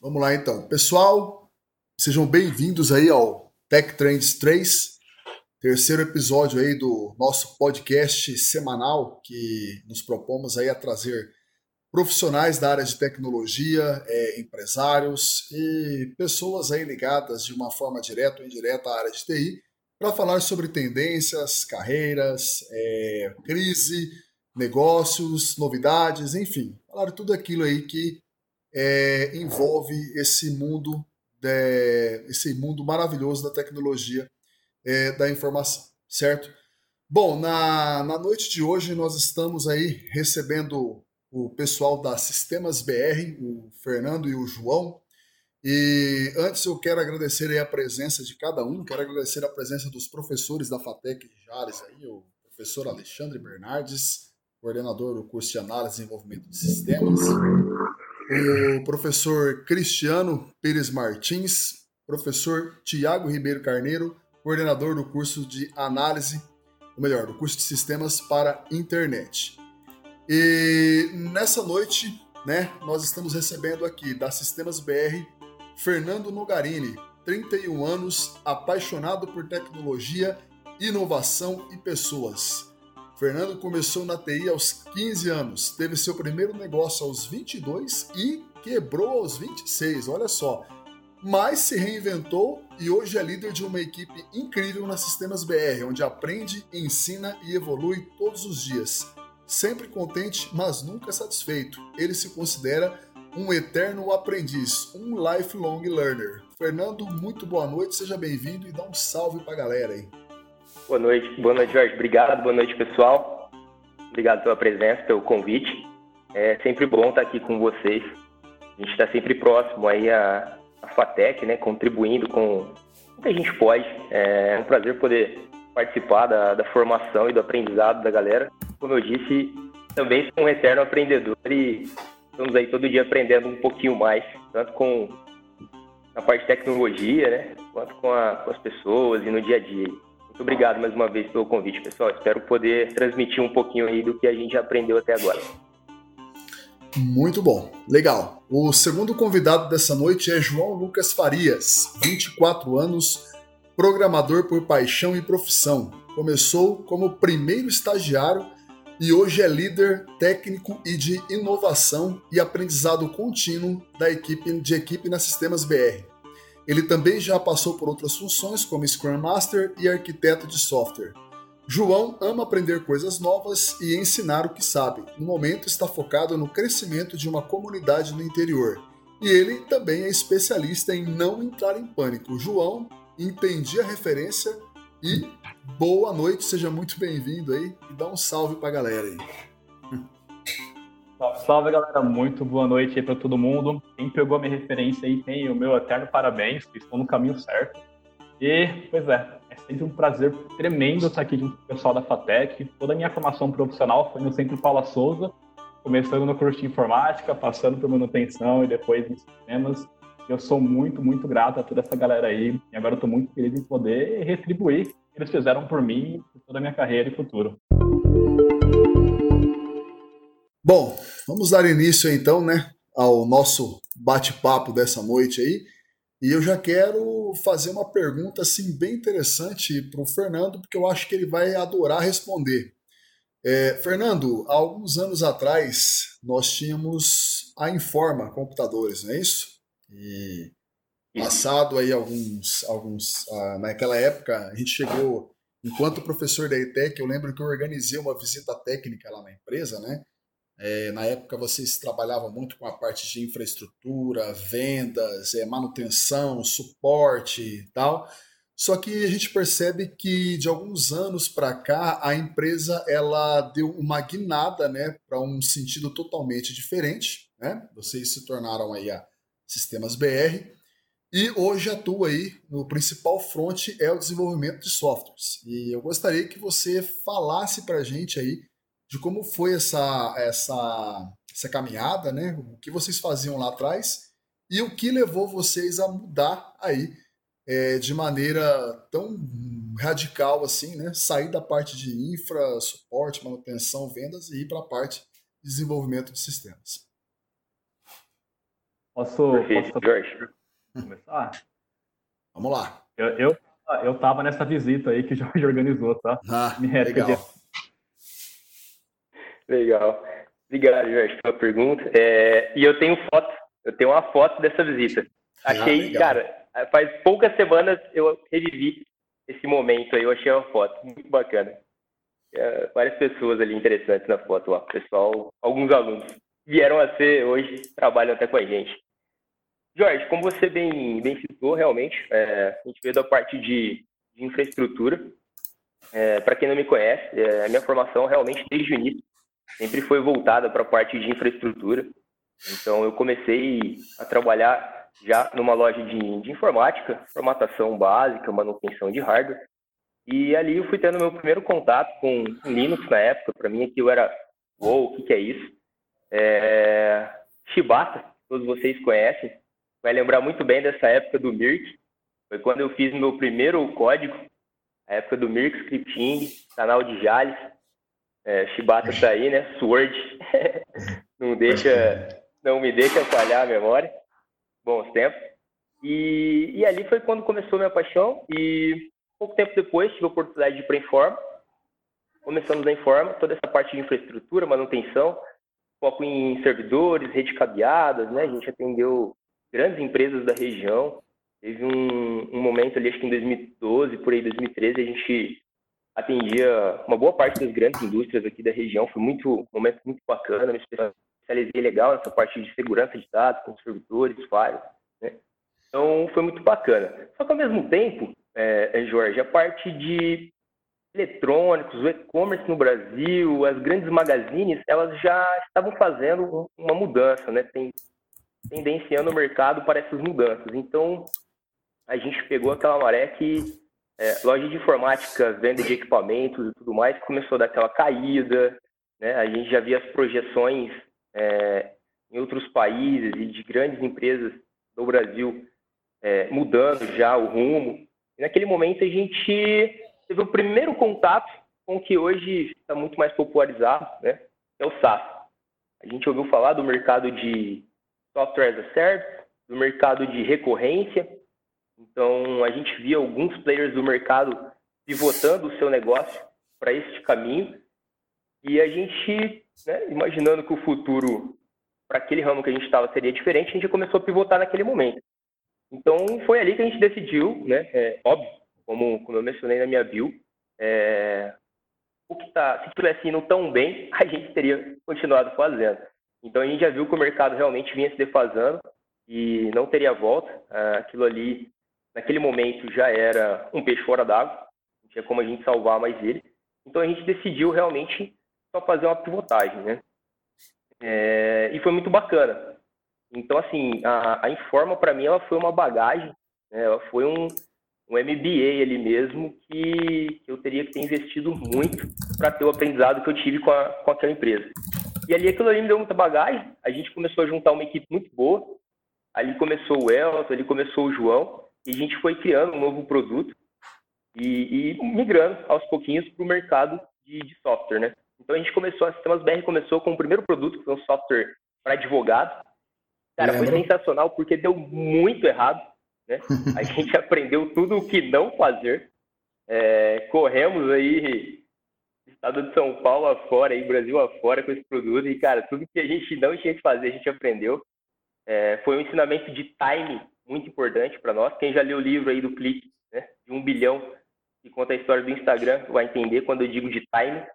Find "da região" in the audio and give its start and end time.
390.24-391.02, 398.42-398.86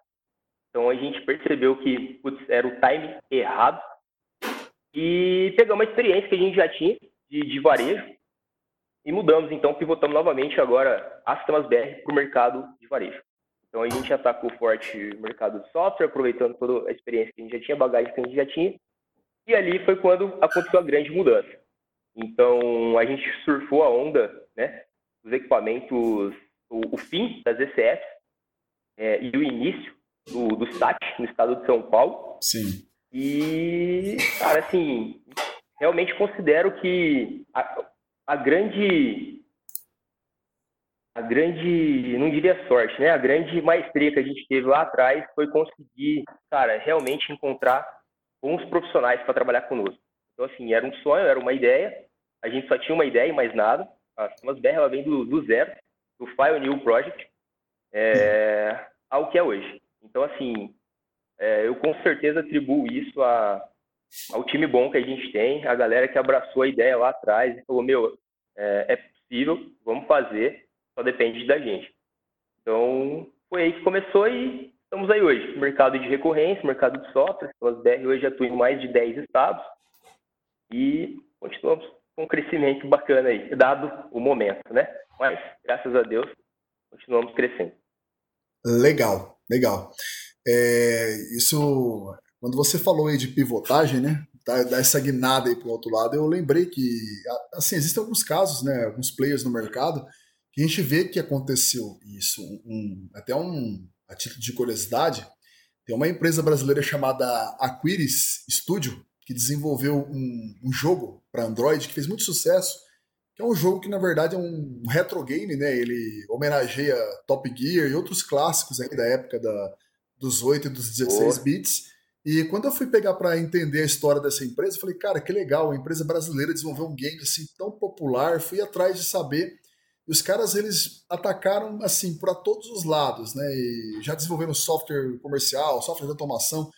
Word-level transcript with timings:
Então, 0.70 0.88
a 0.88 0.94
gente 0.94 1.20
percebeu 1.22 1.76
que 1.78 2.14
putz, 2.22 2.48
era 2.48 2.66
o 2.66 2.80
time 2.80 3.18
errado. 3.30 3.82
E 4.92 5.52
pegamos 5.56 5.84
uma 5.84 5.90
experiência 5.90 6.28
que 6.28 6.34
a 6.34 6.38
gente 6.38 6.56
já 6.56 6.68
tinha 6.68 6.96
de, 7.28 7.40
de 7.40 7.60
varejo 7.60 8.14
e 9.04 9.12
mudamos, 9.12 9.52
então, 9.52 9.74
pivotamos 9.74 10.14
novamente 10.14 10.60
agora 10.60 11.22
as 11.26 11.38
sistemas 11.38 11.66
BR 11.66 12.02
para 12.02 12.12
o 12.12 12.14
mercado 12.14 12.66
de 12.80 12.86
varejo. 12.86 13.20
Então 13.74 13.82
a 13.82 13.90
gente 13.90 14.12
atacou 14.12 14.48
forte 14.50 14.96
o 14.96 15.20
mercado 15.20 15.60
de 15.60 15.68
software, 15.72 16.06
aproveitando 16.06 16.54
toda 16.54 16.88
a 16.88 16.92
experiência 16.92 17.32
que 17.32 17.40
a 17.40 17.44
gente 17.44 17.58
já 17.58 17.64
tinha, 17.64 17.74
a 17.74 17.78
bagagem 17.78 18.14
que 18.14 18.20
a 18.20 18.22
gente 18.22 18.36
já 18.36 18.46
tinha. 18.46 18.78
E 19.48 19.52
ali 19.52 19.84
foi 19.84 19.96
quando 19.96 20.26
aconteceu 20.40 20.78
a 20.78 20.82
grande 20.82 21.10
mudança. 21.10 21.48
Então 22.14 22.96
a 22.96 23.04
gente 23.04 23.28
surfou 23.44 23.82
a 23.82 23.90
onda, 23.90 24.32
né, 24.56 24.84
dos 25.24 25.32
equipamentos, 25.32 25.90
o, 26.70 26.82
o 26.92 26.96
fim 26.96 27.42
das 27.44 27.58
ECS 27.58 28.00
é, 28.96 29.20
e 29.20 29.36
o 29.36 29.42
início 29.42 29.92
do, 30.28 30.54
do 30.54 30.72
SAT 30.74 31.00
no 31.18 31.24
estado 31.24 31.56
de 31.56 31.66
São 31.66 31.82
Paulo. 31.82 32.38
Sim. 32.40 32.86
E, 33.12 34.18
cara, 34.38 34.60
assim, 34.60 35.20
realmente 35.80 36.14
considero 36.14 36.80
que 36.80 37.44
a, 37.52 37.86
a 38.24 38.36
grande 38.36 39.33
a 41.14 41.20
grande, 41.20 42.18
não 42.18 42.28
diria 42.28 42.66
sorte, 42.66 43.00
né? 43.00 43.10
A 43.10 43.18
grande 43.18 43.62
maestria 43.62 44.12
que 44.12 44.18
a 44.18 44.22
gente 44.22 44.46
teve 44.48 44.66
lá 44.66 44.82
atrás 44.82 45.24
foi 45.34 45.48
conseguir, 45.48 46.24
cara, 46.50 46.76
realmente 46.78 47.32
encontrar 47.32 47.86
bons 48.42 48.64
profissionais 48.66 49.22
para 49.22 49.34
trabalhar 49.34 49.62
conosco. 49.62 49.98
Então, 50.32 50.46
assim, 50.46 50.74
era 50.74 50.84
um 50.84 50.92
sonho, 50.96 51.24
era 51.24 51.38
uma 51.38 51.52
ideia. 51.52 52.04
A 52.42 52.48
gente 52.48 52.66
só 52.66 52.76
tinha 52.76 52.94
uma 52.94 53.04
ideia 53.04 53.28
e 53.28 53.32
mais 53.32 53.54
nada. 53.54 53.88
A 54.16 54.28
Sistemas 54.30 54.58
BR, 54.58 54.68
ela 54.68 54.88
vem 54.88 55.04
do, 55.04 55.24
do 55.24 55.44
zero, 55.46 55.72
do 56.18 56.58
New 56.60 56.80
Project, 56.80 57.26
é, 57.92 58.86
ao 59.08 59.30
que 59.30 59.38
é 59.38 59.42
hoje. 59.42 59.80
Então, 60.02 60.22
assim, 60.24 60.74
é, 61.38 61.66
eu 61.66 61.76
com 61.76 61.94
certeza 62.02 62.40
atribuo 62.40 62.86
isso 62.86 63.22
a, 63.22 63.64
ao 64.32 64.44
time 64.44 64.66
bom 64.66 64.90
que 64.90 64.98
a 64.98 65.00
gente 65.00 65.32
tem, 65.32 65.66
a 65.66 65.74
galera 65.74 66.08
que 66.08 66.18
abraçou 66.18 66.62
a 66.62 66.68
ideia 66.68 66.96
lá 66.96 67.10
atrás 67.10 67.56
e 67.56 67.64
falou, 67.64 67.82
meu, 67.82 68.18
é, 68.56 68.86
é 68.88 68.96
possível, 68.96 69.58
vamos 69.84 70.06
fazer, 70.06 70.63
só 70.94 71.02
depende 71.02 71.46
da 71.46 71.58
gente. 71.58 71.92
Então, 72.60 73.26
foi 73.48 73.64
aí 73.64 73.72
que 73.72 73.82
começou 73.82 74.28
e 74.28 74.72
estamos 74.84 75.10
aí 75.10 75.20
hoje. 75.20 75.58
Mercado 75.58 75.98
de 75.98 76.08
recorrência, 76.08 76.64
mercado 76.64 77.00
de 77.00 77.12
software, 77.12 77.50
as 77.62 77.82
BR 77.82 78.06
hoje 78.06 78.26
atuam 78.26 78.48
em 78.48 78.56
mais 78.56 78.80
de 78.80 78.88
10 78.88 79.18
estados 79.18 79.62
e 80.72 81.16
continuamos 81.40 81.84
com 82.16 82.24
um 82.24 82.28
crescimento 82.28 82.88
bacana 82.88 83.28
aí, 83.28 83.54
dado 83.56 84.08
o 84.12 84.20
momento, 84.20 84.72
né? 84.72 84.88
Mas, 85.18 85.38
graças 85.64 85.94
a 85.94 86.02
Deus, 86.02 86.30
continuamos 86.90 87.34
crescendo. 87.34 87.72
Legal, 88.64 89.38
legal. 89.50 89.92
É, 90.46 91.16
isso, 91.36 92.16
quando 92.40 92.56
você 92.56 92.78
falou 92.78 93.08
aí 93.08 93.18
de 93.18 93.28
pivotagem, 93.28 94.00
né? 94.00 94.24
Dar 94.46 94.78
essa 94.78 95.00
guinada 95.00 95.48
aí 95.48 95.56
para 95.56 95.68
o 95.68 95.70
outro 95.70 95.90
lado, 95.90 96.14
eu 96.14 96.26
lembrei 96.26 96.66
que, 96.66 96.82
assim, 97.54 97.76
existem 97.76 98.02
alguns 98.02 98.22
casos, 98.22 98.62
né? 98.62 98.84
Alguns 98.84 99.10
players 99.10 99.44
no 99.44 99.50
mercado 99.50 100.06
que 100.54 100.62
a 100.62 100.66
gente 100.66 100.82
vê 100.82 101.04
que 101.04 101.18
aconteceu 101.18 101.98
isso. 102.04 102.40
Um, 102.64 103.08
até 103.12 103.34
um, 103.34 103.84
a 104.08 104.14
título 104.14 104.40
de 104.40 104.52
curiosidade, 104.52 105.26
tem 105.84 105.96
uma 105.96 106.08
empresa 106.08 106.42
brasileira 106.42 106.80
chamada 106.80 107.26
Aquiris 107.58 108.44
Studio 108.48 109.04
que 109.26 109.34
desenvolveu 109.34 110.06
um, 110.08 110.54
um 110.62 110.72
jogo 110.72 111.22
para 111.32 111.44
Android 111.44 111.88
que 111.88 111.94
fez 111.94 112.06
muito 112.06 112.22
sucesso, 112.22 112.78
que 113.34 113.42
é 113.42 113.44
um 113.44 113.54
jogo 113.54 113.80
que 113.80 113.88
na 113.88 113.98
verdade 113.98 114.36
é 114.36 114.38
um 114.38 114.82
retro 114.88 115.22
game, 115.24 115.56
né? 115.56 115.76
Ele 115.76 116.24
homenageia 116.30 116.96
Top 117.26 117.52
Gear 117.56 117.90
e 117.90 117.94
outros 117.94 118.22
clássicos 118.22 118.80
aí 118.80 118.88
da 118.90 119.04
época 119.04 119.40
da, 119.40 119.74
dos 120.18 120.42
8 120.42 120.68
e 120.68 120.70
dos 120.70 120.90
16 120.90 121.38
bits. 121.38 121.94
E 122.24 122.44
quando 122.44 122.66
eu 122.66 122.72
fui 122.72 122.86
pegar 122.86 123.14
para 123.14 123.38
entender 123.38 123.82
a 123.82 123.86
história 123.86 124.22
dessa 124.22 124.44
empresa, 124.44 124.76
eu 124.76 124.80
falei, 124.80 124.96
cara, 124.96 125.20
que 125.20 125.32
legal, 125.32 125.72
a 125.72 125.76
empresa 125.76 126.04
brasileira 126.04 126.54
desenvolveu 126.54 126.86
um 126.86 126.94
game 126.94 127.20
assim 127.20 127.44
tão 127.58 127.70
popular. 127.72 128.40
Fui 128.40 128.60
atrás 128.60 128.96
de 128.96 129.04
saber. 129.04 129.58
E 130.06 130.12
os 130.12 130.20
caras 130.20 130.54
eles 130.54 131.04
atacaram 131.08 131.78
assim 131.82 132.18
para 132.18 132.34
todos 132.34 132.68
os 132.68 132.84
lados, 132.84 133.34
né? 133.34 133.44
E 133.54 133.98
já 134.02 134.14
desenvolveram 134.14 134.52
software 134.52 135.18
comercial, 135.20 135.80
software 135.80 136.06
de 136.06 136.12
automação. 136.12 136.70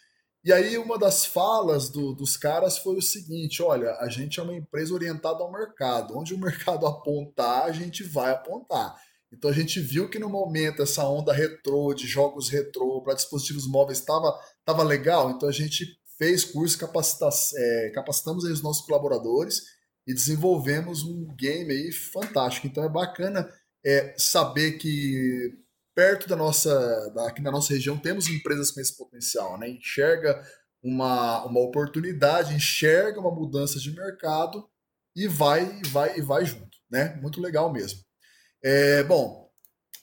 E 0.44 0.52
aí 0.52 0.78
uma 0.78 0.96
das 0.96 1.26
falas 1.26 1.88
do, 1.90 2.14
dos 2.14 2.36
caras 2.36 2.78
foi 2.78 2.96
o 2.96 3.02
seguinte: 3.02 3.62
olha, 3.62 3.96
a 3.96 4.08
gente 4.08 4.38
é 4.38 4.42
uma 4.42 4.54
empresa 4.54 4.94
orientada 4.94 5.42
ao 5.42 5.50
mercado. 5.50 6.16
Onde 6.16 6.34
o 6.34 6.38
mercado 6.38 6.86
apontar, 6.86 7.64
a 7.64 7.72
gente 7.72 8.04
vai 8.04 8.30
apontar. 8.30 8.94
Então 9.32 9.50
a 9.50 9.52
gente 9.52 9.80
viu 9.80 10.08
que 10.08 10.20
no 10.20 10.28
momento 10.28 10.82
essa 10.82 11.04
onda 11.08 11.32
retrô, 11.32 11.92
de 11.92 12.06
jogos 12.06 12.48
retrô 12.48 13.02
para 13.02 13.14
dispositivos 13.14 13.66
móveis 13.66 13.98
estava 13.98 14.32
tava 14.64 14.82
legal, 14.82 15.30
então 15.30 15.48
a 15.48 15.52
gente 15.52 15.84
fez 16.16 16.44
curso, 16.44 16.78
capacita, 16.78 17.28
é, 17.56 17.90
capacitamos 17.94 18.44
os 18.44 18.62
nossos 18.62 18.86
colaboradores 18.86 19.62
e 20.06 20.14
desenvolvemos 20.14 21.02
um 21.02 21.34
game 21.34 21.72
aí 21.72 21.92
fantástico. 21.92 22.66
Então 22.66 22.84
é 22.84 22.88
bacana 22.88 23.48
é, 23.84 24.14
saber 24.16 24.72
que 24.72 25.52
perto 25.94 26.28
da 26.28 26.36
nossa, 26.36 27.12
aqui 27.26 27.40
na 27.40 27.50
nossa 27.50 27.72
região 27.72 27.98
temos 27.98 28.28
empresas 28.28 28.70
com 28.70 28.80
esse 28.80 28.96
potencial, 28.96 29.58
né? 29.58 29.68
Enxerga 29.68 30.42
uma, 30.82 31.44
uma 31.46 31.60
oportunidade, 31.60 32.54
enxerga 32.54 33.18
uma 33.18 33.34
mudança 33.34 33.78
de 33.78 33.90
mercado 33.90 34.68
e 35.14 35.26
vai, 35.26 35.80
vai 35.90 36.18
e 36.18 36.22
vai 36.22 36.44
junto, 36.44 36.78
né? 36.90 37.18
Muito 37.22 37.40
legal 37.40 37.72
mesmo. 37.72 38.00
É, 38.62 39.02
bom, 39.04 39.50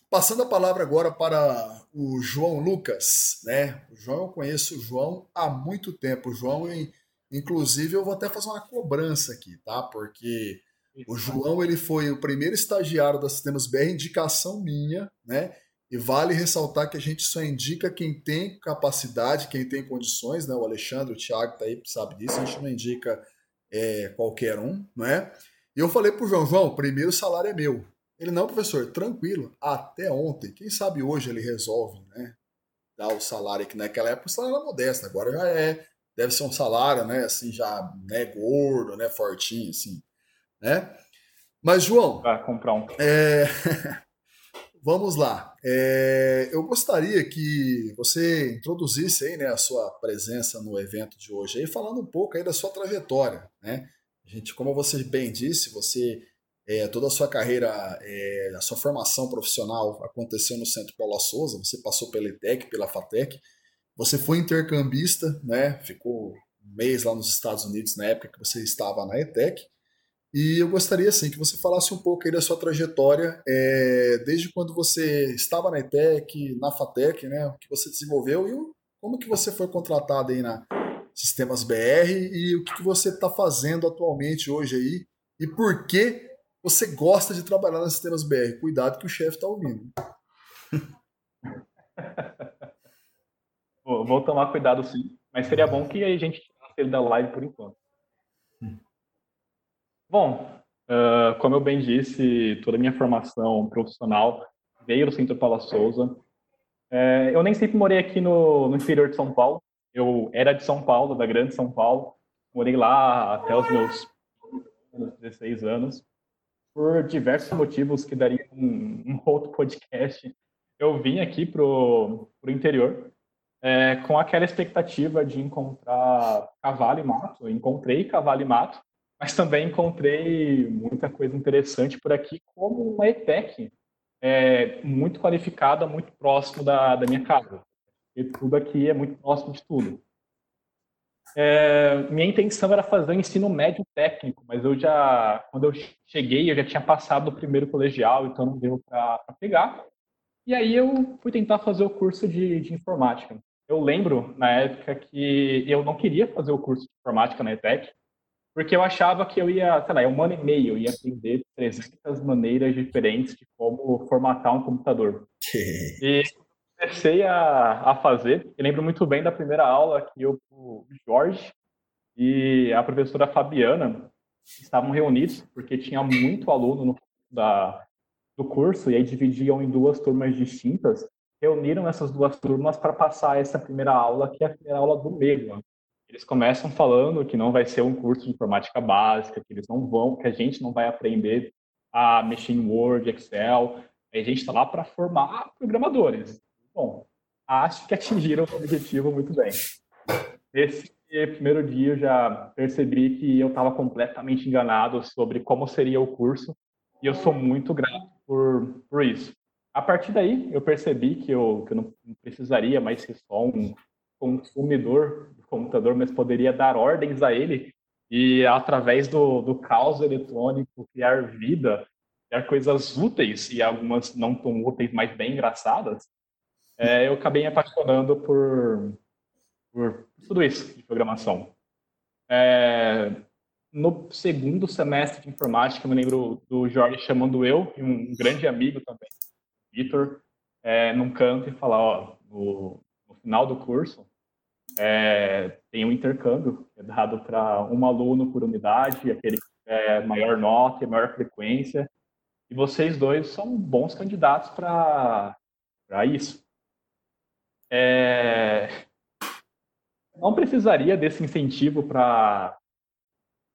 passando 0.09 0.43
a 0.43 0.47
palavra 0.47 0.83
agora 0.83 1.11
para 1.11 1.81
o 1.93 2.21
João 2.21 2.59
Lucas, 2.59 3.39
né? 3.43 3.85
O 3.91 3.95
João, 3.95 4.23
eu 4.23 4.29
conheço 4.29 4.77
o 4.77 4.81
João 4.81 5.29
há 5.35 5.47
muito 5.49 5.93
tempo. 5.93 6.29
O 6.29 6.33
João, 6.33 6.67
inclusive, 7.33 7.95
eu 7.95 8.05
vou 8.05 8.13
até 8.13 8.29
fazer 8.29 8.47
uma 8.47 8.61
cobrança 8.61 9.33
aqui, 9.33 9.57
tá? 9.65 9.81
Porque 9.83 10.61
o 11.07 11.17
João 11.17 11.63
ele 11.63 11.75
foi 11.75 12.11
o 12.11 12.19
primeiro 12.19 12.53
estagiário 12.53 13.19
da 13.19 13.27
Sistemas 13.27 13.67
BR, 13.67 13.89
indicação 13.89 14.61
minha, 14.61 15.11
né? 15.25 15.55
E 15.89 15.97
vale 15.97 16.33
ressaltar 16.33 16.89
que 16.89 16.97
a 16.97 17.01
gente 17.01 17.23
só 17.23 17.43
indica 17.43 17.89
quem 17.89 18.19
tem 18.19 18.59
capacidade, 18.59 19.47
quem 19.47 19.67
tem 19.67 19.87
condições, 19.87 20.47
né? 20.47 20.53
O 20.55 20.63
Alexandre, 20.63 21.13
o 21.13 21.17
Thiago 21.17 21.57
tá 21.57 21.65
aí, 21.65 21.81
sabe 21.85 22.15
disso, 22.15 22.39
a 22.39 22.45
gente 22.45 22.61
não 22.61 22.69
indica 22.69 23.21
é, 23.71 24.09
qualquer 24.09 24.59
um, 24.59 24.85
né? 24.95 25.31
E 25.75 25.79
eu 25.79 25.89
falei 25.89 26.11
pro 26.11 26.27
João, 26.27 26.45
João, 26.45 26.75
primeiro 26.75 27.11
salário 27.11 27.49
é 27.49 27.53
meu. 27.53 27.85
Ele, 28.19 28.31
não, 28.31 28.47
professor, 28.47 28.91
tranquilo, 28.91 29.55
até 29.59 30.11
ontem. 30.11 30.53
Quem 30.53 30.69
sabe 30.69 31.01
hoje 31.01 31.29
ele 31.29 31.41
resolve, 31.41 31.99
né? 32.09 32.35
Dar 32.95 33.07
o 33.07 33.19
salário 33.19 33.65
que 33.65 33.75
naquela 33.75 34.11
época 34.11 34.27
o 34.27 34.31
salário 34.31 34.55
era 34.55 34.65
modesto, 34.65 35.05
agora 35.05 35.31
já 35.31 35.47
é. 35.47 35.85
Deve 36.15 36.33
ser 36.33 36.43
um 36.43 36.51
salário, 36.51 37.05
né? 37.05 37.25
Assim, 37.25 37.51
já 37.51 37.91
né, 38.05 38.25
gordo, 38.25 38.95
né? 38.95 39.09
Fortinho, 39.09 39.69
assim, 39.69 40.01
né? 40.61 40.95
Mas, 41.61 41.83
João. 41.83 42.21
Vai 42.21 42.43
comprar 42.45 42.73
um. 42.73 42.85
É... 42.99 43.45
Vamos 44.83 45.15
lá. 45.15 45.55
É... 45.63 46.49
Eu 46.51 46.63
gostaria 46.63 47.27
que 47.27 47.93
você 47.95 48.55
introduzisse 48.57 49.25
aí, 49.25 49.37
né, 49.37 49.47
a 49.47 49.57
sua 49.57 49.89
presença 50.01 50.61
no 50.61 50.79
evento 50.79 51.17
de 51.17 51.33
hoje, 51.33 51.59
aí, 51.59 51.67
falando 51.67 52.01
um 52.01 52.05
pouco 52.05 52.37
aí 52.37 52.43
da 52.43 52.53
sua 52.53 52.69
trajetória, 52.69 53.49
né? 53.61 53.87
A 54.25 54.29
gente, 54.29 54.53
como 54.53 54.73
você 54.73 55.03
bem 55.03 55.31
disse, 55.31 55.69
você 55.71 56.21
é, 56.67 56.87
toda 56.87 57.07
a 57.07 57.09
sua 57.09 57.27
carreira, 57.27 57.67
é, 58.01 58.53
a 58.55 58.61
sua 58.61 58.77
formação 58.77 59.29
profissional 59.29 60.03
aconteceu 60.03 60.57
no 60.57 60.65
Centro 60.65 60.93
Paula 60.97 61.19
Souza, 61.19 61.57
você 61.57 61.77
passou 61.81 62.09
pela 62.09 62.29
ETEC, 62.29 62.69
pela 62.69 62.87
FATEC, 62.87 63.39
você 63.95 64.17
foi 64.17 64.37
intercambista, 64.37 65.39
né? 65.43 65.79
Ficou 65.83 66.33
um 66.65 66.75
mês 66.75 67.03
lá 67.03 67.13
nos 67.13 67.29
Estados 67.29 67.65
Unidos 67.65 67.95
na 67.95 68.05
época 68.05 68.29
que 68.29 68.39
você 68.39 68.63
estava 68.63 69.05
na 69.05 69.19
ETEC. 69.19 69.61
E 70.33 70.59
eu 70.59 70.67
gostaria, 70.67 71.09
assim, 71.09 71.29
que 71.29 71.37
você 71.37 71.57
falasse 71.57 71.93
um 71.93 71.97
pouco 71.97 72.25
aí 72.25 72.31
da 72.31 72.41
sua 72.41 72.57
trajetória, 72.57 73.41
é, 73.47 74.17
desde 74.25 74.51
quando 74.51 74.73
você 74.73 75.31
estava 75.35 75.69
na 75.69 75.79
ETEC, 75.79 76.57
na 76.59 76.71
FATEC, 76.71 77.27
né? 77.27 77.45
O 77.47 77.57
que 77.59 77.69
você 77.69 77.89
desenvolveu 77.89 78.47
e 78.47 78.53
como 78.99 79.19
que 79.19 79.27
você 79.27 79.51
foi 79.51 79.67
contratado 79.67 80.31
aí 80.31 80.41
na 80.41 80.65
Sistemas 81.13 81.63
BR 81.63 82.09
e 82.09 82.55
o 82.55 82.63
que, 82.63 82.75
que 82.75 82.83
você 82.83 83.09
está 83.09 83.29
fazendo 83.29 83.87
atualmente 83.87 84.49
hoje 84.49 84.75
aí 84.75 85.05
e 85.39 85.47
por 85.47 85.85
que 85.85 86.27
você 86.63 86.87
gosta 86.87 87.33
de 87.33 87.43
trabalhar 87.43 87.81
nas 87.81 87.93
sistemas 87.93 88.23
BR. 88.23 88.59
Cuidado 88.59 88.97
que 88.97 89.05
o 89.05 89.09
chefe 89.09 89.35
está 89.35 89.45
ouvindo. 89.47 89.91
Vou 93.83 94.21
tomar 94.21 94.51
cuidado 94.51 94.83
sim, 94.83 95.17
mas 95.33 95.47
seria 95.47 95.67
bom 95.67 95.87
que 95.87 96.03
a 96.03 96.17
gente 96.17 96.41
tirasse 96.41 96.73
ele 96.77 96.89
da 96.89 97.01
live 97.01 97.31
por 97.31 97.43
enquanto. 97.43 97.75
Bom, 100.09 100.61
uh, 100.89 101.37
como 101.39 101.55
eu 101.55 101.59
bem 101.59 101.79
disse, 101.79 102.61
toda 102.63 102.77
a 102.77 102.79
minha 102.79 102.93
formação 102.93 103.67
profissional 103.67 104.45
veio 104.85 105.05
do 105.05 105.11
Centro 105.11 105.35
Paula 105.35 105.59
Souza. 105.59 106.15
É, 106.91 107.31
eu 107.33 107.41
nem 107.41 107.53
sempre 107.53 107.75
morei 107.75 107.97
aqui 107.97 108.21
no, 108.21 108.69
no 108.69 108.75
interior 108.75 109.09
de 109.09 109.15
São 109.15 109.33
Paulo. 109.33 109.61
Eu 109.93 110.29
era 110.33 110.53
de 110.53 110.63
São 110.63 110.83
Paulo, 110.83 111.15
da 111.15 111.25
grande 111.25 111.55
São 111.55 111.71
Paulo. 111.71 112.13
Morei 112.53 112.75
lá 112.75 113.35
até 113.35 113.55
os 113.55 113.69
meus 113.69 114.07
16 115.19 115.63
anos 115.63 116.05
por 116.73 117.03
diversos 117.03 117.55
motivos 117.55 118.03
que 118.03 118.15
daria 118.15 118.47
um, 118.51 119.03
um 119.05 119.21
outro 119.25 119.51
podcast, 119.51 120.35
eu 120.79 121.01
vim 121.01 121.19
aqui 121.19 121.45
pro, 121.45 122.27
pro 122.41 122.51
interior 122.51 123.12
é, 123.63 123.95
com 124.05 124.19
aquela 124.19 124.43
expectativa 124.43 125.25
de 125.25 125.39
encontrar 125.39 126.49
cavalo 126.61 126.99
e 126.99 127.03
mato. 127.03 127.47
Eu 127.47 127.49
encontrei 127.49 128.03
cavalo 128.03 128.41
e 128.41 128.45
mato, 128.45 128.79
mas 129.17 129.33
também 129.33 129.69
encontrei 129.69 130.69
muita 130.69 131.09
coisa 131.09 131.35
interessante 131.35 131.97
por 131.97 132.11
aqui, 132.11 132.41
como 132.53 132.93
uma 132.93 133.07
ETEC 133.07 133.71
é, 134.21 134.81
muito 134.83 135.19
qualificada, 135.21 135.87
muito 135.87 136.11
próximo 136.13 136.61
da, 136.61 136.97
da 136.97 137.05
minha 137.05 137.23
casa. 137.23 137.61
E 138.15 138.25
tudo 138.25 138.57
aqui 138.57 138.89
é 138.89 138.93
muito 138.93 139.17
próximo 139.17 139.53
de 139.53 139.63
tudo. 139.65 140.03
É, 141.35 142.03
minha 142.11 142.27
intenção 142.27 142.71
era 142.71 142.83
fazer 142.83 143.11
o 143.11 143.15
ensino 143.15 143.49
médio 143.49 143.83
técnico, 143.95 144.43
mas 144.45 144.63
eu 144.63 144.77
já, 144.77 145.39
quando 145.51 145.63
eu 145.63 145.73
cheguei, 146.05 146.51
eu 146.51 146.55
já 146.55 146.65
tinha 146.65 146.81
passado 146.81 147.29
o 147.29 147.35
primeiro 147.35 147.65
colegial, 147.67 148.27
então 148.27 148.45
não 148.45 148.57
deu 148.57 148.79
para 148.85 149.19
pegar. 149.39 149.83
E 150.45 150.53
aí 150.53 150.75
eu 150.75 151.17
fui 151.21 151.31
tentar 151.31 151.59
fazer 151.59 151.83
o 151.83 151.89
curso 151.89 152.27
de, 152.27 152.59
de, 152.59 152.73
informática. 152.73 153.41
Eu 153.67 153.81
lembro, 153.81 154.33
na 154.37 154.49
época, 154.49 154.95
que 154.95 155.63
eu 155.67 155.83
não 155.83 155.95
queria 155.95 156.27
fazer 156.27 156.51
o 156.51 156.59
curso 156.59 156.83
de 156.83 156.89
informática 156.99 157.43
na 157.43 157.53
ETEC, 157.53 157.89
porque 158.53 158.75
eu 158.75 158.83
achava 158.83 159.25
que 159.25 159.41
eu 159.41 159.49
ia, 159.49 159.83
sei 159.83 159.95
lá, 159.95 160.01
um 160.01 160.21
ano 160.21 160.33
e 160.33 160.43
meio, 160.43 160.73
eu 160.73 160.77
ia 160.77 160.91
aprender 160.91 161.41
300 161.55 162.21
maneiras 162.23 162.75
diferentes 162.75 163.35
de 163.35 163.47
como 163.57 164.05
formatar 164.07 164.53
um 164.55 164.63
computador. 164.63 165.27
e 166.01 166.23
comecei 166.77 167.23
a, 167.23 167.91
a 167.91 167.95
fazer, 167.95 168.45
eu 168.57 168.63
lembro 168.63 168.83
muito 168.83 169.05
bem 169.05 169.23
da 169.23 169.31
primeira 169.31 169.65
aula 169.65 170.01
que 170.01 170.21
eu, 170.21 170.39
o 170.51 170.85
Jorge 171.05 171.51
e 172.15 172.71
a 172.73 172.83
professora 172.83 173.27
Fabiana 173.27 174.11
estavam 174.45 174.91
reunidos, 174.91 175.41
porque 175.53 175.77
tinha 175.77 176.03
muito 176.03 176.51
aluno 176.51 176.85
no, 176.85 176.95
da, 177.31 177.85
do 178.37 178.43
curso, 178.43 178.91
e 178.91 178.95
aí 178.95 179.03
dividiam 179.03 179.61
em 179.61 179.69
duas 179.69 179.99
turmas 179.99 180.35
distintas, 180.35 181.07
reuniram 181.43 181.89
essas 181.89 182.09
duas 182.09 182.39
turmas 182.39 182.77
para 182.77 182.93
passar 182.93 183.37
essa 183.37 183.59
primeira 183.59 183.91
aula, 183.91 184.29
que 184.29 184.41
é 184.41 184.47
a 184.47 184.49
primeira 184.49 184.79
aula 184.79 184.97
do 185.03 185.11
meio. 185.11 185.61
Eles 186.07 186.23
começam 186.23 186.71
falando 186.71 187.25
que 187.25 187.35
não 187.35 187.51
vai 187.51 187.65
ser 187.65 187.81
um 187.81 187.93
curso 187.93 188.23
de 188.23 188.31
informática 188.31 188.79
básica, 188.79 189.41
que 189.45 189.51
eles 189.53 189.67
não 189.67 189.85
vão, 189.85 190.15
que 190.15 190.25
a 190.25 190.31
gente 190.31 190.61
não 190.61 190.71
vai 190.71 190.87
aprender 190.87 191.53
a 191.91 192.23
mexer 192.23 192.53
em 192.53 192.65
Word, 192.65 193.09
Excel. 193.09 193.75
A 194.13 194.17
gente 194.19 194.39
está 194.39 194.53
lá 194.53 194.65
para 194.65 194.85
formar 194.85 195.51
programadores. 195.59 196.39
Bom, 196.73 197.05
acho 197.45 197.85
que 197.87 197.93
atingiram 197.93 198.45
o 198.49 198.55
objetivo 198.55 199.11
muito 199.11 199.33
bem. 199.33 199.51
Nesse 200.53 200.93
primeiro 201.09 201.61
dia 201.67 201.89
eu 201.89 201.97
já 201.97 202.53
percebi 202.55 203.17
que 203.17 203.37
eu 203.37 203.49
estava 203.49 203.73
completamente 203.73 204.47
enganado 204.47 205.03
sobre 205.03 205.41
como 205.41 205.67
seria 205.67 205.99
o 205.99 206.07
curso 206.07 206.55
e 207.01 207.07
eu 207.07 207.13
sou 207.13 207.33
muito 207.33 207.73
grato 207.73 208.07
por, 208.25 208.81
por 208.89 209.03
isso. 209.03 209.33
A 209.73 209.81
partir 209.81 210.11
daí, 210.11 210.53
eu 210.53 210.61
percebi 210.61 211.15
que 211.15 211.31
eu, 211.31 211.63
que 211.65 211.73
eu 211.73 211.77
não 211.77 211.93
precisaria 212.21 212.79
mais 212.79 213.01
ser 213.01 213.15
só 213.15 213.45
um 213.45 213.73
consumidor 214.19 215.33
do 215.35 215.41
computador, 215.43 215.95
mas 215.95 216.11
poderia 216.11 216.53
dar 216.53 216.77
ordens 216.77 217.23
a 217.23 217.33
ele 217.33 217.73
e, 218.09 218.45
através 218.45 219.07
do, 219.07 219.41
do 219.41 219.55
caos 219.55 219.99
eletrônico, 220.01 220.87
criar 220.93 221.23
vida, 221.23 221.87
criar 222.29 222.43
coisas 222.43 222.95
úteis 222.95 223.51
e 223.51 223.61
algumas 223.61 224.15
não 224.15 224.35
tão 224.35 224.63
úteis, 224.63 224.93
mas 224.93 225.15
bem 225.17 225.33
engraçadas. 225.33 226.07
É, 226.77 227.07
eu 227.07 227.13
acabei 227.13 227.41
me 227.41 227.47
apaixonando 227.47 228.15
por, 228.17 228.93
por 229.71 230.07
tudo 230.27 230.43
isso 230.43 230.75
de 230.75 230.83
programação. 230.83 231.51
É, 232.29 233.11
no 233.71 234.07
segundo 234.11 234.67
semestre 234.67 235.23
de 235.23 235.29
informática, 235.29 235.85
eu 235.85 235.89
me 235.89 235.95
lembro 235.95 236.41
do 236.47 236.69
Jorge 236.69 236.99
chamando 236.99 237.43
eu 237.43 237.73
e 237.75 237.81
um 237.81 238.15
grande 238.15 238.47
amigo 238.47 238.79
também, 238.81 239.09
Vitor, 239.73 240.21
é, 240.61 240.93
num 240.93 241.11
canto 241.11 241.49
e 241.49 241.53
falar, 241.53 241.79
ó, 241.79 242.15
no, 242.29 242.79
no 243.07 243.15
final 243.15 243.47
do 243.47 243.57
curso, 243.57 244.07
é, 244.79 245.59
tem 245.71 245.83
um 245.83 245.91
intercâmbio 245.91 246.67
é 246.77 246.83
dado 246.83 247.19
para 247.21 247.63
um 247.65 247.85
aluno 247.85 248.31
por 248.31 248.43
unidade, 248.43 249.11
aquele 249.11 249.37
que 249.37 250.07
maior 250.07 250.37
nota 250.37 250.83
e 250.83 250.87
maior 250.87 251.13
frequência, 251.15 251.89
e 252.49 252.55
vocês 252.55 252.97
dois 252.97 253.27
são 253.27 253.57
bons 253.57 253.95
candidatos 253.95 254.49
para 254.49 255.35
isso. 256.05 256.43
É, 257.71 258.85
não 260.15 260.35
precisaria 260.35 260.95
desse 260.95 261.23
incentivo 261.23 261.83
para 261.83 262.57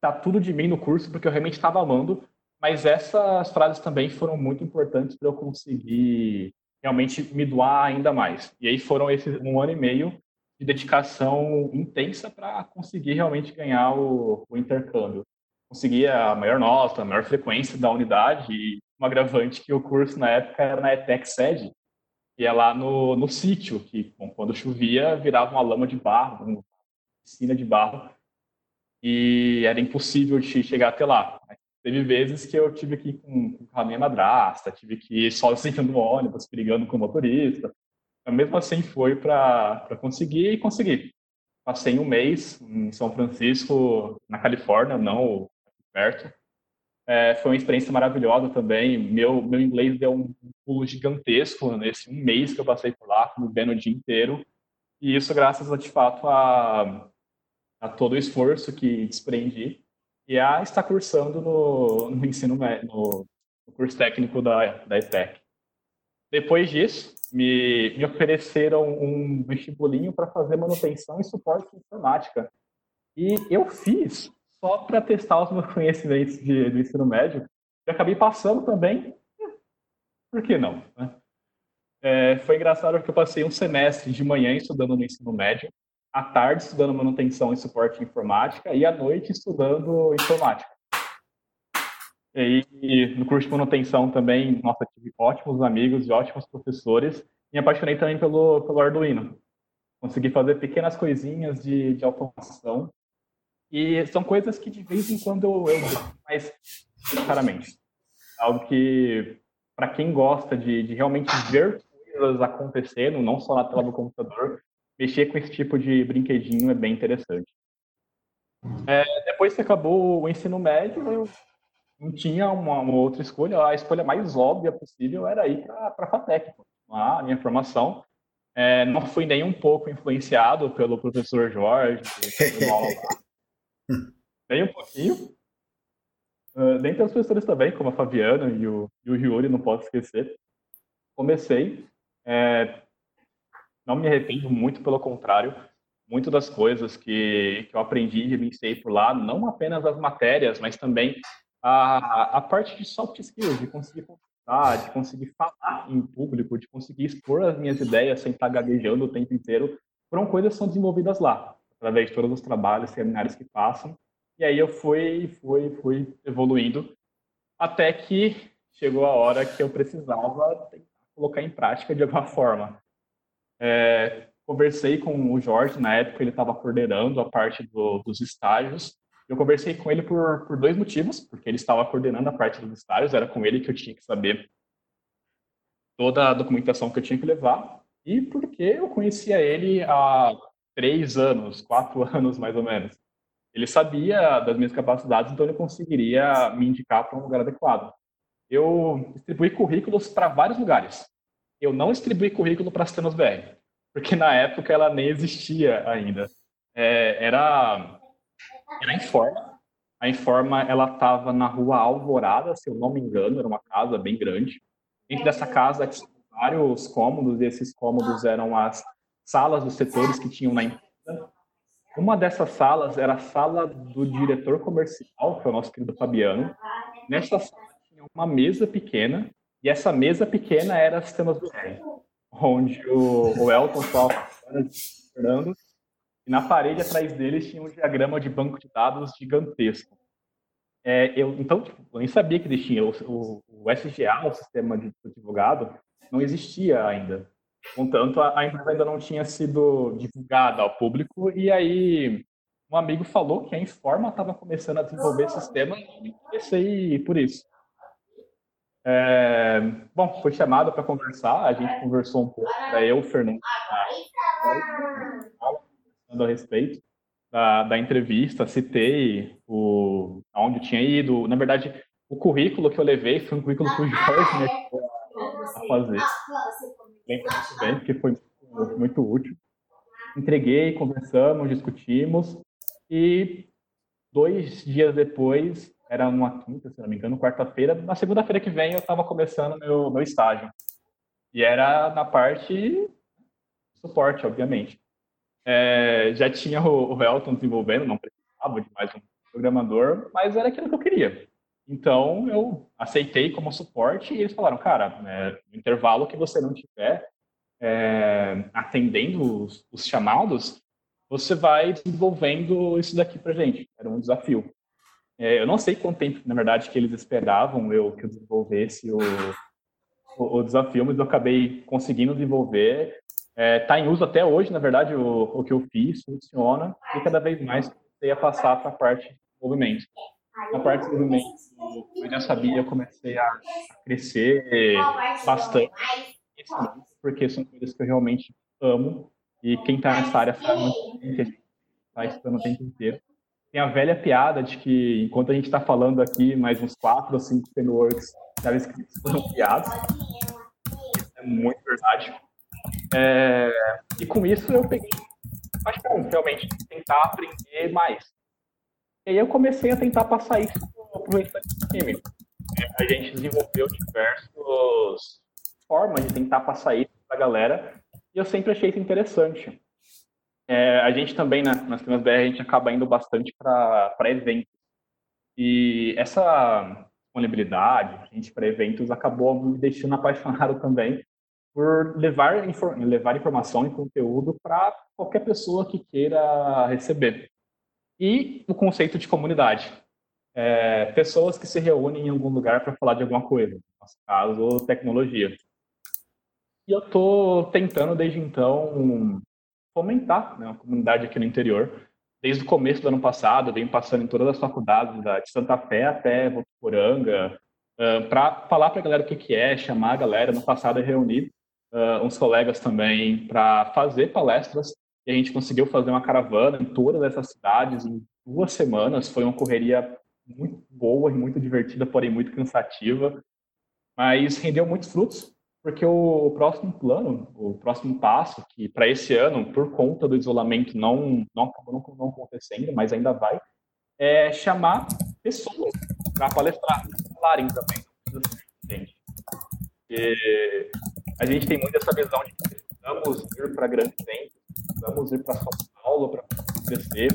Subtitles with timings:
[0.03, 2.27] dar tudo de mim no curso, porque eu realmente estava amando,
[2.61, 8.55] mas essas frases também foram muito importantes para eu conseguir realmente me doar ainda mais.
[8.61, 10.11] E aí foram esses um ano e meio
[10.59, 15.25] de dedicação intensa para conseguir realmente ganhar o, o, intercâmbio.
[15.69, 20.19] Conseguir a maior nota, a maior frequência da unidade e um agravante que o curso
[20.19, 21.73] na época era na ETEC sede,
[22.37, 26.45] que é lá no, no sítio, que bom, quando chovia virava uma lama de barro,
[26.45, 26.65] uma
[27.25, 28.11] piscina de barro,
[29.03, 31.38] e era impossível de chegar até lá.
[31.83, 35.33] Teve vezes que eu tive que ir com, com a minha madrasta, tive que ir
[35.33, 37.73] sozinho no ônibus, brigando com o motorista,
[38.31, 41.15] mesmo assim foi para conseguir e conseguir.
[41.65, 45.49] Passei um mês em São Francisco, na Califórnia, não
[45.93, 46.33] perto.
[47.07, 48.99] É, foi uma experiência maravilhosa também.
[48.99, 53.33] Meu, meu inglês deu um pulo gigantesco nesse um mês que eu passei por lá,
[53.39, 54.45] vivendo o dia inteiro.
[55.01, 57.09] E isso graças, de fato, a,
[57.81, 59.83] a todo o esforço que desprendi
[60.29, 63.27] e a estar cursando no, no ensino no,
[63.67, 65.41] no curso técnico da, da ETEC.
[66.31, 72.53] Depois disso, me, me ofereceram um vestibulinho para fazer manutenção e suporte de informática.
[73.17, 74.31] E eu fiz
[74.63, 77.49] só para testar os meus conhecimentos de, do ensino médio.
[77.87, 79.17] E acabei passando também.
[80.31, 80.85] Por que não?
[80.95, 81.15] Né?
[82.03, 85.73] É, foi engraçado porque eu passei um semestre de manhã estudando no ensino médio,
[86.13, 90.71] à tarde estudando manutenção e suporte de informática e à noite estudando informática.
[92.35, 97.25] E no curso de manutenção também, nossa, tive ótimos amigos e ótimos professores.
[97.53, 99.39] Me apaixonei também pelo, pelo Arduino.
[100.01, 102.93] Consegui fazer pequenas coisinhas de, de automação.
[103.71, 105.81] E são coisas que de vez em quando eu, eu
[106.25, 106.53] mais
[107.27, 107.77] claramente.
[108.39, 109.41] Algo que,
[109.75, 111.83] para quem gosta de, de realmente ver
[112.17, 114.63] coisas acontecendo, não só na tela do computador,
[114.99, 117.51] mexer com esse tipo de brinquedinho é bem interessante.
[118.87, 121.29] É, depois que acabou o ensino médio, eu
[122.01, 123.65] não tinha uma, uma, outra escolha.
[123.65, 126.53] A escolha mais óbvia possível era ir para a FATEC.
[126.91, 128.05] A minha formação
[128.55, 132.03] é, não fui nem um pouco influenciado pelo professor Jorge,
[134.49, 135.15] nem um pouquinho.
[136.57, 140.35] Uh, pelos professores também, como a Fabiana e o, e o Yuri, não posso esquecer.
[141.15, 141.87] Comecei,
[142.27, 142.83] é,
[143.89, 145.55] não me arrependo muito, pelo contrário,
[146.07, 150.61] muito das coisas que, que eu aprendi e vivenciei por lá, não apenas as matérias,
[150.61, 151.17] mas também
[151.63, 156.69] a, a parte de soft skills, de conseguir conversar, de conseguir falar em público, de
[156.69, 159.79] conseguir expor as minhas ideias sem estar gaguejando o tempo inteiro,
[160.11, 163.97] foram coisas que são desenvolvidas lá, através de todos os trabalhos, seminários que passam.
[164.39, 166.95] E aí eu fui, fui, fui evoluindo
[167.59, 170.69] até que chegou a hora que eu precisava
[171.15, 172.79] colocar em prática de alguma forma.
[173.61, 178.97] É, conversei com o Jorge, na época ele estava coordenando a parte do, dos estágios,
[179.29, 182.79] eu conversei com ele por, por dois motivos, porque ele estava coordenando a parte dos
[182.79, 184.51] estágios, era com ele que eu tinha que saber
[185.99, 190.33] toda a documentação que eu tinha que levar, e porque eu conhecia ele há
[190.75, 192.97] três anos, quatro anos mais ou menos.
[193.53, 197.93] Ele sabia das minhas capacidades, então ele conseguiria me indicar para um lugar adequado.
[198.49, 201.07] Eu distribuí currículos para vários lugares.
[201.61, 203.57] Eu não distribuí currículo para a Sistemas BR,
[203.93, 206.27] porque na época ela nem existia ainda.
[206.75, 208.01] É, era,
[208.81, 209.59] era Informa.
[210.01, 213.99] A Informa ela estava na rua Alvorada, se eu não me engano, era uma casa
[213.99, 214.63] bem grande.
[215.09, 218.83] Dentro dessa casa tinha vários cômodos, e esses cômodos eram as
[219.25, 221.29] salas dos setores que tinham na empresa.
[221.97, 226.55] Uma dessas salas era a sala do diretor comercial, que é o nosso querido Fabiano.
[227.11, 229.29] Nessa sala tinha uma mesa pequena,
[229.63, 231.81] e essa mesa pequena era Sistemas BR,
[232.33, 234.29] onde o, o Elton estava
[235.15, 235.55] falando,
[236.27, 239.97] e na parede atrás deles tinha um diagrama de banco de dados gigantesco.
[240.85, 242.91] É, eu, então, tipo, eu nem sabia que eles tinham.
[243.07, 245.77] O, o, SGA, o sistema de advogado,
[246.11, 247.31] não existia ainda.
[247.75, 252.25] Contanto, a, a empresa ainda não tinha sido divulgada ao público, e aí
[252.71, 257.45] um amigo falou que a Informa estava começando a desenvolver sistema e comecei por isso.
[258.85, 259.61] É,
[259.95, 263.41] bom, foi chamado para conversar, a gente conversou um pouco, para eu, Fernando,
[266.21, 266.83] a respeito
[267.31, 271.29] da, da entrevista, citei o, onde tinha ido.
[271.29, 271.75] Na verdade,
[272.09, 274.49] o currículo que eu levei foi um currículo que o Jorge me
[275.55, 276.01] a fazer.
[277.07, 278.19] Muito bem, porque foi
[278.77, 279.37] muito útil.
[280.17, 282.39] Entreguei, conversamos, discutimos
[282.91, 283.49] e
[284.13, 288.73] dois dias depois, era uma quinta, se não me engano, quarta-feira, na segunda-feira que vem
[288.73, 290.51] eu estava começando meu, meu estágio.
[291.33, 292.89] E era na parte
[293.75, 294.81] suporte, obviamente.
[295.45, 299.01] É, já tinha o, o Elton desenvolvendo, não precisava de mais um
[299.33, 301.29] programador, mas era aquilo que eu queria.
[301.69, 306.53] Então eu aceitei como suporte e eles falaram, cara, é, no intervalo que você não
[306.53, 307.09] tiver
[307.61, 310.63] é, atendendo os, os, chamados,
[311.11, 313.69] você vai desenvolvendo isso daqui para gente.
[313.79, 314.51] Era um desafio.
[315.19, 318.91] É, eu não sei quanto tempo, na verdade, que eles esperavam eu que eu desenvolvesse
[318.91, 318.99] o,
[320.17, 322.97] o, o desafio, mas eu acabei conseguindo desenvolver
[323.39, 326.75] Está é, tá em uso até hoje, na verdade, o, o que eu fiz funciona
[326.97, 329.87] e cada vez mais comecei a passar para a parte de desenvolvimento.
[330.53, 331.37] Na parte de desenvolvimento,
[331.95, 333.31] eu já sabia, eu comecei a
[333.85, 334.75] crescer
[335.25, 335.71] bastante,
[337.01, 339.09] porque são coisas que eu realmente amo
[339.41, 341.41] e quem está nessa área sabe muito bem que a gente
[341.91, 343.01] está estudando o tempo inteiro.
[343.51, 347.15] Tem a velha piada de que, enquanto a gente está falando aqui, mais uns quatro
[347.15, 348.13] ou cinco frameworks
[348.55, 349.69] escritos foram criados.
[351.17, 352.15] É muito verdade
[352.95, 353.53] é,
[354.01, 354.91] e com isso eu peguei,
[355.67, 358.05] acho que realmente tentar aprender mais.
[359.07, 362.01] E aí eu comecei a tentar passar isso para o restante do time.
[362.59, 365.21] É, a gente desenvolveu diversas
[365.67, 367.81] formas de tentar passar isso para a galera
[368.15, 369.61] e eu sempre achei isso interessante.
[370.49, 374.51] É, a gente também, na, nas Temas BR, a gente acaba indo bastante para eventos.
[375.37, 381.05] E essa disponibilidade, gente para eventos, acabou me deixando apaixonado também
[381.55, 382.47] por levar,
[382.79, 387.31] levar informação e conteúdo para qualquer pessoa que queira receber.
[388.01, 389.71] E o conceito de comunidade.
[390.35, 393.97] É, pessoas que se reúnem em algum lugar para falar de alguma coisa, no nosso
[394.07, 395.37] caso, tecnologia.
[396.67, 399.21] E eu estou tentando, desde então,
[399.79, 401.71] fomentar né, a comunidade aqui no interior.
[402.21, 405.85] Desde o começo do ano passado, venho passando em todas as faculdades, de Santa Fé
[405.85, 407.39] até Votuporanga,
[407.79, 410.33] uh, para falar para a galera o que, que é, chamar a galera.
[410.33, 411.31] No passado, eu reuni
[411.73, 414.75] uh, uns colegas também para fazer palestras
[415.07, 419.09] e a gente conseguiu fazer uma caravana em todas essas cidades em duas semanas.
[419.09, 423.23] Foi uma correria muito boa e muito divertida, porém muito cansativa,
[423.97, 425.38] mas rendeu muitos frutos
[425.69, 430.79] porque o próximo plano, o próximo passo, que para esse ano, por conta do isolamento,
[430.79, 433.39] não não não, não acontecendo, mas ainda vai,
[433.99, 434.89] é chamar
[435.23, 435.71] pessoas
[436.15, 437.85] para palestrar, falarem também.
[439.91, 440.71] E
[441.21, 445.23] a gente tem muito essa visão de que precisamos ir para grandes centros, precisamos ir
[445.23, 445.51] para São
[445.83, 446.25] Paulo para
[446.67, 447.09] crescer,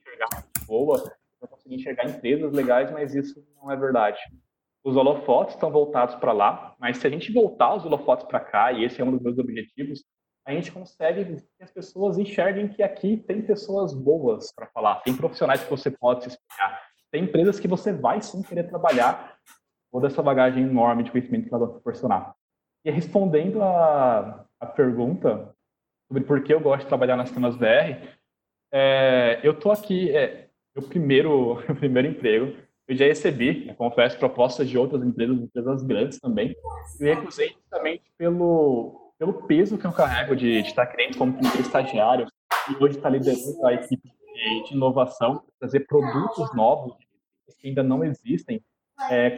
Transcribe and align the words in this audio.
enxergar 0.00 0.44
boa, 0.66 1.14
para 1.38 1.48
conseguir 1.48 1.76
enxergar 1.76 2.06
empresas 2.06 2.52
legais, 2.52 2.90
mas 2.90 3.14
isso 3.14 3.46
não 3.62 3.70
é 3.70 3.76
verdade. 3.76 4.18
Os 4.84 4.96
holofotes 4.96 5.54
estão 5.54 5.70
voltados 5.70 6.16
para 6.16 6.32
lá, 6.32 6.74
mas 6.78 6.98
se 6.98 7.06
a 7.06 7.10
gente 7.10 7.32
voltar 7.32 7.74
os 7.74 7.84
holofotes 7.84 8.26
para 8.26 8.40
cá, 8.40 8.72
e 8.72 8.84
esse 8.84 9.00
é 9.00 9.04
um 9.04 9.12
dos 9.12 9.22
meus 9.22 9.38
objetivos, 9.38 10.04
a 10.44 10.52
gente 10.52 10.72
consegue 10.72 11.36
que 11.36 11.62
as 11.62 11.70
pessoas 11.70 12.18
enxerguem 12.18 12.68
que 12.68 12.82
aqui 12.82 13.16
tem 13.16 13.42
pessoas 13.42 13.94
boas 13.94 14.52
para 14.52 14.66
falar, 14.66 14.96
tem 15.02 15.16
profissionais 15.16 15.62
que 15.62 15.70
você 15.70 15.90
pode 15.90 16.24
se 16.24 16.30
explicar, 16.30 16.82
tem 17.12 17.24
empresas 17.24 17.60
que 17.60 17.68
você 17.68 17.92
vai 17.92 18.20
sim 18.20 18.42
querer 18.42 18.64
trabalhar 18.64 19.38
toda 19.92 20.08
essa 20.08 20.22
bagagem 20.22 20.64
enorme 20.64 21.04
de 21.04 21.10
conhecimento 21.12 21.48
que 21.48 21.54
ela 21.54 21.64
vai 21.64 21.74
proporcionar. 21.74 22.34
E 22.84 22.90
respondendo 22.90 23.62
a, 23.62 24.44
a 24.58 24.66
pergunta 24.66 25.54
sobre 26.08 26.24
por 26.24 26.42
que 26.42 26.52
eu 26.52 26.60
gosto 26.60 26.82
de 26.82 26.88
trabalhar 26.88 27.16
nas 27.16 27.30
temas 27.30 27.54
BR, 27.54 28.08
é, 28.72 29.40
eu 29.44 29.52
estou 29.52 29.70
aqui, 29.70 30.10
é, 30.16 30.48
meu 30.74 30.88
primeiro, 30.88 31.62
meu 31.68 31.76
primeiro 31.76 32.08
emprego, 32.08 32.56
eu 32.88 32.96
já 32.96 33.06
recebi, 33.06 33.66
né, 33.66 33.74
confesso, 33.74 34.18
propostas 34.18 34.68
de 34.68 34.76
outras 34.76 35.02
empresas, 35.02 35.36
empresas 35.38 35.82
grandes 35.82 36.18
também, 36.18 36.54
e 37.00 37.04
recusei 37.04 37.50
justamente 37.50 38.02
pelo, 38.18 39.12
pelo 39.18 39.46
peso 39.46 39.78
que 39.78 39.86
eu 39.86 39.92
carrego 39.92 40.34
de, 40.34 40.62
de 40.62 40.68
estar 40.68 40.86
querendo 40.86 41.16
como 41.16 41.38
estagiário 41.60 42.26
e 42.70 42.82
hoje 42.82 42.96
estar 42.96 43.08
liderando 43.08 43.66
a 43.66 43.74
equipe 43.74 44.08
de 44.08 44.22
de 44.66 44.74
inovação, 44.74 45.44
trazer 45.58 45.80
produtos 45.86 46.54
novos 46.54 46.96
que 47.58 47.68
ainda 47.68 47.82
não 47.82 48.04
existem, 48.04 48.64
é, 49.10 49.36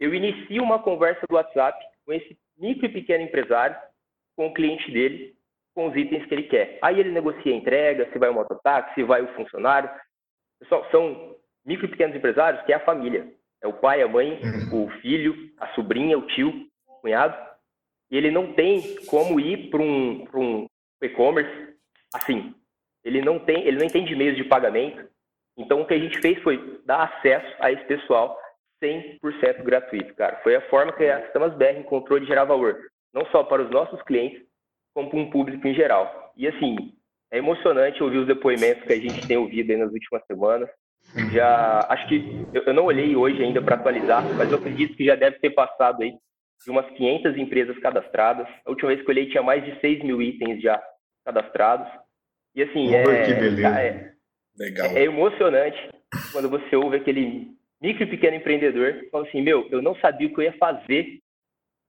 Eu 0.00 0.12
inicio 0.12 0.62
uma 0.62 0.80
conversa 0.80 1.24
do 1.28 1.36
WhatsApp 1.36 1.78
com 2.04 2.12
esse 2.12 2.36
micro 2.58 2.86
e 2.86 2.92
pequeno 2.92 3.22
empresário, 3.22 3.76
com 4.36 4.48
o 4.48 4.54
cliente 4.54 4.90
dele, 4.90 5.36
com 5.74 5.88
os 5.88 5.96
itens 5.96 6.26
que 6.26 6.34
ele 6.34 6.44
quer. 6.44 6.78
Aí 6.82 6.98
ele 6.98 7.10
negocia 7.10 7.52
a 7.52 7.56
entrega, 7.56 8.10
se 8.12 8.18
vai 8.18 8.28
o 8.28 8.34
mototáxi, 8.34 8.94
se 8.94 9.02
vai 9.02 9.22
o 9.22 9.34
funcionário. 9.34 9.90
Pessoal, 10.58 10.86
são 10.90 11.36
micro 11.64 11.86
e 11.86 11.90
pequenos 11.90 12.16
empresários 12.16 12.62
que 12.64 12.72
é 12.72 12.76
a 12.76 12.84
família. 12.84 13.32
É 13.62 13.68
o 13.68 13.74
pai, 13.74 14.02
a 14.02 14.08
mãe, 14.08 14.40
uhum. 14.42 14.86
o 14.86 14.90
filho, 15.00 15.34
a 15.58 15.68
sobrinha, 15.74 16.18
o 16.18 16.26
tio, 16.26 16.66
o 16.88 17.00
cunhado. 17.00 17.36
E 18.10 18.16
ele 18.16 18.30
não 18.30 18.54
tem 18.54 18.96
como 19.06 19.38
ir 19.38 19.70
para 19.70 19.80
um, 19.80 20.26
um 20.34 20.66
e-commerce 21.02 21.74
assim. 22.14 22.54
Ele 23.04 23.22
não 23.22 23.38
tem, 23.38 23.66
ele 23.66 23.78
não 23.78 23.86
entende 23.86 24.14
meios 24.14 24.36
de 24.36 24.44
pagamento. 24.44 25.08
Então 25.56 25.82
o 25.82 25.86
que 25.86 25.94
a 25.94 25.98
gente 25.98 26.20
fez 26.20 26.42
foi 26.42 26.80
dar 26.84 27.04
acesso 27.04 27.54
a 27.60 27.70
esse 27.70 27.84
pessoal 27.84 28.38
100% 28.82 29.62
gratuito, 29.62 30.14
cara. 30.14 30.40
Foi 30.42 30.56
a 30.56 30.68
forma 30.68 30.92
que 30.92 31.04
a 31.04 31.22
Sistemas 31.24 31.54
BR 31.54 31.78
encontrou 31.78 32.18
de 32.18 32.26
gerar 32.26 32.44
valor, 32.44 32.78
não 33.12 33.26
só 33.26 33.44
para 33.44 33.62
os 33.62 33.70
nossos 33.70 34.00
clientes, 34.02 34.42
como 34.94 35.10
para 35.10 35.18
um 35.18 35.30
público 35.30 35.66
em 35.66 35.74
geral. 35.74 36.32
E 36.36 36.46
assim, 36.46 36.94
é 37.32 37.38
emocionante 37.38 38.02
ouvir 38.02 38.18
os 38.18 38.26
depoimentos 38.26 38.84
que 38.84 38.92
a 38.92 39.00
gente 39.00 39.26
tem 39.26 39.36
ouvido 39.36 39.76
nas 39.76 39.92
últimas 39.92 40.24
semanas. 40.26 40.68
Já 41.32 41.86
acho 41.88 42.08
que 42.08 42.46
eu, 42.52 42.74
não 42.74 42.84
olhei 42.84 43.16
hoje 43.16 43.42
ainda 43.42 43.62
para 43.62 43.76
atualizar, 43.76 44.22
mas 44.36 44.50
eu 44.50 44.58
acredito 44.58 44.96
que 44.96 45.04
já 45.04 45.14
deve 45.14 45.38
ter 45.38 45.50
passado 45.50 46.02
aí 46.02 46.12
de 46.64 46.70
umas 46.70 46.86
500 46.90 47.36
empresas 47.36 47.78
cadastradas. 47.78 48.46
A 48.66 48.70
última 48.70 48.88
vez 48.88 49.00
que 49.00 49.10
eu 49.10 49.12
olhei 49.12 49.28
tinha 49.28 49.42
mais 49.42 49.64
de 49.64 49.78
6 49.80 50.04
mil 50.04 50.20
itens 50.20 50.60
já 50.60 50.80
cadastrados. 51.24 51.88
E 52.54 52.62
assim, 52.62 52.94
é, 52.94 53.02
é, 53.02 54.14
é, 54.58 54.98
é 54.98 55.04
emocionante 55.04 55.78
quando 56.32 56.48
você 56.48 56.76
ouve 56.76 56.96
aquele 56.96 57.48
micro 57.80 58.04
e 58.04 58.06
pequeno 58.06 58.36
empreendedor, 58.36 59.08
fala 59.10 59.26
assim, 59.26 59.40
meu, 59.40 59.66
eu 59.70 59.80
não 59.80 59.94
sabia 59.96 60.26
o 60.26 60.34
que 60.34 60.40
eu 60.40 60.44
ia 60.44 60.52
fazer 60.58 61.20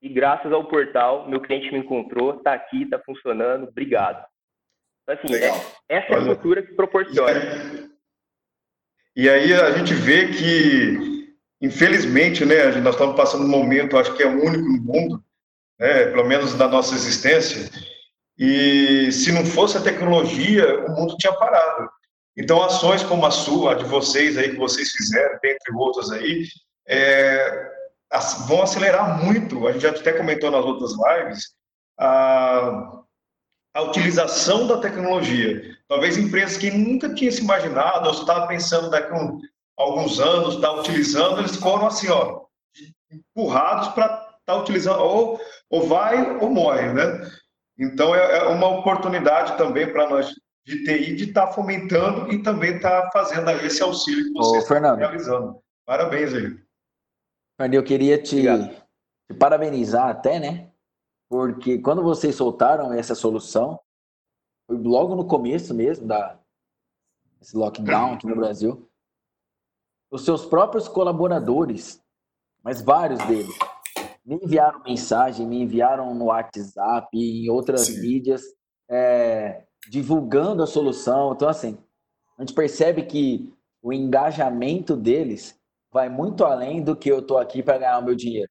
e 0.02 0.10
graças 0.10 0.52
ao 0.52 0.68
portal, 0.68 1.30
meu 1.30 1.40
cliente 1.40 1.72
me 1.72 1.80
encontrou, 1.80 2.36
está 2.36 2.54
aqui, 2.54 2.84
está 2.84 2.98
funcionando, 3.00 3.68
obrigado. 3.68 4.26
Então, 5.04 5.16
assim, 5.16 5.36
é, 5.36 5.50
essa 5.88 6.14
é 6.14 6.18
a 6.18 6.26
cultura 6.26 6.64
que 6.64 6.74
proporciona. 6.74 7.92
E 9.16 9.30
aí 9.30 9.54
a 9.54 9.72
gente 9.72 9.94
vê 9.94 10.30
que, 10.30 11.36
infelizmente, 11.62 12.46
né, 12.46 12.72
nós 12.82 12.96
estamos 12.96 13.16
passando 13.16 13.46
um 13.46 13.50
momento, 13.50 13.98
acho 13.98 14.16
que 14.16 14.24
é 14.24 14.28
único 14.28 14.64
no 14.64 14.82
mundo, 14.82 15.24
né, 15.80 16.06
pelo 16.06 16.26
menos 16.26 16.56
da 16.56 16.68
nossa 16.68 16.96
existência, 16.96 17.70
e 18.38 19.12
se 19.12 19.32
não 19.32 19.46
fosse 19.46 19.78
a 19.78 19.84
tecnologia, 19.84 20.86
o 20.86 20.96
mundo 20.96 21.16
tinha 21.18 21.34
parado. 21.34 21.90
Então, 22.36 22.64
ações 22.64 23.04
como 23.04 23.26
a 23.26 23.32
sua, 23.32 23.74
a 23.74 23.76
de 23.76 23.84
vocês 23.84 24.38
aí, 24.38 24.52
que 24.52 24.58
vocês 24.58 24.92
fizeram, 24.92 25.38
dentre 25.44 25.76
outras 25.76 26.10
aí, 26.12 26.46
é, 26.88 27.72
vão 28.48 28.62
acelerar 28.62 29.24
muito, 29.24 29.68
a 29.68 29.72
gente 29.72 29.82
já 29.82 29.90
até 29.92 30.14
comentou 30.14 30.52
nas 30.52 30.66
outras 30.66 30.92
lives, 30.92 31.54
a, 32.00 33.02
a 33.74 33.82
utilização 33.84 34.68
da 34.68 34.80
tecnologia. 34.80 35.78
Talvez 35.88 36.18
empresas 36.18 36.58
que 36.58 36.72
nunca 36.72 37.14
tinham 37.14 37.32
se 37.32 37.42
imaginado, 37.42 38.08
ou 38.08 38.14
estava 38.14 38.48
pensando 38.48 38.90
daqui 38.90 39.14
a 39.14 39.30
alguns 39.78 40.20
anos, 40.20 40.56
estar 40.56 40.70
tá 40.70 40.80
utilizando, 40.80 41.40
eles 41.40 41.56
foram 41.56 41.88
assim, 41.88 42.10
ó, 42.10 42.42
empurrados 43.12 43.90
para 43.90 44.06
estar 44.06 44.32
está 44.52 44.58
utilizando, 44.58 45.00
ou, 45.00 45.40
ou 45.70 45.88
vai 45.88 46.38
ou 46.38 46.50
morre, 46.50 46.94
né? 46.94 47.32
Então, 47.80 48.14
é, 48.14 48.38
é 48.38 48.44
uma 48.44 48.68
oportunidade 48.68 49.58
também 49.58 49.92
para 49.92 50.10
nós 50.10 50.32
de 50.66 50.84
TI 50.84 51.16
de 51.16 51.24
estar 51.26 51.48
tá 51.48 51.54
fomentando 51.54 52.32
e 52.32 52.44
também 52.44 52.76
estar 52.76 53.04
tá 53.04 53.10
fazendo 53.12 53.50
esse 53.66 53.82
auxílio 53.82 54.26
que 54.26 54.34
vocês 54.34 54.64
estão 54.64 54.96
realizando. 54.96 55.60
Parabéns 55.86 56.34
aí. 56.34 56.56
Eu 57.72 57.84
queria 57.84 58.22
te, 58.22 58.44
te 58.44 59.38
parabenizar 59.38 60.10
até, 60.10 60.40
né? 60.40 60.72
Porque 61.30 61.80
quando 61.80 62.04
vocês 62.04 62.36
soltaram 62.36 62.94
essa 62.94 63.16
solução, 63.16 63.80
foi 64.68 64.78
logo 64.78 65.16
no 65.16 65.26
começo 65.26 65.74
mesmo 65.74 66.08
da 66.08 66.40
esse 67.42 67.58
lockdown 67.58 68.14
aqui 68.14 68.28
no 68.28 68.36
Brasil, 68.36 68.88
os 70.12 70.24
seus 70.24 70.46
próprios 70.46 70.88
colaboradores, 70.88 72.04
mas 72.64 72.82
vários 72.82 73.20
deles, 73.26 73.58
me 74.24 74.36
enviaram 74.36 74.84
mensagem, 74.84 75.48
me 75.48 75.62
enviaram 75.62 76.14
no 76.14 76.26
WhatsApp 76.26 77.08
e 77.14 77.46
em 77.46 77.50
outras 77.50 77.88
Sim. 77.88 78.02
mídias, 78.02 78.44
é, 78.90 79.66
divulgando 79.90 80.62
a 80.62 80.68
solução. 80.68 81.34
Então, 81.34 81.50
assim, 81.50 81.78
a 82.38 82.42
gente 82.42 82.54
percebe 82.54 83.04
que 83.04 83.52
o 83.82 83.92
engajamento 83.92 84.96
deles 84.96 85.60
vai 85.92 86.10
muito 86.10 86.46
além 86.46 86.82
do 86.82 86.96
que 86.96 87.12
eu 87.12 87.20
estou 87.20 87.38
aqui 87.38 87.62
para 87.62 87.78
ganhar 87.78 88.00
o 88.00 88.04
meu 88.04 88.16
dinheiro. 88.16 88.50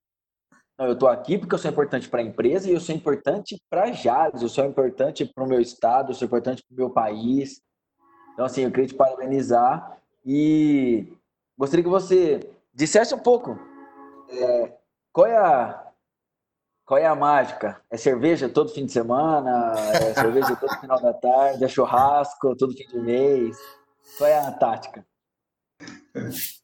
Não, 0.77 0.85
eu 0.85 0.93
estou 0.93 1.09
aqui 1.09 1.37
porque 1.37 1.53
eu 1.53 1.59
sou 1.59 1.69
importante 1.69 2.09
para 2.09 2.21
a 2.21 2.23
empresa 2.23 2.69
e 2.69 2.73
eu 2.73 2.79
sou 2.79 2.95
importante 2.95 3.61
para 3.69 3.91
Jales, 3.91 4.41
eu 4.41 4.49
sou 4.49 4.65
importante 4.65 5.25
para 5.25 5.43
o 5.43 5.47
meu 5.47 5.59
estado, 5.59 6.11
eu 6.11 6.15
sou 6.15 6.25
importante 6.25 6.63
para 6.63 6.73
o 6.73 6.77
meu 6.77 6.89
país. 6.89 7.61
Então, 8.33 8.45
assim, 8.45 8.61
eu 8.63 8.71
queria 8.71 8.87
te 8.87 8.95
parabenizar 8.95 9.97
e 10.25 11.13
gostaria 11.57 11.83
que 11.83 11.89
você 11.89 12.39
dissesse 12.73 13.13
um 13.13 13.19
pouco 13.19 13.59
é, 14.29 14.77
qual 15.11 15.27
é 15.27 15.37
a 15.37 15.87
qual 16.85 16.99
é 16.99 17.05
a 17.05 17.15
mágica? 17.15 17.79
É 17.89 17.95
cerveja 17.95 18.49
todo 18.49 18.73
fim 18.73 18.85
de 18.85 18.91
semana? 18.91 19.73
É 19.77 20.13
cerveja 20.13 20.55
todo 20.57 20.77
final 20.79 21.01
da 21.01 21.13
tarde? 21.13 21.63
É 21.63 21.67
churrasco 21.67 22.55
todo 22.57 22.73
fim 22.73 22.85
de 22.85 22.99
mês? 22.99 23.57
Qual 24.17 24.29
é 24.29 24.37
a 24.37 24.51
tática? 24.51 25.05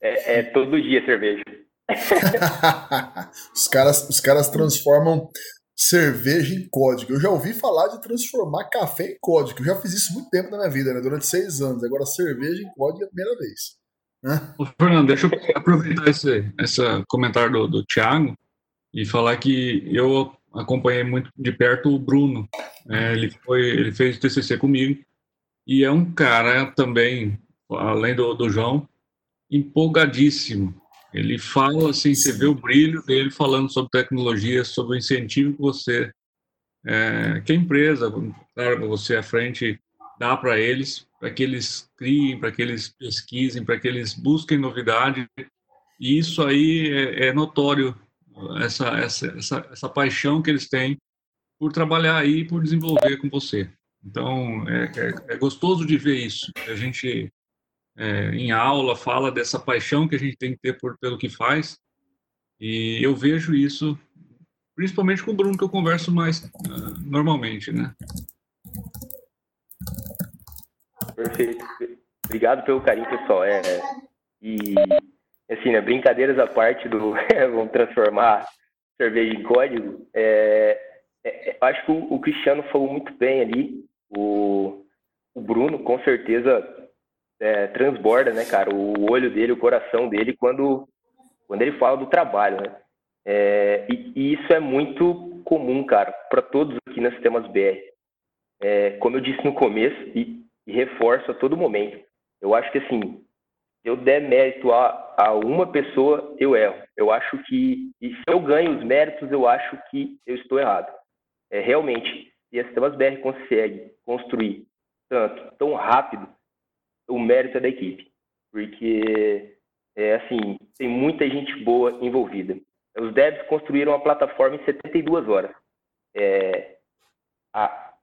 É, 0.02 0.39
é 0.39 0.43
todo 0.43 0.82
dia 0.82 1.06
cerveja. 1.06 1.43
os, 3.54 3.68
caras, 3.68 4.10
os 4.10 4.20
caras 4.20 4.50
transformam 4.50 5.30
cerveja 5.76 6.56
em 6.56 6.68
código. 6.70 7.14
Eu 7.14 7.20
já 7.20 7.30
ouvi 7.30 7.54
falar 7.54 7.88
de 7.89 8.02
transformar 8.02 8.70
café 8.70 9.12
em 9.12 9.18
código. 9.22 9.62
Eu 9.62 9.66
já 9.66 9.76
fiz 9.80 9.93
isso 9.93 10.14
muito 10.14 10.30
tempo 10.30 10.50
na 10.50 10.58
minha 10.58 10.70
vida, 10.70 10.93
né? 10.93 11.02
Durante 11.02 11.26
seis 11.26 11.62
anos. 11.62 11.84
Agora 11.84 12.06
cerveja 12.06 12.64
em 12.64 12.72
código 12.74 13.04
é 13.04 13.06
a 13.06 13.10
primeira 13.10 13.38
vez. 13.38 13.78
Né? 14.24 14.54
Ô, 14.58 14.66
Fernando, 14.66 15.08
deixa 15.08 15.28
eu 15.28 15.32
aproveitar 15.56 16.10
esse, 16.10 16.52
esse 16.60 16.82
comentário 17.08 17.52
do, 17.52 17.68
do 17.68 17.86
Thiago 17.86 18.36
e 18.93 19.06
falar 19.06 19.38
que 19.38 19.84
eu 19.95 20.32
acompanhei 20.54 21.04
muito 21.04 21.30
de 21.38 21.52
perto 21.52 21.93
o 21.93 22.00
Bruno. 22.00 22.48
É, 22.89 23.14
ele 23.14 23.30
foi, 23.45 23.62
ele 23.62 23.91
fez 23.91 24.18
TCC 24.18 24.58
comigo 24.58 25.00
e 25.68 25.84
é 25.84 25.91
um 25.91 26.12
cara 26.12 26.72
também, 26.72 27.38
além 27.70 28.16
do, 28.16 28.34
do 28.34 28.50
João, 28.50 28.88
empolgadíssimo. 29.50 30.76
Ele 31.14 31.38
fala 31.38 31.89
assim, 31.89 32.14
você 32.14 32.32
vê 32.32 32.45
o 32.45 32.56
brilho 32.56 33.02
dele 33.04 33.32
falando 33.32 33.72
sobre 33.72 33.89
tecnologia, 33.91 34.64
sobre 34.64 34.95
o 34.95 35.00
incentivo 35.00 35.54
que 35.54 35.62
você, 35.62 36.12
é, 36.86 37.41
que 37.45 37.54
a 37.54 37.56
empresa, 37.56 38.14
claro, 38.54 38.88
você 38.88 39.16
à 39.16 39.24
frente 39.24 39.80
dá 40.20 40.36
para 40.36 40.60
eles, 40.60 41.08
para 41.20 41.32
que 41.32 41.43
eles 41.43 41.89
criem, 41.98 42.39
para 42.39 42.52
que 42.52 42.62
eles 42.62 42.89
pesquisem, 42.89 43.64
para 43.64 43.80
que 43.80 43.88
eles 43.88 44.14
busquem 44.14 44.58
novidade. 44.58 45.28
E 46.00 46.18
isso 46.18 46.43
aí 46.43 46.89
é, 46.91 47.28
é 47.28 47.34
notório 47.34 47.95
essa, 48.62 48.89
essa, 49.00 49.28
essa, 49.28 49.68
essa 49.72 49.89
paixão 49.89 50.41
que 50.41 50.50
eles 50.50 50.68
têm 50.68 50.98
por 51.60 51.72
trabalhar 51.72 52.18
aí, 52.18 52.45
por 52.45 52.62
desenvolver 52.62 53.18
com 53.18 53.30
você. 53.30 53.70
Então, 54.06 54.68
é, 54.70 54.91
é, 54.95 55.34
é 55.34 55.38
gostoso 55.38 55.86
de 55.86 55.98
ver 55.98 56.18
isso. 56.18 56.52
A 56.68 56.76
gente, 56.76 57.32
é, 57.98 58.30
em 58.36 58.52
aula, 58.52 58.95
fala 58.95 59.32
dessa 59.32 59.60
paixão 59.60 60.08
que 60.08 60.16
a 60.16 60.20
gente 60.20 60.38
tem 60.38 60.52
que 60.52 60.60
ter 60.60 60.78
por, 60.78 60.98
pelo 61.00 61.18
que 61.18 61.30
faz, 61.30 61.80
e 62.60 63.00
eu 63.04 63.16
vejo 63.16 63.56
isso, 63.56 63.98
principalmente 64.76 65.24
com 65.24 65.32
o 65.32 65.36
Bruno, 65.36 65.58
que 65.58 65.64
eu 65.64 65.70
converso 65.70 66.14
mais 66.14 66.43
uh, 66.43 67.00
normalmente, 67.04 67.72
né? 67.72 67.93
Perfeito. 71.16 71.66
Obrigado 72.26 72.64
pelo 72.66 72.82
carinho, 72.82 73.10
pessoal. 73.10 73.43
É, 73.43 73.62
e 74.41 74.76
assim, 75.50 75.72
né, 75.72 75.82
brincadeiras 75.82 76.38
à 76.38 76.45
parte 76.45 76.88
do 76.89 77.14
vamos 77.52 77.72
transformar 77.72 78.45
cerveja 78.98 79.34
em 79.34 79.43
código, 79.43 80.08
é, 80.14 80.80
é, 81.24 81.50
é 81.52 81.58
acho 81.62 81.86
que 81.86 81.91
o, 81.91 82.14
o, 82.14 82.20
Cristiano 82.20 82.64
falou 82.72 82.91
muito 82.91 83.14
bem 83.14 83.41
ali, 83.41 83.86
o, 84.10 84.84
o 85.36 85.41
Bruno 85.41 85.80
com 85.80 86.00
certeza 86.04 86.62
é, 87.40 87.68
transborda, 87.68 88.32
né, 88.34 88.46
cara, 88.46 88.74
o 88.74 89.12
olho 89.12 89.32
dele, 89.32 89.52
o 89.52 89.58
coração 89.58 90.10
dele 90.10 90.36
quando, 90.36 90.88
quando 91.48 91.62
ele 91.62 91.78
fala 91.78 91.98
do 91.98 92.08
trabalho, 92.08 92.62
né, 92.62 92.76
é, 93.26 93.86
e, 93.90 94.14
e, 94.16 94.34
isso 94.34 94.54
é 94.54 94.60
muito 94.60 95.42
comum, 95.44 95.84
cara, 95.86 96.12
para 96.30 96.42
todos 96.42 96.78
aqui 96.88 97.02
nos 97.02 97.14
sistemas 97.14 97.46
BR. 97.52 97.80
É, 98.62 98.92
como 98.98 99.18
eu 99.18 99.22
disse 99.22 99.44
no 99.44 99.54
começo 99.54 100.02
e, 100.16 100.44
e 100.66 100.72
reforço 100.72 101.30
a 101.32 101.34
todo 101.34 101.58
momento, 101.58 102.04
eu 102.42 102.56
acho 102.56 102.72
que 102.72 102.78
assim, 102.78 103.24
eu 103.84 103.96
der 103.96 104.22
mérito 104.22 104.72
a, 104.72 105.16
a 105.18 105.34
uma 105.34 105.72
pessoa, 105.72 106.36
eu 106.40 106.56
erro. 106.56 106.76
Eu 106.96 107.12
acho 107.12 107.38
que, 107.44 107.92
e 108.02 108.16
se 108.16 108.24
eu 108.28 108.40
ganho 108.40 108.78
os 108.78 108.84
méritos, 108.84 109.32
eu 109.32 109.48
acho 109.48 109.78
que 109.90 110.18
eu 110.26 110.36
estou 110.36 110.60
errado. 110.60 110.92
É, 111.52 111.60
realmente, 111.60 112.32
se 112.50 112.60
a 112.60 112.66
Sistemas 112.66 112.96
BR 112.96 113.18
consegue 113.22 113.92
construir 114.06 114.66
tanto, 115.10 115.56
tão 115.58 115.74
rápido, 115.74 116.28
o 117.08 117.20
mérito 117.20 117.58
é 117.58 117.62
da 117.62 117.68
equipe. 117.68 118.12
Porque, 118.51 119.58
é, 119.95 120.16
assim, 120.16 120.58
tem 120.78 120.88
muita 120.88 121.28
gente 121.30 121.55
boa 121.64 121.91
envolvida. 122.01 122.58
Os 122.97 123.14
devs 123.14 123.45
construíram 123.47 123.93
a 123.93 123.99
plataforma 123.99 124.55
em 124.55 124.66
72 124.66 125.28
horas. 125.28 125.55
É, 126.16 126.78
a, 127.53 127.93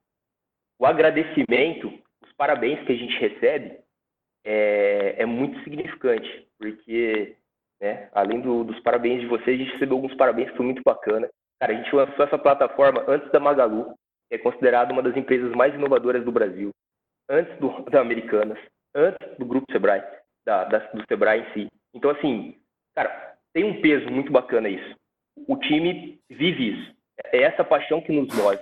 o 0.78 0.86
agradecimento, 0.86 1.92
os 2.22 2.32
parabéns 2.32 2.84
que 2.86 2.92
a 2.92 2.96
gente 2.96 3.18
recebe, 3.18 3.78
é, 4.44 5.22
é 5.22 5.26
muito 5.26 5.58
significante, 5.64 6.46
porque, 6.58 7.36
né, 7.80 8.08
além 8.12 8.40
do, 8.40 8.64
dos 8.64 8.78
parabéns 8.80 9.20
de 9.20 9.26
vocês, 9.26 9.58
a 9.58 9.64
gente 9.64 9.72
recebeu 9.72 9.96
alguns 9.96 10.14
parabéns 10.14 10.50
que 10.50 10.56
foi 10.56 10.66
muito 10.66 10.82
bacana. 10.84 11.28
Cara, 11.58 11.72
a 11.72 11.76
gente 11.76 11.94
lançou 11.94 12.24
essa 12.24 12.38
plataforma 12.38 13.04
antes 13.08 13.30
da 13.32 13.40
Magalu, 13.40 13.94
que 14.28 14.34
é 14.34 14.38
considerada 14.38 14.92
uma 14.92 15.02
das 15.02 15.16
empresas 15.16 15.50
mais 15.52 15.74
inovadoras 15.74 16.24
do 16.24 16.32
Brasil, 16.32 16.70
antes 17.28 17.56
do, 17.58 17.82
da 17.90 18.00
Americanas, 18.00 18.58
antes 18.94 19.38
do 19.38 19.44
Grupo 19.44 19.70
Sebrae, 19.70 20.02
da, 20.46 20.64
da, 20.64 20.78
do 20.78 21.04
Sebrae 21.08 21.40
em 21.40 21.52
si. 21.52 21.68
Então, 21.94 22.10
assim, 22.10 22.56
cara, 22.94 23.36
tem 23.52 23.64
um 23.64 23.80
peso 23.80 24.10
muito 24.10 24.32
bacana 24.32 24.68
isso. 24.68 24.94
O 25.48 25.56
time 25.56 26.20
vive 26.28 26.72
isso. 26.72 26.94
É 27.26 27.42
essa 27.42 27.64
paixão 27.64 28.00
que 28.00 28.12
nos 28.12 28.34
move. 28.34 28.58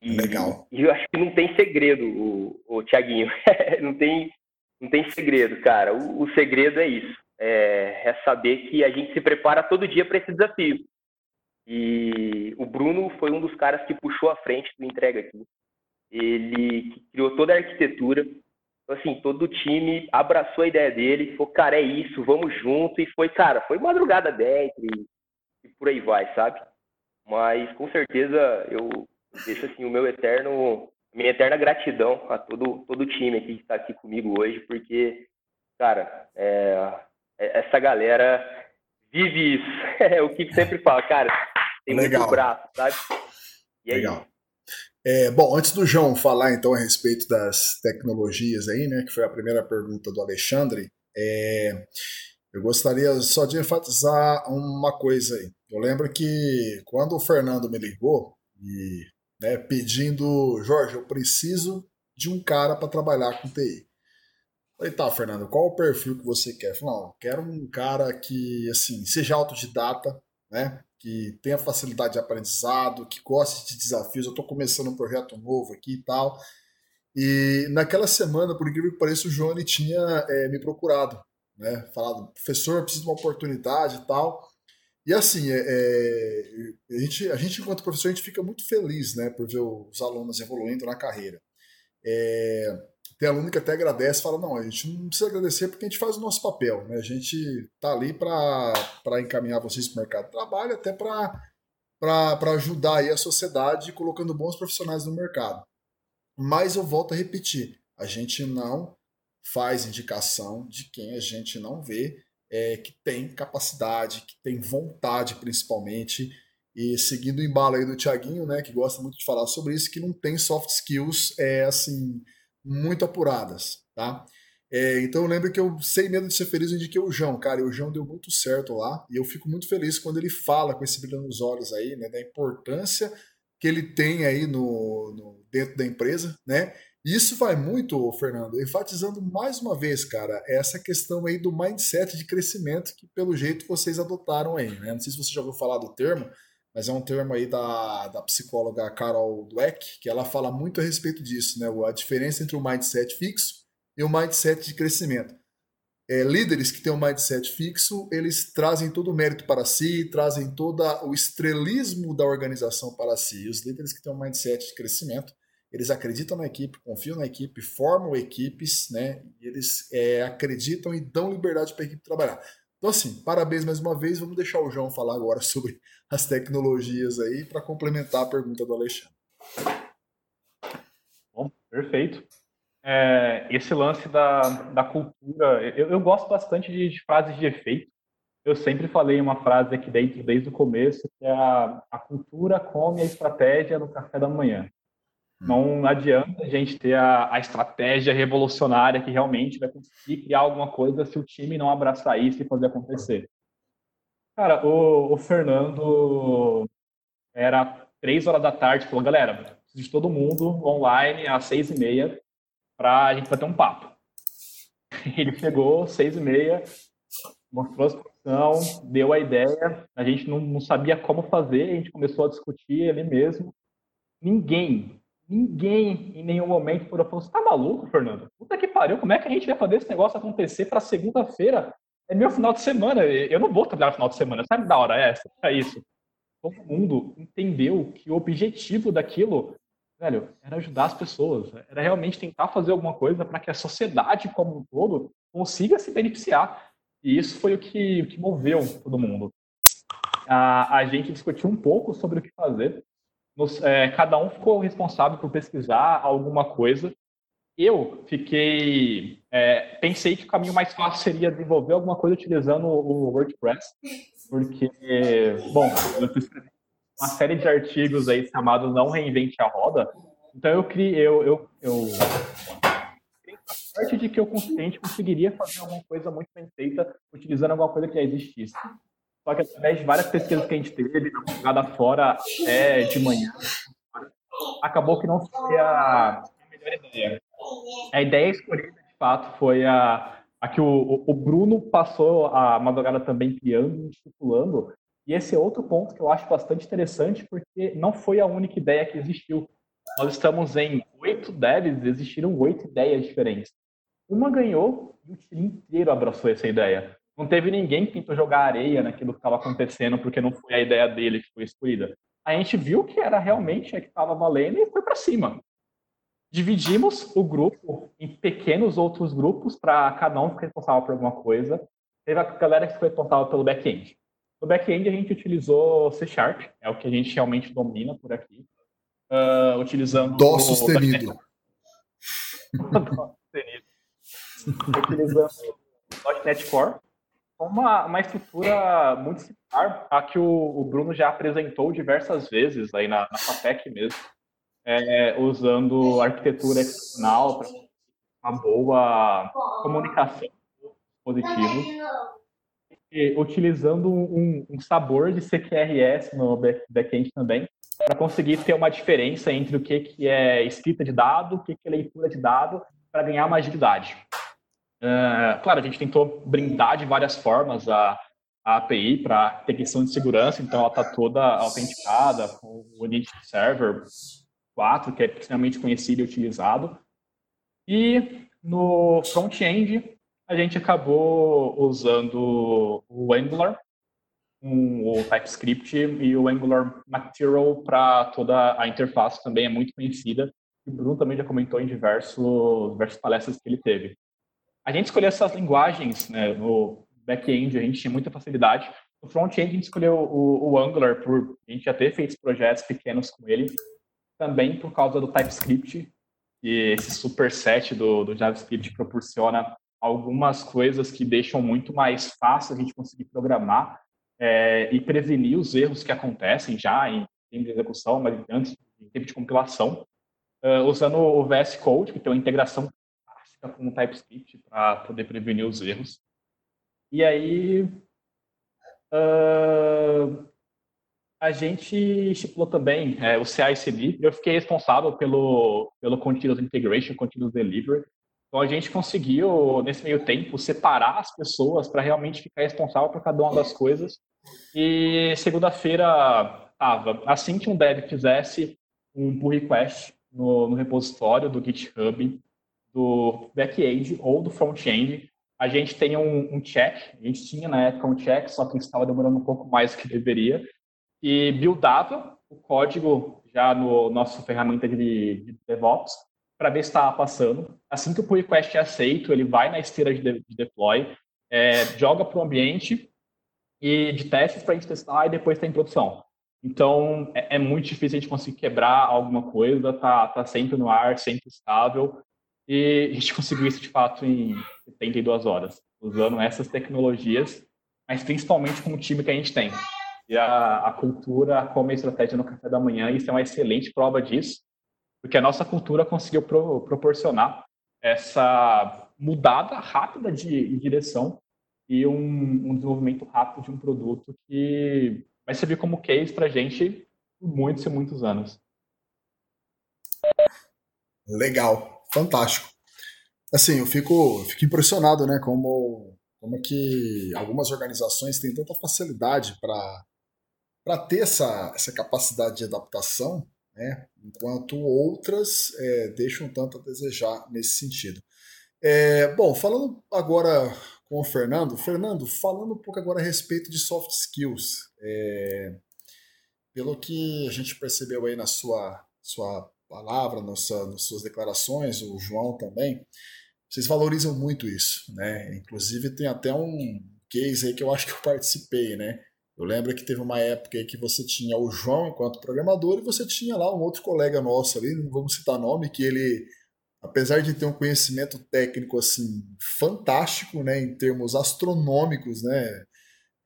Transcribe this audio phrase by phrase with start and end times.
[0.00, 0.66] E, Legal.
[0.70, 3.28] E eu acho que não tem segredo, o, o Tiaguinho.
[3.82, 4.32] não, tem,
[4.80, 5.92] não tem segredo, cara.
[5.94, 7.16] O, o segredo é isso.
[7.40, 10.84] É, é, saber que a gente se prepara todo dia para esse desafio.
[11.66, 15.44] E o Bruno foi um dos caras que puxou a frente do entrega aqui.
[16.10, 18.26] Ele criou toda a arquitetura.
[18.88, 22.98] Então, assim, todo o time abraçou a ideia dele, falou, cara, é isso, vamos junto.
[23.02, 25.06] E foi, cara, foi madrugada dentro e,
[25.64, 26.58] e por aí vai, sabe?
[27.26, 29.06] Mas com certeza eu
[29.44, 33.60] deixo assim o meu eterno, minha eterna gratidão a todo todo o time aqui que
[33.60, 35.26] está aqui comigo hoje, porque,
[35.78, 36.94] cara, é,
[37.38, 38.42] é essa galera
[39.12, 39.78] vive isso.
[40.00, 41.28] É o que sempre fala, cara,
[41.84, 42.20] tem Legal.
[42.20, 42.94] muito braço, sabe?
[43.84, 44.27] E é Legal.
[45.10, 49.24] É, bom, antes do João falar então a respeito das tecnologias aí, né, que foi
[49.24, 50.86] a primeira pergunta do Alexandre,
[51.16, 51.86] é,
[52.52, 55.50] eu gostaria só de enfatizar uma coisa aí.
[55.70, 59.02] Eu lembro que quando o Fernando me ligou e
[59.40, 63.88] né, pedindo, Jorge, eu preciso de um cara para trabalhar com TI.
[64.76, 66.74] Falei, tá, Fernando, qual o perfil que você quer?
[66.74, 70.84] Falei, não, quero um cara que, assim, seja autodidata, né?
[70.98, 74.26] Que tenha facilidade de aprendizado, que goste de desafios.
[74.26, 76.38] Eu estou começando um projeto novo aqui e tal.
[77.14, 81.20] E naquela semana, por incrível que pareça, o Johnny tinha é, me procurado,
[81.56, 81.90] né?
[81.94, 84.48] Falado, professor, preciso de uma oportunidade e tal.
[85.08, 89.16] E assim, é, é, a, gente, a gente, enquanto professor, a gente fica muito feliz,
[89.16, 91.40] né, por ver os alunos evoluindo na carreira.
[92.04, 92.78] É,
[93.18, 95.98] tem aluno que até agradece, fala, não, a gente não precisa agradecer porque a gente
[95.98, 96.96] faz o nosso papel, né?
[96.96, 102.98] A gente tá ali para encaminhar vocês para o mercado de trabalho, até para ajudar
[102.98, 105.64] aí a sociedade colocando bons profissionais no mercado.
[106.38, 108.96] Mas eu volto a repetir, a gente não
[109.52, 115.34] faz indicação de quem a gente não vê é, que tem capacidade, que tem vontade
[115.34, 116.30] principalmente,
[116.76, 119.90] e seguindo o embalo aí do Tiaguinho, né, que gosta muito de falar sobre isso,
[119.90, 122.22] que não tem soft skills é, assim
[122.68, 124.24] muito apuradas, tá?
[124.70, 127.40] É, então eu lembro que eu, sem medo de ser feliz, eu indiquei o João,
[127.40, 130.28] cara, e o João deu muito certo lá, e eu fico muito feliz quando ele
[130.28, 133.10] fala com esse brilho nos olhos aí, né, da importância
[133.58, 136.74] que ele tem aí no, no dentro da empresa, né?
[137.04, 142.26] Isso vai muito, Fernando, enfatizando mais uma vez, cara, essa questão aí do mindset de
[142.26, 144.92] crescimento que pelo jeito vocês adotaram aí, né?
[144.92, 146.28] Não sei se você já ouviu falar do termo,
[146.74, 150.84] mas é um termo aí da, da psicóloga Carol Dweck, que ela fala muito a
[150.84, 151.68] respeito disso, né?
[151.86, 153.54] A diferença entre o mindset fixo
[153.96, 155.34] e o mindset de crescimento.
[156.10, 160.54] É, líderes que têm um mindset fixo, eles trazem todo o mérito para si, trazem
[160.54, 163.44] todo o estrelismo da organização para si.
[163.44, 165.34] E os líderes que têm um mindset de crescimento,
[165.70, 169.22] eles acreditam na equipe, confiam na equipe, formam equipes, né?
[169.38, 172.40] eles é, acreditam e dão liberdade para a equipe trabalhar.
[172.78, 174.20] Então, assim, parabéns mais uma vez.
[174.20, 178.72] Vamos deixar o João falar agora sobre as tecnologias aí para complementar a pergunta do
[178.72, 179.14] Alexandre.
[181.34, 182.24] Bom, perfeito.
[182.84, 187.90] É, esse lance da, da cultura, eu, eu gosto bastante de, de, frases de efeito.
[188.44, 192.60] Eu sempre falei uma frase aqui dentro, desde o começo, que é a, a cultura
[192.60, 194.70] come a estratégia no café da manhã.
[195.40, 200.70] Não adianta a gente ter a, a, estratégia revolucionária que realmente vai conseguir criar alguma
[200.70, 203.30] coisa se o time não abraçar isso e fazer acontecer.
[204.36, 206.68] Cara, o, o Fernando
[207.32, 211.78] era três horas da tarde, falou, galera, preciso de todo mundo online às seis e
[211.78, 212.20] meia
[212.76, 213.96] para a gente bater um papo.
[215.16, 216.64] Ele chegou, seis e meia,
[217.52, 221.92] mostrou a situação, deu a ideia, a gente não, não sabia como fazer, a gente
[221.92, 223.54] começou a discutir ali mesmo.
[224.20, 224.97] Ninguém
[225.28, 228.28] Ninguém em nenhum momento falou, você tá maluco, Fernando?
[228.38, 231.74] Puta que pariu, como é que a gente vai fazer esse negócio acontecer para segunda-feira?
[232.08, 234.78] É meu final de semana, eu não vou trabalhar no final de semana, sabe da
[234.78, 235.30] hora essa?
[235.42, 235.82] É isso.
[236.40, 239.54] Todo mundo entendeu que o objetivo daquilo,
[240.00, 244.30] velho, era ajudar as pessoas, era realmente tentar fazer alguma coisa para que a sociedade
[244.30, 246.70] como um todo consiga se beneficiar.
[247.04, 249.30] E isso foi o que, o que moveu todo mundo.
[250.26, 252.82] A, a gente discutiu um pouco sobre o que fazer,
[253.38, 256.92] nos, é, cada um ficou responsável por pesquisar alguma coisa.
[257.56, 259.22] Eu fiquei.
[259.30, 263.74] É, pensei que o caminho mais fácil seria desenvolver alguma coisa utilizando o WordPress,
[264.28, 264.68] porque,
[265.52, 265.68] bom,
[266.00, 266.48] eu escrevi
[267.00, 269.88] uma série de artigos aí chamados Não Reinvente a Roda.
[270.34, 271.72] Então eu criei, eu, eu, eu
[273.78, 277.86] parte de que eu consciente conseguiria fazer alguma coisa muito bem feita utilizando alguma coisa
[277.86, 278.54] que já existisse.
[279.28, 282.16] Só que através de várias pesquisas que a gente teve, na madrugada fora
[282.90, 283.30] de manhã,
[284.62, 287.22] acabou que não foi a melhor ideia.
[287.92, 293.00] A ideia escolhida, de fato, foi a, a que o, o Bruno passou a madrugada
[293.00, 294.72] também criando estipulando.
[295.06, 298.58] E esse é outro ponto que eu acho bastante interessante, porque não foi a única
[298.58, 299.46] ideia que existiu.
[299.98, 303.52] Nós estamos em oito devs, existiram oito ideias diferentes.
[304.08, 306.97] Uma ganhou e o time inteiro abraçou essa ideia.
[307.18, 310.60] Não teve ninguém que tentou jogar areia naquilo que estava acontecendo porque não foi a
[310.60, 311.98] ideia dele que foi escolhida.
[312.24, 315.42] A gente viu que era realmente a que estava valendo e foi para cima.
[316.30, 321.60] Dividimos o grupo em pequenos outros grupos para cada um ficar responsável por alguma coisa.
[322.04, 323.98] Teve a galera que foi responsável pelo back-end.
[324.40, 328.12] No back-end a gente utilizou C Sharp, é o que a gente realmente domina por
[328.12, 328.46] aqui.
[329.10, 330.16] Uh, utilizando.
[330.16, 331.18] Dó sustenido.
[332.54, 333.64] Dó sustenido.
[334.78, 335.28] utilizando
[336.24, 336.78] .NET Core,
[337.38, 342.88] uma, uma estrutura muito similar a que o, o, Bruno já apresentou diversas vezes aí
[342.88, 343.98] na, na FATEC mesmo,
[344.64, 347.48] é, usando arquitetura excepcional para
[348.24, 349.30] uma boa
[349.62, 350.28] comunicação
[351.04, 351.98] positiva
[352.90, 356.36] e utilizando um, um, sabor de CQRS no
[356.68, 361.36] backend também, para conseguir ter uma diferença entre o que, que é escrita de dado,
[361.36, 363.96] o que, que é leitura de dado, para ganhar uma agilidade.
[364.82, 367.98] Uh, claro, a gente tentou brindar de várias formas a,
[368.44, 373.26] a API para ter questão de segurança, então ela está toda autenticada com o Identity
[373.26, 373.82] Server
[374.54, 376.78] 4, que é extremamente conhecido e utilizado.
[377.66, 379.98] E no front-end,
[380.28, 383.58] a gente acabou usando o Angular,
[384.40, 390.32] um, o TypeScript e o Angular Material para toda a interface também é muito conhecida.
[390.64, 393.96] O Bruno também já comentou em diversos, diversas palestras que ele teve.
[394.68, 398.70] A gente escolheu essas linguagens né, no back-end, a gente tinha muita facilidade.
[399.02, 402.64] No front-end, a gente escolheu o, o, Angular por a gente já ter feito projetos
[402.64, 403.46] pequenos com ele,
[404.18, 405.90] também por causa do TypeScript,
[406.42, 412.58] e esse superset do, do JavaScript proporciona algumas coisas que deixam muito mais fácil a
[412.58, 413.80] gente conseguir programar
[414.20, 418.90] é, e prevenir os erros que acontecem já em tempo de execução, mas antes em
[418.90, 419.86] tempo de compilação,
[420.44, 422.68] uh, usando o VS Code, que tem uma integração
[423.40, 426.00] com o TypeScript para poder prevenir os erros.
[426.90, 427.62] E aí
[428.92, 430.26] uh,
[431.20, 433.98] a gente estipulou também é, o CI/CD.
[434.00, 437.84] Eu fiquei responsável pelo pelo Continuous Integration, Continuous Delivery.
[438.28, 443.02] Então a gente conseguiu nesse meio tempo separar as pessoas para realmente ficar responsável por
[443.02, 443.98] cada uma das coisas.
[444.54, 448.58] E segunda-feira estava assim que um dev fizesse
[448.94, 452.20] um pull request no, no repositório do GitHub
[452.78, 457.66] do back-end ou do front-end, a gente tem um, um, check, a gente tinha na
[457.66, 460.46] época um check, só que estava demorando um pouco mais do que deveria,
[461.02, 465.92] e buildava o código já no nosso ferramenta de, de DevOps
[466.38, 467.58] para ver se estava passando.
[467.68, 470.96] Assim que o pull request é aceito, ele vai na esteira de, de deploy,
[471.32, 472.88] é, joga para o ambiente
[473.60, 476.04] e de testes para a gente testar e depois está em produção.
[476.44, 480.68] Então, é, é, muito difícil a gente conseguir quebrar alguma coisa, tá, tá sempre no
[480.68, 482.00] ar, sempre estável.
[482.48, 484.34] E a gente conseguiu isso de fato em
[484.64, 487.44] 72 horas, usando essas tecnologias,
[487.86, 489.50] mas principalmente com o time que a gente tem.
[490.08, 493.70] E a, a cultura, como a estratégia no café da manhã, isso é uma excelente
[493.72, 494.40] prova disso,
[495.02, 497.44] porque a nossa cultura conseguiu pro, proporcionar
[497.82, 501.20] essa mudada rápida de, de direção
[501.68, 506.30] e um, um, desenvolvimento rápido de um produto que vai servir como case para a
[506.30, 506.88] gente
[507.20, 508.40] por muitos e muitos anos.
[511.06, 512.48] Legal fantástico.
[513.32, 520.78] Assim, eu fico, fico impressionado, né, como, como que algumas organizações têm tanta facilidade para
[520.88, 527.58] ter essa, essa capacidade de adaptação, né, enquanto outras é, deixam tanto a desejar nesse
[527.58, 528.00] sentido.
[528.62, 530.52] É, bom, falando agora
[530.88, 535.54] com o Fernando, Fernando, falando um pouco agora a respeito de soft skills, é,
[536.54, 541.98] pelo que a gente percebeu aí na sua, sua palavra, nossa, nas suas declarações, o
[541.98, 542.84] João também,
[543.50, 545.36] vocês valorizam muito isso, né?
[545.36, 548.98] Inclusive tem até um case aí que eu acho que eu participei, né?
[549.38, 552.84] Eu lembro que teve uma época aí que você tinha o João enquanto programador e
[552.84, 556.26] você tinha lá um outro colega nosso ali, não vamos citar nome, que ele,
[556.82, 559.22] apesar de ter um conhecimento técnico assim
[559.58, 562.64] fantástico, né, em termos astronômicos, né,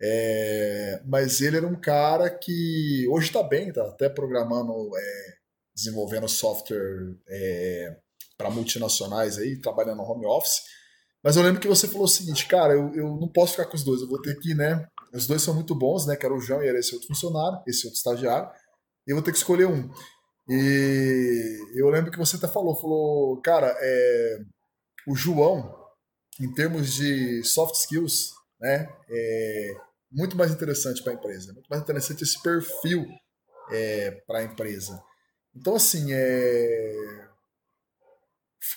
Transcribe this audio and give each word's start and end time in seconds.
é, 0.03 1.03
mas 1.07 1.41
ele 1.41 1.57
era 1.59 1.67
um 1.67 1.81
cara 1.81 2.29
que 2.31 3.07
hoje 3.09 3.29
está 3.29 3.43
bem, 3.43 3.69
está 3.69 3.83
até 3.89 4.09
programando 4.09 4.73
é, 4.97 5.32
desenvolvendo 5.83 6.29
software 6.29 7.15
é, 7.29 7.97
para 8.37 8.51
multinacionais 8.51 9.39
aí, 9.39 9.61
trabalhando 9.61 9.99
no 9.99 10.05
home 10.05 10.27
office. 10.27 10.63
Mas 11.23 11.37
eu 11.37 11.43
lembro 11.43 11.61
que 11.61 11.69
você 11.69 11.87
falou 11.87 12.05
o 12.05 12.09
seguinte, 12.09 12.47
cara, 12.47 12.73
eu, 12.73 12.93
eu 12.95 13.17
não 13.17 13.29
posso 13.29 13.53
ficar 13.53 13.67
com 13.67 13.77
os 13.77 13.85
dois, 13.85 14.01
eu 14.01 14.09
vou 14.09 14.21
ter 14.21 14.39
que, 14.41 14.55
né? 14.55 14.87
Os 15.13 15.27
dois 15.27 15.43
são 15.43 15.55
muito 15.55 15.75
bons, 15.75 16.07
né? 16.07 16.17
Que 16.17 16.27
era 16.27 16.35
o 16.35 16.41
João 16.41 16.63
e 16.63 16.69
era 16.69 16.79
esse 16.79 16.93
outro 16.95 17.09
funcionário, 17.09 17.63
esse 17.67 17.87
outro 17.87 17.97
estagiário. 17.97 18.51
E 19.07 19.11
eu 19.11 19.17
vou 19.17 19.23
ter 19.23 19.31
que 19.31 19.39
escolher 19.39 19.67
um. 19.67 19.89
E 20.49 21.59
eu 21.77 21.89
lembro 21.91 22.11
que 22.11 22.19
você 22.19 22.37
até 22.37 22.49
falou, 22.49 22.75
falou, 22.75 23.41
cara, 23.41 23.73
é, 23.81 24.39
o 25.07 25.15
João, 25.15 25.73
em 26.41 26.53
termos 26.53 26.93
de 26.95 27.45
soft 27.45 27.77
skills, 27.77 28.33
né? 28.61 28.89
É 29.09 29.77
muito 30.11 30.37
mais 30.37 30.51
interessante 30.51 31.03
para 31.03 31.13
a 31.13 31.15
empresa, 31.15 31.53
muito 31.53 31.69
mais 31.69 31.83
interessante 31.83 32.23
esse 32.23 32.41
perfil 32.43 33.07
é, 33.71 34.11
para 34.27 34.41
a 34.41 34.45
empresa. 34.45 35.01
Então, 35.55 35.75
assim, 35.75 36.13
é... 36.13 37.29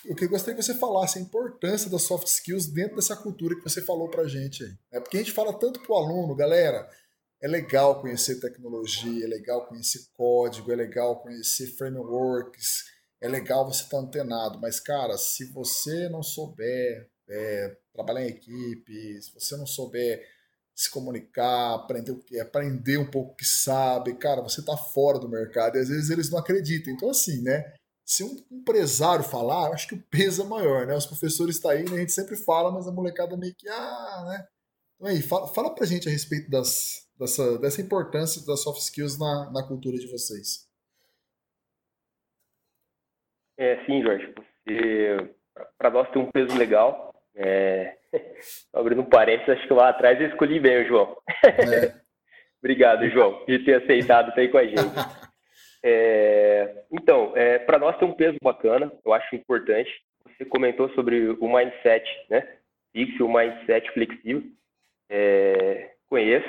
eu 0.04 0.28
gostaria 0.28 0.54
que 0.54 0.62
você 0.62 0.74
falasse 0.74 1.18
a 1.18 1.22
importância 1.22 1.90
das 1.90 2.02
soft 2.02 2.26
skills 2.26 2.66
dentro 2.66 2.96
dessa 2.96 3.16
cultura 3.16 3.56
que 3.56 3.62
você 3.62 3.80
falou 3.82 4.10
pra 4.10 4.28
gente 4.28 4.62
aí. 4.64 4.74
É 4.92 5.00
porque 5.00 5.16
a 5.16 5.20
gente 5.20 5.32
fala 5.32 5.58
tanto 5.58 5.80
pro 5.80 5.94
aluno, 5.94 6.34
galera, 6.34 6.88
é 7.40 7.48
legal 7.48 8.00
conhecer 8.00 8.40
tecnologia, 8.40 9.24
é 9.24 9.28
legal 9.28 9.66
conhecer 9.66 10.06
código, 10.14 10.72
é 10.72 10.76
legal 10.76 11.22
conhecer 11.22 11.66
frameworks, 11.76 12.84
é 13.20 13.28
legal 13.28 13.64
você 13.64 13.84
estar 13.84 13.98
tá 13.98 14.02
antenado, 14.02 14.58
mas, 14.60 14.80
cara, 14.80 15.16
se 15.16 15.46
você 15.46 16.08
não 16.08 16.22
souber 16.22 17.10
é, 17.28 17.76
trabalhar 17.92 18.22
em 18.22 18.28
equipe, 18.28 19.22
se 19.22 19.32
você 19.32 19.56
não 19.56 19.66
souber 19.66 20.26
se 20.76 20.90
comunicar, 20.90 21.74
aprender 21.74 22.12
o 22.12 22.18
que 22.18 22.38
aprender 22.38 22.98
um 22.98 23.10
pouco 23.10 23.32
o 23.32 23.34
que 23.34 23.46
sabe, 23.46 24.14
cara, 24.14 24.42
você 24.42 24.62
tá 24.62 24.76
fora 24.76 25.18
do 25.18 25.28
mercado 25.28 25.76
e 25.76 25.80
às 25.80 25.88
vezes 25.88 26.10
eles 26.10 26.30
não 26.30 26.38
acreditam. 26.38 26.92
Então 26.92 27.08
assim, 27.08 27.42
né? 27.42 27.72
Se 28.04 28.22
um 28.22 28.36
empresário 28.52 29.24
falar, 29.24 29.72
acho 29.72 29.88
que 29.88 29.94
o 29.94 30.02
peso 30.02 30.42
é 30.42 30.44
maior, 30.44 30.86
né? 30.86 30.94
Os 30.94 31.06
professores 31.06 31.56
estão 31.56 31.70
tá 31.70 31.76
aí, 31.76 31.84
né? 31.84 31.96
A 31.96 32.00
gente 32.00 32.12
sempre 32.12 32.36
fala, 32.36 32.70
mas 32.70 32.86
a 32.86 32.92
molecada 32.92 33.36
meio 33.36 33.54
que 33.54 33.68
ah, 33.68 34.24
né? 34.28 34.46
Então 34.96 35.08
aí, 35.08 35.22
fala, 35.22 35.48
fala 35.48 35.74
pra 35.74 35.86
gente 35.86 36.08
a 36.08 36.12
respeito 36.12 36.50
das, 36.50 37.08
dessa, 37.18 37.58
dessa 37.58 37.80
importância 37.80 38.44
das 38.46 38.62
soft 38.62 38.80
skills 38.82 39.18
na, 39.18 39.50
na 39.50 39.66
cultura 39.66 39.96
de 39.96 40.06
vocês. 40.06 40.66
É, 43.58 43.84
sim, 43.86 44.02
Jorge. 44.02 44.34
Para 45.78 45.90
nós 45.90 46.10
tem 46.10 46.22
um 46.22 46.30
peso 46.30 46.56
legal. 46.56 47.05
É, 47.36 47.96
Abrindo 48.74 49.02
um 49.02 49.08
parênteses, 49.08 49.50
acho 49.50 49.66
que 49.66 49.72
lá 49.72 49.88
atrás 49.88 50.20
eu 50.20 50.28
escolhi 50.28 50.60
bem 50.60 50.82
o 50.82 50.86
João. 50.86 51.16
É. 51.44 52.06
Obrigado, 52.58 53.08
João, 53.10 53.44
de 53.46 53.58
ter 53.60 53.82
aceitado 53.82 54.30
estar 54.30 54.40
aí 54.40 54.48
com 54.48 54.58
a 54.58 54.64
gente. 54.66 54.80
É, 55.84 56.84
então, 56.90 57.32
é, 57.36 57.58
para 57.58 57.78
nós 57.78 57.96
tem 57.98 58.08
um 58.08 58.14
peso 58.14 58.36
bacana, 58.42 58.90
eu 59.04 59.12
acho 59.12 59.36
importante. 59.36 59.90
Você 60.24 60.44
comentou 60.44 60.88
sobre 60.90 61.28
o 61.28 61.48
mindset, 61.48 62.04
né? 62.28 62.46
Fixo, 62.92 63.24
o 63.24 63.32
mindset 63.32 63.88
flexível. 63.92 64.42
É, 65.08 65.90
conheço, 66.08 66.48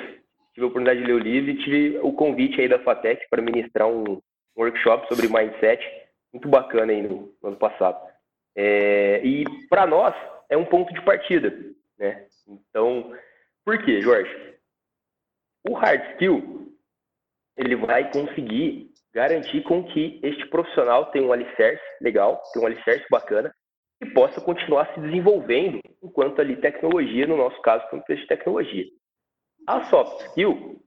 tive 0.54 0.64
a 0.64 0.66
oportunidade 0.66 1.00
de 1.00 1.06
ler 1.06 1.12
o 1.12 1.18
livro 1.18 1.50
e 1.50 1.58
tive 1.62 1.98
o 1.98 2.12
convite 2.12 2.60
aí 2.60 2.68
da 2.68 2.80
FATEC 2.80 3.28
para 3.30 3.42
ministrar 3.42 3.86
um 3.86 4.20
workshop 4.56 5.06
sobre 5.06 5.28
mindset, 5.28 5.80
muito 6.32 6.48
bacana 6.48 6.92
aí 6.92 7.02
no, 7.02 7.32
no 7.40 7.48
ano 7.48 7.56
passado. 7.56 7.96
É, 8.56 9.20
e 9.22 9.44
para 9.68 9.86
nós 9.86 10.16
é 10.48 10.56
um 10.56 10.64
ponto 10.64 10.92
de 10.92 11.02
partida, 11.04 11.52
né? 11.98 12.26
Então, 12.46 13.12
por 13.64 13.82
quê, 13.84 14.00
Jorge? 14.00 14.30
O 15.68 15.74
hard 15.74 16.12
skill 16.12 16.72
ele 17.56 17.74
vai 17.76 18.10
conseguir 18.10 18.90
garantir 19.12 19.62
com 19.64 19.84
que 19.84 20.20
este 20.22 20.46
profissional 20.46 21.06
tenha 21.10 21.26
um 21.26 21.32
alicerce 21.32 21.82
legal, 22.00 22.40
tenha 22.52 22.64
um 22.64 22.68
alicerce 22.68 23.04
bacana 23.10 23.52
e 24.00 24.06
possa 24.06 24.40
continuar 24.40 24.94
se 24.94 25.00
desenvolvendo 25.00 25.80
enquanto 26.02 26.40
ali 26.40 26.56
tecnologia, 26.56 27.26
no 27.26 27.36
nosso 27.36 27.60
caso, 27.62 27.84
como 27.90 28.04
de 28.08 28.26
tecnologia. 28.26 28.84
A 29.66 29.84
soft 29.86 30.20
skill 30.28 30.80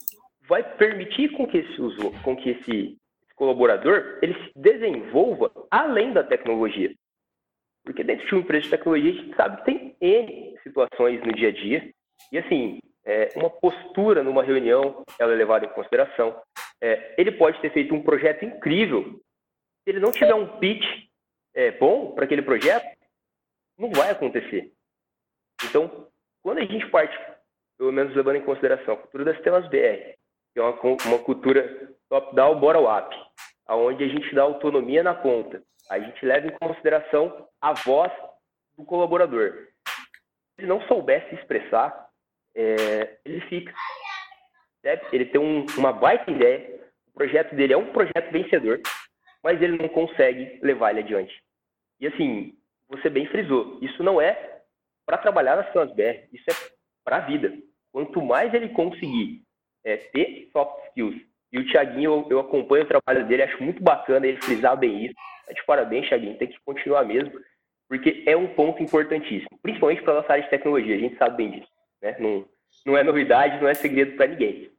vai 0.48 0.64
permitir 0.78 1.30
com 1.34 1.46
que 1.46 1.58
esse, 1.58 1.78
com 2.24 2.36
que 2.36 2.52
esse 2.52 2.98
colaborador 3.36 4.20
ele 4.22 4.34
se 4.34 4.52
desenvolva 4.56 5.52
além 5.70 6.14
da 6.14 6.24
tecnologia. 6.24 6.94
Porque 7.84 8.04
dentro 8.04 8.26
de 8.26 8.34
uma 8.34 8.42
empresa 8.42 8.64
de 8.66 8.70
tecnologia, 8.70 9.12
a 9.12 9.16
gente 9.16 9.36
sabe 9.36 9.58
que 9.58 9.66
tem 9.66 9.96
N 10.00 10.58
situações 10.64 11.20
no 11.26 11.34
dia 11.34 11.50
a 11.50 11.52
dia. 11.52 11.92
E 12.32 12.38
assim, 12.38 12.80
é, 13.04 13.30
uma 13.36 13.50
postura 13.50 14.24
numa 14.24 14.44
reunião, 14.44 15.04
ela 15.20 15.34
é 15.34 15.36
levada 15.36 15.66
em 15.66 15.74
consideração. 15.74 16.40
É, 16.82 17.16
ele 17.18 17.32
pode 17.32 17.60
ter 17.62 17.72
feito 17.72 17.94
um 17.94 18.04
projeto 18.04 18.46
incrível. 18.46 19.04
Se 19.84 19.90
ele 19.90 20.00
não 20.00 20.12
tiver 20.12 20.34
um 20.34 20.60
pitch 20.60 20.86
é, 21.56 21.72
bom 21.72 22.12
para 22.14 22.26
aquele 22.26 22.42
projeto, 22.42 22.86
não 23.78 23.92
vai 23.92 24.12
acontecer. 24.12 24.72
Então, 25.64 26.08
quando 26.44 26.60
a 26.60 26.66
gente 26.66 26.88
parte, 26.90 27.18
pelo 27.78 27.92
menos 27.92 28.16
levando 28.16 28.38
em 28.38 28.46
consideração 28.46 28.94
a 28.94 28.98
cultura 28.98 29.26
das 29.26 29.42
telas 29.42 29.68
BR, 29.70 30.14
que 30.54 30.60
é 30.60 30.62
uma, 30.62 30.80
uma 31.06 31.20
cultura 31.20 31.96
top-down, 32.10 32.60
bottom-up, 32.60 33.16
onde 33.70 34.04
a 34.04 34.08
gente 34.08 34.34
dá 34.36 34.44
autonomia 34.44 35.02
na 35.02 35.16
ponta, 35.16 35.64
a 35.92 36.00
gente 36.00 36.26
leva 36.26 36.48
em 36.48 36.58
consideração 36.58 37.50
a 37.60 37.74
voz 37.74 38.12
do 38.78 38.86
colaborador. 38.86 39.68
Se 40.56 40.62
ele 40.62 40.68
não 40.68 40.82
soubesse 40.88 41.36
expressar, 41.36 42.08
é, 42.56 43.18
ele 43.26 43.42
fica. 43.42 43.74
Ele 45.12 45.26
tem 45.26 45.40
um, 45.40 45.66
uma 45.78 45.92
baita 45.92 46.32
ideia, 46.32 46.80
o 47.08 47.12
projeto 47.12 47.54
dele 47.54 47.74
é 47.74 47.78
um 47.78 47.92
projeto 47.92 48.32
vencedor, 48.32 48.80
mas 49.44 49.62
ele 49.62 49.78
não 49.78 49.90
consegue 49.90 50.60
levar 50.64 50.92
ele 50.92 51.02
adiante. 51.02 51.44
E 52.00 52.08
assim, 52.08 52.58
você 52.88 53.10
bem 53.10 53.28
frisou, 53.28 53.78
isso 53.82 54.02
não 54.02 54.20
é 54.20 54.62
para 55.06 55.18
trabalhar 55.18 55.58
nas 55.58 55.94
BR, 55.94 56.26
isso 56.32 56.46
é 56.50 56.54
para 57.04 57.18
a 57.18 57.20
vida. 57.20 57.54
Quanto 57.92 58.22
mais 58.22 58.54
ele 58.54 58.70
conseguir 58.70 59.44
é, 59.84 59.98
ter 59.98 60.50
soft 60.54 60.88
skills, 60.88 61.22
e 61.52 61.60
o 61.60 61.66
Thiaguinho, 61.70 62.12
eu, 62.12 62.28
eu, 62.30 62.40
acompanho 62.40 62.86
o 62.86 62.88
trabalho 62.88 63.28
dele, 63.28 63.44
acho 63.44 63.62
muito 63.62 63.84
bacana 63.84 64.26
ele 64.26 64.42
frisar 64.42 64.78
bem 64.78 65.06
isso. 65.08 65.16
É 65.52 65.54
de 65.54 65.66
parabéns, 65.66 66.08
Thiaguinho, 66.08 66.38
tem 66.38 66.48
que 66.48 66.58
continuar 66.66 67.04
mesmo, 67.04 67.38
porque 67.90 68.24
é 68.26 68.38
um 68.38 68.48
ponto 68.56 68.82
importantíssimo, 68.82 69.60
principalmente 69.62 70.02
para 70.02 70.14
a 70.14 70.16
nossa 70.22 70.32
área 70.32 70.46
de 70.46 70.50
tecnologia, 70.50 70.96
a 70.96 71.00
gente 71.00 71.18
sabe 71.18 71.36
bem 71.36 71.52
disso. 71.52 71.72
Né? 72.02 72.16
Não, 72.20 72.48
não 72.86 72.98
é 72.98 73.04
novidade, 73.04 73.62
não 73.62 73.68
é 73.68 73.74
segredo 73.74 74.16
para 74.16 74.28
ninguém. 74.28 74.72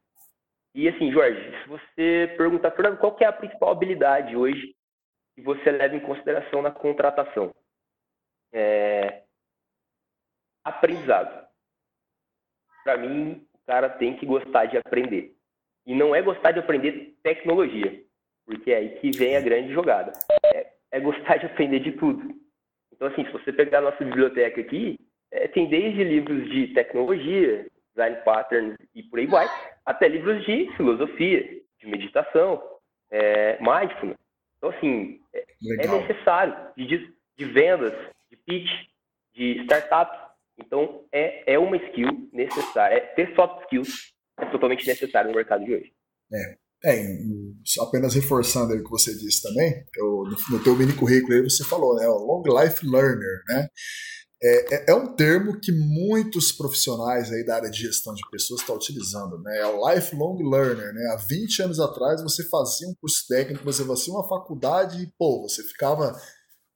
E 0.73 0.89
assim, 0.89 1.11
Jorge, 1.11 1.39
se 1.61 1.69
você 1.69 2.33
perguntar, 2.35 2.71
Fernando, 2.71 2.97
qual 2.97 3.15
é 3.19 3.25
a 3.25 3.31
principal 3.31 3.69
habilidade 3.69 4.35
hoje 4.35 4.75
que 5.35 5.43
você 5.43 5.69
leva 5.69 5.95
em 5.95 5.99
consideração 5.99 6.63
na 6.63 6.71
contratação? 6.71 7.53
É... 8.51 9.21
Aprendizado. 10.63 11.47
Para 12.83 12.97
mim, 12.97 13.47
o 13.53 13.59
cara 13.67 13.89
tem 13.89 14.17
que 14.17 14.25
gostar 14.25 14.65
de 14.65 14.77
aprender. 14.77 15.35
E 15.85 15.93
não 15.93 16.15
é 16.15 16.21
gostar 16.23 16.51
de 16.51 16.59
aprender 16.59 17.15
tecnologia, 17.21 18.02
porque 18.45 18.71
é 18.71 18.77
aí 18.77 18.89
que 18.99 19.11
vem 19.17 19.35
a 19.35 19.41
grande 19.41 19.73
jogada. 19.73 20.11
É, 20.45 20.67
é 20.91 20.99
gostar 20.99 21.37
de 21.37 21.45
aprender 21.45 21.79
de 21.79 21.93
tudo. 21.93 22.35
Então, 22.91 23.07
assim, 23.07 23.25
se 23.25 23.31
você 23.31 23.51
pegar 23.51 23.79
a 23.79 23.81
nossa 23.81 24.03
biblioteca 24.03 24.61
aqui, 24.61 24.97
é, 25.31 25.47
tem 25.47 25.67
desde 25.67 26.03
livros 26.03 26.49
de 26.49 26.67
tecnologia, 26.73 27.65
design 27.95 28.17
patterns 28.23 28.75
e 28.93 29.03
por 29.03 29.19
aí 29.19 29.27
vai, 29.27 29.47
até 29.85 30.07
livros 30.07 30.43
de 30.45 30.71
filosofia, 30.75 31.61
de 31.79 31.87
meditação, 31.87 32.61
é, 33.11 33.57
mindfulness. 33.59 34.17
Então, 34.57 34.69
assim, 34.69 35.19
é, 35.33 35.45
é 35.81 35.87
necessário 35.87 36.55
de, 36.77 37.13
de 37.37 37.45
vendas, 37.45 37.93
de 38.29 38.37
pitch, 38.37 38.71
de 39.33 39.61
startups. 39.63 40.19
Então, 40.57 41.03
é, 41.11 41.53
é 41.53 41.59
uma 41.59 41.77
skill 41.77 42.29
necessária. 42.31 42.95
É, 42.95 42.99
ter 42.99 43.35
soft 43.35 43.63
skills 43.63 44.13
é 44.39 44.45
totalmente 44.45 44.87
necessário 44.87 45.29
no 45.29 45.35
mercado 45.35 45.65
de 45.65 45.75
hoje. 45.75 45.93
É. 46.31 46.62
É, 46.85 47.17
apenas 47.79 48.13
reforçando 48.13 48.73
o 48.73 48.83
que 48.83 48.89
você 48.89 49.15
disse 49.15 49.41
também, 49.41 49.85
eu, 49.95 50.23
no, 50.25 50.57
no 50.57 50.63
teu 50.63 50.75
mini 50.75 50.91
currículo 50.93 51.33
aí 51.33 51.41
você 51.41 51.63
falou, 51.63 51.95
né, 51.95 52.05
o 52.07 52.17
Long 52.17 52.43
Life 52.43 52.85
Learner, 52.85 53.41
né, 53.47 53.69
é, 54.45 54.75
é, 54.75 54.85
é, 54.89 54.93
um 54.93 55.15
termo 55.15 55.57
que 55.57 55.71
muitos 55.71 56.51
profissionais 56.51 57.31
aí 57.31 57.45
da 57.45 57.55
área 57.55 57.71
de 57.71 57.79
gestão 57.79 58.13
de 58.13 58.21
pessoas 58.29 58.59
estão 58.59 58.75
utilizando, 58.75 59.41
né? 59.41 59.59
É 59.59 59.65
o 59.65 59.89
lifelong 59.89 60.37
learner, 60.43 60.93
né? 60.93 61.13
Há 61.13 61.15
20 61.15 61.61
anos 61.61 61.79
atrás 61.79 62.21
você 62.21 62.43
fazia 62.49 62.89
um 62.89 62.95
curso 62.95 63.25
técnico, 63.25 63.63
você 63.63 63.85
fazia 63.85 64.13
uma 64.13 64.27
faculdade 64.27 65.01
e, 65.01 65.07
pô, 65.17 65.43
você 65.43 65.63
ficava 65.63 66.13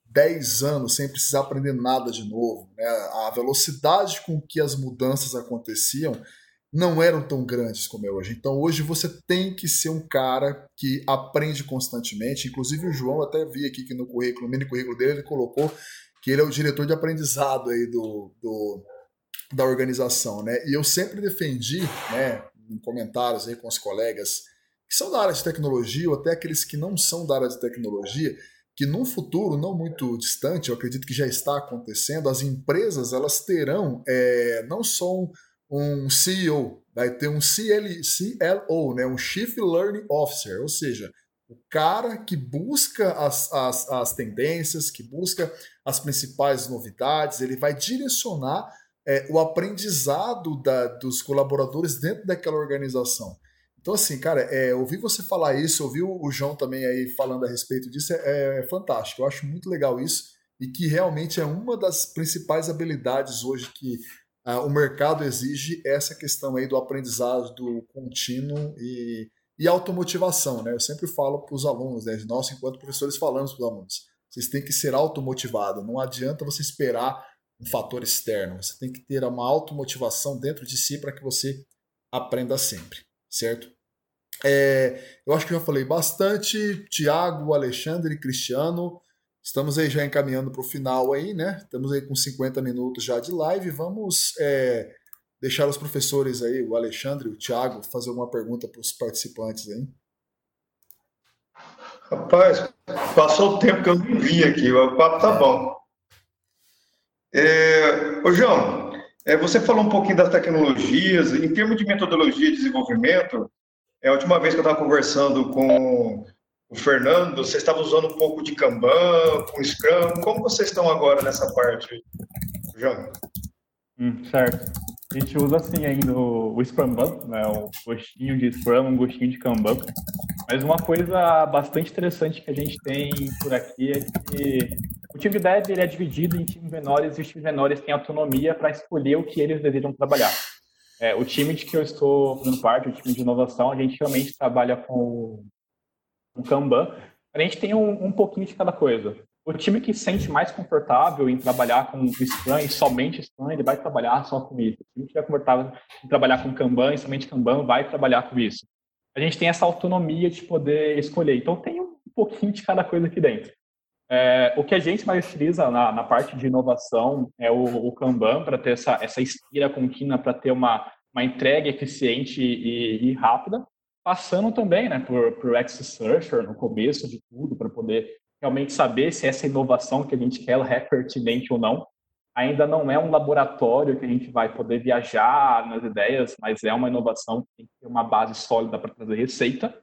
10 0.06 0.64
anos 0.64 0.96
sem 0.96 1.10
precisar 1.10 1.42
aprender 1.42 1.74
nada 1.74 2.10
de 2.10 2.24
novo. 2.24 2.72
Né? 2.78 2.86
A 2.86 3.32
velocidade 3.36 4.22
com 4.26 4.42
que 4.42 4.62
as 4.62 4.74
mudanças 4.74 5.36
aconteciam 5.36 6.14
não 6.74 7.02
eram 7.02 7.26
tão 7.26 7.46
grandes 7.46 7.88
como 7.88 8.06
é 8.06 8.12
hoje. 8.12 8.36
Então 8.38 8.60
hoje 8.60 8.82
você 8.82 9.10
tem 9.28 9.56
que 9.56 9.68
ser 9.68 9.90
um 9.90 10.06
cara 10.06 10.68
que 10.76 11.04
aprende 11.08 11.64
constantemente. 11.64 12.48
Inclusive 12.48 12.88
o 12.88 12.94
João 12.94 13.22
até 13.22 13.46
vi 13.46 13.66
aqui 13.66 13.84
que 13.84 13.94
no 13.94 14.06
currículo, 14.06 14.46
no 14.46 14.52
mini 14.52 14.68
currículo 14.68 14.98
dele, 14.98 15.12
ele 15.14 15.24
colocou 15.24 15.72
que 16.22 16.32
ele 16.32 16.42
é 16.42 16.44
o 16.44 16.50
diretor 16.50 16.86
de 16.86 16.94
aprendizado 16.94 17.70
aí 17.70 17.88
do, 17.90 18.34
do, 18.42 18.84
da 19.54 19.64
organização, 19.64 20.44
né? 20.44 20.58
E 20.66 20.76
eu 20.76 20.84
sempre 20.84 21.22
defendi, 21.22 21.82
né, 22.12 22.44
em 22.70 22.78
comentários 22.80 23.48
aí 23.48 23.56
com 23.56 23.68
os 23.68 23.78
colegas 23.78 24.42
que 24.90 24.96
são 24.96 25.12
da 25.12 25.20
área 25.20 25.34
de 25.34 25.44
tecnologia 25.44 26.10
ou 26.10 26.16
até 26.16 26.32
aqueles 26.32 26.64
que 26.64 26.78
não 26.78 26.96
são 26.96 27.26
da 27.26 27.36
área 27.36 27.50
de 27.50 27.60
tecnologia, 27.60 28.36
que 28.76 28.86
num 28.86 29.04
futuro 29.04 29.58
não 29.58 29.76
muito 29.76 30.18
distante, 30.18 30.70
eu 30.70 30.76
acredito 30.76 31.06
que 31.06 31.14
já 31.14 31.26
está 31.26 31.58
acontecendo, 31.58 32.30
as 32.30 32.42
empresas 32.42 33.12
elas 33.12 33.44
terão 33.44 34.04
é, 34.08 34.66
não 34.70 34.84
só 34.84 35.14
um 35.14 35.32
CEO, 36.10 36.84
vai 36.94 37.16
ter 37.16 37.28
um 37.28 37.42
CL, 37.42 38.02
CLO, 38.02 38.96
né, 38.96 39.06
um 39.06 39.18
Chief 39.18 39.56
Learning 39.58 40.06
Officer, 40.10 40.62
ou 40.62 40.70
seja, 40.70 41.12
o 41.50 41.58
cara 41.70 42.18
que 42.18 42.36
busca 42.36 43.14
as, 43.14 43.52
as, 43.54 43.90
as 43.90 44.14
tendências, 44.14 44.92
que 44.92 45.04
busca 45.04 45.52
as 45.86 46.00
principais 46.00 46.68
novidades, 46.68 47.40
ele 47.40 47.56
vai 47.56 47.74
direcionar 47.74 48.70
é, 49.08 49.26
o 49.30 49.40
aprendizado 49.40 50.62
da, 50.62 50.88
dos 50.88 51.22
colaboradores 51.22 52.00
dentro 52.00 52.26
daquela 52.26 52.58
organização. 52.58 53.38
Então, 53.80 53.94
assim, 53.94 54.20
cara, 54.20 54.42
é, 54.42 54.76
ouvir 54.76 54.98
você 54.98 55.24
falar 55.24 55.56
isso, 55.56 55.84
ouvir 55.84 56.04
o 56.04 56.30
João 56.30 56.58
também 56.58 56.86
aí 56.86 57.08
falando 57.16 57.46
a 57.46 57.50
respeito 57.50 57.90
disso 57.90 58.12
é, 58.14 58.60
é 58.60 58.68
fantástico. 58.68 59.22
Eu 59.22 59.28
acho 59.28 59.46
muito 59.46 59.70
legal 59.70 59.98
isso 60.02 60.36
e 60.60 60.68
que 60.68 60.88
realmente 60.88 61.40
é 61.40 61.46
uma 61.46 61.78
das 61.78 62.06
principais 62.06 62.70
habilidades 62.70 63.46
hoje 63.46 63.72
que 63.74 63.98
uh, 64.48 64.66
o 64.66 64.70
mercado 64.70 65.24
exige 65.24 65.82
essa 65.86 66.16
questão 66.16 66.56
aí 66.56 66.68
do 66.68 66.78
aprendizado 66.78 67.54
do 67.54 67.84
contínuo 67.94 68.74
e 68.78 69.30
e 69.60 69.68
automotivação, 69.68 70.62
né? 70.62 70.74
Eu 70.74 70.80
sempre 70.80 71.08
falo 71.08 71.42
para 71.42 71.56
os 71.56 71.66
alunos, 71.66 72.06
né? 72.06 72.16
nós, 72.28 72.52
enquanto 72.52 72.78
professores, 72.78 73.18
falamos 73.18 73.54
para 73.54 73.66
os 73.66 73.72
alunos: 73.72 74.06
vocês 74.30 74.48
têm 74.50 74.64
que 74.64 74.72
ser 74.72 74.94
automotivados, 74.94 75.86
não 75.86 76.00
adianta 76.00 76.46
você 76.46 76.62
esperar 76.62 77.26
um 77.60 77.66
fator 77.66 78.04
externo, 78.04 78.62
você 78.62 78.78
tem 78.78 78.92
que 78.92 79.04
ter 79.06 79.24
uma 79.24 79.48
automotivação 79.48 80.40
dentro 80.40 80.66
de 80.66 80.78
si 80.78 81.00
para 81.00 81.12
que 81.12 81.24
você 81.24 81.66
aprenda 82.12 82.58
sempre, 82.58 83.00
certo? 83.30 83.68
É, 84.46 85.20
eu 85.26 85.34
acho 85.34 85.48
que 85.48 85.54
já 85.54 85.60
falei 85.60 85.84
bastante. 85.84 86.86
Tiago, 86.92 87.56
Alexandre 87.56 88.20
Cristiano, 88.20 89.02
estamos 89.48 89.78
aí 89.78 89.90
já 89.90 90.04
encaminhando 90.04 90.52
para 90.52 90.60
o 90.60 90.64
final 90.64 91.14
aí, 91.14 91.34
né? 91.34 91.60
Estamos 91.64 91.94
aí 91.94 92.02
com 92.02 92.14
50 92.14 92.62
minutos 92.62 93.02
já 93.02 93.18
de 93.18 93.32
live. 93.32 93.70
Vamos 93.70 94.34
é, 94.40 94.94
deixar 95.42 95.66
os 95.68 95.78
professores 95.78 96.44
aí, 96.44 96.62
o 96.62 96.76
Alexandre 96.76 97.30
o 97.30 97.38
Thiago, 97.38 97.82
fazer 97.82 98.10
uma 98.10 98.30
pergunta 98.30 98.68
para 98.68 98.82
os 98.82 98.92
participantes 98.92 99.70
aí. 99.70 99.88
Rapaz, 102.12 102.68
passou 103.16 103.56
o 103.56 103.60
tempo 103.60 103.84
que 103.84 103.90
eu 103.90 103.96
não 103.96 104.20
vi 104.20 104.44
aqui, 104.44 104.70
o 104.70 104.98
papo 104.98 105.22
tá 105.22 105.32
bom. 105.32 105.78
É, 107.34 108.22
ô 108.26 108.32
João, 108.34 108.92
é, 109.26 109.38
você 109.38 109.62
falou 109.62 109.84
um 109.84 109.90
pouquinho 109.90 110.18
das 110.18 110.30
tecnologias, 110.30 111.34
em 111.34 111.54
termos 111.54 111.78
de 111.78 111.86
metodologia 111.86 112.52
de 112.52 112.58
desenvolvimento, 112.58 113.50
é 114.02 114.10
a 114.10 114.14
última 114.14 114.40
vez 114.40 114.54
que 114.54 114.60
eu 114.60 114.64
estava 114.64 114.82
conversando 114.82 115.52
com 115.52 116.26
o 116.70 116.76
Fernando, 116.76 117.38
vocês 117.38 117.64
estavam 117.64 117.82
usando 117.82 118.08
um 118.08 118.18
pouco 118.18 118.44
de 118.44 118.54
Kanban, 118.54 119.46
com 119.52 119.64
Scrum, 119.64 120.22
como 120.22 120.42
vocês 120.42 120.70
estão 120.70 120.90
agora 120.90 121.22
nessa 121.22 121.52
parte, 121.54 122.04
João? 122.76 123.12
Hum, 124.00 124.24
certo. 124.26 124.72
A 125.14 125.20
gente 125.20 125.38
usa 125.38 125.56
assim 125.56 125.86
ainda 125.86 126.12
o, 126.12 126.62
Scrum 126.64 126.94
né? 127.28 127.42
Um 127.48 127.70
gostinho 127.86 128.38
de 128.38 128.52
Scrum, 128.52 128.88
um 128.88 128.98
gostinho 128.98 129.32
de 129.32 129.40
Kanban. 129.40 129.78
Mas 130.50 130.64
uma 130.64 130.76
coisa 130.76 131.46
bastante 131.46 131.92
interessante 131.92 132.42
que 132.42 132.52
a 132.52 132.54
gente 132.54 132.78
tem 132.84 133.12
por 133.42 133.54
aqui 133.54 133.92
é 133.92 134.00
que 134.30 134.76
o 135.16 135.18
time 135.18 135.38
de 135.38 135.40
dev 135.40 135.70
ele 135.70 135.82
é 135.82 135.88
dividido 135.88 136.40
em 136.40 136.44
times 136.44 136.70
menores 136.70 137.18
e 137.18 137.22
os 137.22 137.28
times 137.28 137.44
menores 137.44 137.80
têm 137.80 137.94
autonomia 137.94 138.54
para 138.54 138.70
escolher 138.70 139.16
o 139.16 139.24
que 139.24 139.40
eles 139.40 139.62
desejam 139.62 139.94
trabalhar. 139.94 140.32
É, 141.00 141.16
o 141.16 141.24
time 141.24 141.54
de 141.54 141.66
que 141.66 141.78
eu 141.78 141.82
estou 141.82 142.38
fazendo 142.38 142.60
parte, 142.60 142.90
o 142.90 142.92
time 142.92 143.14
de 143.14 143.22
inovação, 143.22 143.72
a 143.72 143.76
gente 143.76 143.98
realmente 144.00 144.38
trabalha 144.38 144.76
com 144.76 145.44
o 146.38 146.44
Kanban. 146.44 146.94
A 147.34 147.40
gente 147.40 147.58
tem 147.58 147.74
um, 147.74 148.06
um 148.06 148.12
pouquinho 148.12 148.46
de 148.46 148.56
cada 148.56 148.72
coisa. 148.72 149.16
O 149.46 149.54
time 149.54 149.80
que 149.80 149.94
se 149.94 150.02
sente 150.02 150.30
mais 150.30 150.52
confortável 150.52 151.30
em 151.30 151.38
trabalhar 151.38 151.90
com 151.90 152.06
Scrum 152.08 152.60
e 152.60 152.68
somente 152.68 153.24
Scrum, 153.24 153.50
ele 153.50 153.64
vai 153.64 153.78
trabalhar 153.78 154.24
só 154.26 154.42
com 154.42 154.60
isso. 154.60 154.78
O 154.82 154.86
time 154.94 155.08
que 155.08 155.18
é 155.18 155.22
confortável 155.22 155.72
em 156.04 156.08
trabalhar 156.08 156.44
com 156.44 156.54
Kanban 156.54 156.94
e 156.94 156.98
somente 156.98 157.28
Kanban 157.28 157.66
vai 157.66 157.88
trabalhar 157.88 158.24
com 158.24 158.38
isso. 158.38 158.68
A 159.16 159.20
gente 159.20 159.38
tem 159.38 159.48
essa 159.48 159.66
autonomia 159.66 160.30
de 160.30 160.44
poder 160.44 161.00
escolher. 161.00 161.38
Então 161.38 161.56
tem 161.56 161.80
um 161.80 161.96
pouquinho 162.14 162.52
de 162.52 162.62
cada 162.62 162.84
coisa 162.84 163.08
aqui 163.08 163.22
dentro. 163.22 163.52
É, 164.10 164.54
o 164.58 164.64
que 164.64 164.76
a 164.76 164.80
gente 164.80 165.06
mais 165.06 165.26
utiliza 165.26 165.70
na, 165.70 165.92
na 165.92 166.04
parte 166.04 166.36
de 166.36 166.48
inovação 166.48 167.30
é 167.40 167.52
o, 167.52 167.88
o 167.88 167.92
Kanban 167.94 168.44
para 168.44 168.58
ter 168.58 168.72
essa, 168.72 168.98
essa 169.02 169.22
esteira 169.22 169.70
contínua, 169.70 170.18
para 170.18 170.34
ter 170.34 170.52
uma, 170.52 170.92
uma 171.14 171.24
entrega 171.24 171.70
eficiente 171.70 172.42
e, 172.42 173.12
e 173.12 173.14
rápida, 173.14 173.66
passando 174.08 174.54
também 174.54 174.88
né, 174.88 175.00
por, 175.00 175.34
por 175.34 175.54
Access 175.58 175.98
Searcher 175.98 176.42
no 176.42 176.56
começo 176.56 177.10
de 177.10 177.22
tudo, 177.30 177.58
para 177.58 177.68
poder 177.68 178.10
realmente 178.42 178.72
saber 178.72 179.12
se 179.12 179.28
essa 179.28 179.46
inovação 179.46 180.08
que 180.08 180.16
a 180.16 180.18
gente 180.18 180.40
quer 180.46 180.58
é 180.72 180.80
pertinente 180.80 181.52
ou 181.52 181.60
não. 181.60 181.86
Ainda 182.34 182.66
não 182.66 182.90
é 182.90 182.98
um 182.98 183.12
laboratório 183.12 184.00
que 184.00 184.06
a 184.06 184.08
gente 184.08 184.32
vai 184.32 184.56
poder 184.56 184.80
viajar 184.80 185.68
nas 185.68 185.84
ideias, 185.84 186.38
mas 186.40 186.64
é 186.64 186.74
uma 186.74 186.88
inovação 186.88 187.42
que 187.42 187.48
tem 187.58 187.66
que 187.66 187.72
ter 187.82 187.88
uma 187.88 188.02
base 188.02 188.34
sólida 188.36 188.80
para 188.80 188.94
trazer 188.94 189.16
receita, 189.16 189.78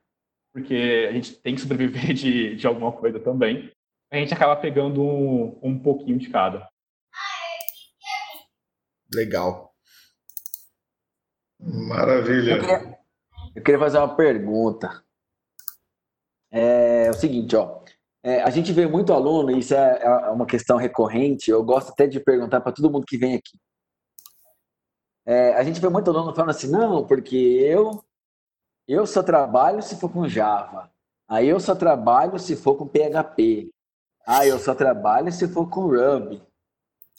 porque 0.54 1.06
a 1.06 1.12
gente 1.12 1.34
tem 1.42 1.54
que 1.54 1.60
sobreviver 1.60 2.14
de, 2.14 2.56
de 2.56 2.66
alguma 2.66 2.92
coisa 2.92 3.20
também. 3.20 3.70
A 4.10 4.16
gente 4.16 4.32
acaba 4.32 4.56
pegando 4.56 5.02
um, 5.02 5.58
um 5.62 5.78
pouquinho 5.78 6.18
de 6.18 6.30
cada. 6.30 6.66
Legal. 9.14 9.74
Maravilha. 11.60 13.03
Eu 13.54 13.62
queria, 13.62 13.78
fazer 13.78 13.98
uma 13.98 14.16
pergunta. 14.16 15.04
É, 16.50 17.06
é 17.06 17.10
o 17.10 17.14
seguinte, 17.14 17.54
ó. 17.56 17.82
É, 18.22 18.42
a 18.42 18.50
gente 18.50 18.72
vê 18.72 18.86
muito 18.86 19.12
aluno, 19.12 19.50
e 19.50 19.58
isso 19.58 19.74
é, 19.74 20.02
é 20.02 20.30
uma 20.30 20.46
questão 20.46 20.76
recorrente, 20.76 21.50
eu 21.50 21.62
gosto 21.62 21.90
até 21.90 22.06
de 22.06 22.18
perguntar 22.18 22.60
para 22.60 22.72
todo 22.72 22.90
mundo 22.90 23.04
que 23.06 23.18
vem 23.18 23.34
aqui. 23.34 23.58
É, 25.26 25.54
a 25.54 25.62
gente 25.62 25.80
vê 25.80 25.88
muito 25.88 26.10
aluno 26.10 26.34
falando 26.34 26.50
assim, 26.50 26.70
não, 26.70 27.06
porque 27.06 27.36
eu, 27.36 28.02
eu 28.88 29.06
só 29.06 29.22
trabalho 29.22 29.82
se 29.82 29.96
for 29.96 30.10
com 30.10 30.28
Java. 30.28 30.90
Aí 31.28 31.48
eu 31.48 31.58
só 31.60 31.74
trabalho 31.74 32.38
se 32.38 32.56
for 32.56 32.76
com 32.76 32.86
PHP. 32.86 33.70
Ah, 34.26 34.46
eu 34.46 34.58
só 34.58 34.74
trabalho 34.74 35.32
se 35.32 35.48
for 35.48 35.68
com 35.68 35.82
Ruby. 35.82 36.42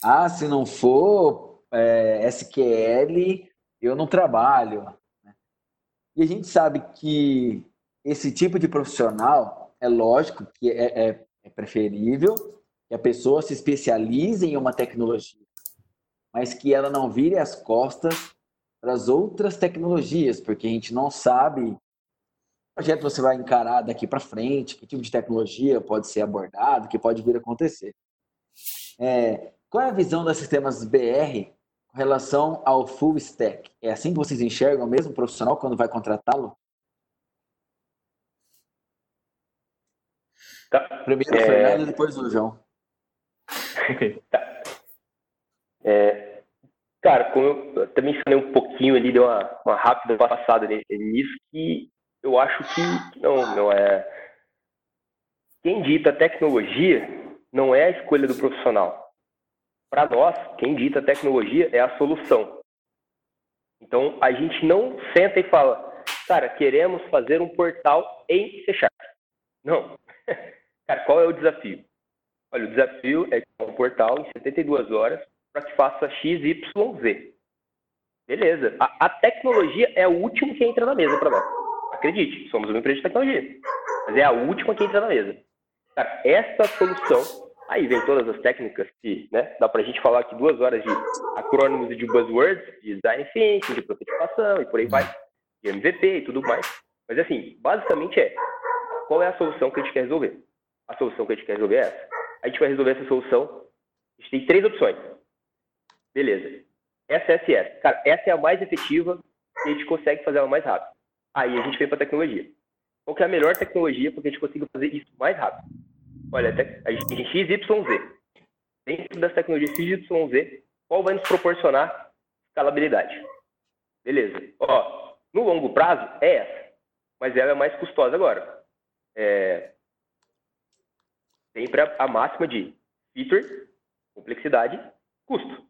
Ah, 0.03 0.29
se 0.29 0.47
não 0.47 0.65
for 0.65 1.63
é, 1.71 2.27
SQL, 2.27 3.47
eu 3.81 3.95
não 3.95 4.07
trabalho. 4.07 4.95
E 6.15 6.23
a 6.23 6.25
gente 6.25 6.47
sabe 6.47 6.79
que 6.95 7.63
esse 8.03 8.31
tipo 8.31 8.57
de 8.57 8.67
profissional 8.67 9.75
é 9.81 9.87
lógico 9.87 10.45
que 10.53 10.71
é, 10.71 11.09
é, 11.09 11.25
é 11.43 11.49
preferível 11.49 12.35
que 12.87 12.95
a 12.95 12.99
pessoa 12.99 13.41
se 13.41 13.53
especialize 13.53 14.45
em 14.45 14.55
uma 14.55 14.71
tecnologia, 14.71 15.41
mas 16.33 16.53
que 16.53 16.73
ela 16.73 16.89
não 16.89 17.09
vire 17.09 17.37
as 17.37 17.55
costas 17.55 18.35
para 18.79 18.93
as 18.93 19.09
outras 19.09 19.57
tecnologias, 19.57 20.39
porque 20.39 20.67
a 20.67 20.69
gente 20.69 20.93
não 20.93 21.09
sabe 21.09 21.71
que 21.71 21.77
projeto 22.75 23.01
você 23.01 23.21
vai 23.21 23.35
encarar 23.35 23.81
daqui 23.81 24.05
para 24.05 24.19
frente, 24.19 24.75
que 24.75 24.85
tipo 24.85 25.01
de 25.01 25.11
tecnologia 25.11 25.81
pode 25.81 26.07
ser 26.07 26.21
abordado, 26.21 26.87
que 26.87 26.99
pode 26.99 27.23
vir 27.23 27.35
a 27.35 27.39
acontecer. 27.39 27.95
É, 28.99 29.51
qual 29.69 29.83
é 29.83 29.89
a 29.89 29.93
visão 29.93 30.23
das 30.23 30.37
sistemas 30.37 30.85
BR 30.85 31.54
relação 31.95 32.61
ao 32.65 32.85
full 32.85 33.17
stack? 33.17 33.71
É 33.81 33.91
assim 33.91 34.11
que 34.11 34.17
vocês 34.17 34.41
enxergam 34.41 34.87
mesmo 34.87 35.11
o 35.11 35.15
profissional 35.15 35.57
quando 35.57 35.77
vai 35.77 35.87
contratá-lo? 35.87 36.57
Tá. 40.69 40.79
Primeiro 41.05 41.31
o 41.31 41.37
é... 41.37 41.45
Fernando 41.45 41.83
e 41.83 41.85
depois 41.85 42.17
o 42.17 42.29
João. 42.29 42.59
Ok. 43.87 44.23
Tá. 44.31 44.63
É... 45.83 46.43
Cara, 47.03 47.31
como 47.31 47.45
eu 47.45 47.93
também 47.93 48.19
falei 48.23 48.39
um 48.39 48.51
pouquinho 48.51 48.95
ali, 48.95 49.11
deu 49.11 49.25
uma, 49.25 49.61
uma 49.63 49.75
rápida 49.75 50.17
passada 50.17 50.67
nisso, 50.67 51.37
que 51.51 51.91
eu 52.23 52.39
acho 52.39 52.63
que 52.73 53.19
não, 53.19 53.55
não 53.55 53.71
é. 53.71 54.03
Quem 55.61 55.83
dita 55.83 56.11
tecnologia 56.11 57.07
não 57.53 57.75
é 57.75 57.85
a 57.85 57.89
escolha 57.91 58.27
do 58.27 58.33
profissional. 58.33 59.04
Para 59.95 60.09
nós, 60.09 60.35
quem 60.57 60.75
dita 60.75 61.01
tecnologia 61.01 61.69
é 61.71 61.79
a 61.79 61.97
solução. 61.97 62.59
Então, 63.81 64.17
a 64.21 64.29
gente 64.29 64.65
não 64.65 64.97
senta 65.15 65.39
e 65.39 65.49
fala, 65.49 66.03
cara, 66.27 66.49
queremos 66.49 67.01
fazer 67.03 67.41
um 67.41 67.47
portal 67.47 68.25
em 68.27 68.61
C 68.65 68.73
Sharp. 68.73 68.91
Não. 69.63 69.95
Cara, 70.85 71.05
qual 71.05 71.21
é 71.21 71.25
o 71.25 71.31
desafio? 71.31 71.81
Olha, 72.51 72.65
o 72.65 72.69
desafio 72.71 73.29
é 73.31 73.41
um 73.63 73.71
portal 73.71 74.19
em 74.19 74.25
72 74.33 74.91
horas 74.91 75.25
para 75.53 75.61
que 75.61 75.73
faça 75.77 76.09
X, 76.09 76.43
Y, 76.43 76.99
Z. 76.99 77.33
Beleza. 78.27 78.75
A, 78.81 79.05
a, 79.05 79.09
tecnologia 79.09 79.93
é 79.95 80.05
o 80.05 80.11
último 80.11 80.55
que 80.55 80.65
entra 80.65 80.85
na 80.85 80.93
mesa 80.93 81.17
para 81.19 81.29
nós. 81.29 81.43
Acredite, 81.93 82.49
somos 82.49 82.69
uma 82.69 82.79
empresa 82.79 82.97
de 82.97 83.03
tecnologia. 83.03 83.59
Mas 84.07 84.17
é 84.17 84.23
a 84.23 84.31
última 84.31 84.75
que 84.75 84.83
entra 84.83 84.99
na 84.99 85.07
mesa. 85.07 85.37
Cara, 85.95 86.21
essa 86.25 86.65
solução, 86.65 87.44
aí 87.69 87.87
vem 87.87 88.05
todas 88.05 88.27
as 88.27 88.41
técnicas 88.41 88.87
que, 89.01 89.27
né, 89.31 89.55
dá 89.59 89.71
a 89.73 89.81
gente 89.81 90.01
falar 90.01 90.19
aqui 90.19 90.35
duas 90.35 90.59
horas 90.59 90.83
de 90.83 90.89
acrônimos 91.37 91.91
e 91.91 91.95
de 91.95 92.05
buzzwords, 92.05 92.63
de 92.81 92.95
design 92.95 93.25
thinking, 93.33 93.73
de 93.73 93.81
prototipação 93.81 94.61
e 94.61 94.65
por 94.65 94.79
aí 94.79 94.87
vai, 94.87 95.03
de 95.63 95.69
MVP 95.69 96.17
e 96.17 96.25
tudo 96.25 96.41
mais. 96.41 96.65
Mas 97.07 97.19
assim, 97.19 97.57
basicamente 97.59 98.19
é, 98.19 98.35
qual 99.07 99.21
é 99.21 99.27
a 99.27 99.37
solução 99.37 99.69
que 99.71 99.79
a 99.79 99.83
gente 99.83 99.93
quer 99.93 100.03
resolver? 100.03 100.43
a 100.87 100.97
solução 100.97 101.25
que 101.25 101.33
a 101.33 101.35
gente 101.35 101.45
quer 101.45 101.53
resolver 101.53 101.75
é 101.75 101.79
essa. 101.79 102.09
A 102.43 102.47
gente 102.47 102.59
vai 102.59 102.69
resolver 102.69 102.91
essa 102.91 103.07
solução. 103.07 103.67
A 104.19 104.21
gente 104.21 104.31
tem 104.31 104.45
três 104.45 104.63
opções. 104.63 104.95
Beleza. 106.13 106.63
SSS. 107.09 107.81
Cara, 107.81 108.01
essa 108.05 108.29
é 108.29 108.33
a 108.33 108.37
mais 108.37 108.61
efetiva 108.61 109.19
e 109.65 109.69
a 109.69 109.73
gente 109.73 109.85
consegue 109.85 110.23
fazer 110.23 110.39
ela 110.39 110.47
mais 110.47 110.63
rápido. 110.63 110.93
Aí 111.33 111.57
a 111.57 111.63
gente 111.63 111.77
vem 111.77 111.87
para 111.87 111.95
a 111.95 111.99
tecnologia. 111.99 112.49
Qual 113.03 113.15
que 113.15 113.23
é 113.23 113.25
a 113.25 113.29
melhor 113.29 113.55
tecnologia 113.55 114.11
para 114.11 114.21
que 114.21 114.27
a 114.27 114.31
gente 114.31 114.39
consiga 114.39 114.65
fazer 114.71 114.87
isso 114.87 115.11
mais 115.19 115.37
rápido? 115.37 115.67
Olha, 116.33 116.53
a 116.85 116.91
gente 116.91 117.07
tem 117.07 117.25
XYZ. 117.25 117.67
Dentro 118.85 119.19
das 119.19 119.33
tecnologias 119.33 119.71
XYZ, 119.75 120.63
qual 120.87 121.03
vai 121.03 121.15
nos 121.15 121.27
proporcionar 121.27 122.11
escalabilidade? 122.49 123.13
Beleza. 124.03 124.37
Ó, 124.59 125.15
no 125.33 125.43
longo 125.43 125.73
prazo, 125.73 126.07
é 126.21 126.35
essa. 126.35 126.73
Mas 127.19 127.35
ela 127.35 127.51
é 127.51 127.55
mais 127.55 127.75
custosa 127.79 128.15
agora. 128.15 128.63
É, 129.15 129.71
sempre 131.53 131.81
a, 131.81 132.07
máxima 132.07 132.47
de 132.47 132.73
feature, 133.13 133.69
complexidade, 134.13 134.79
custo. 135.25 135.65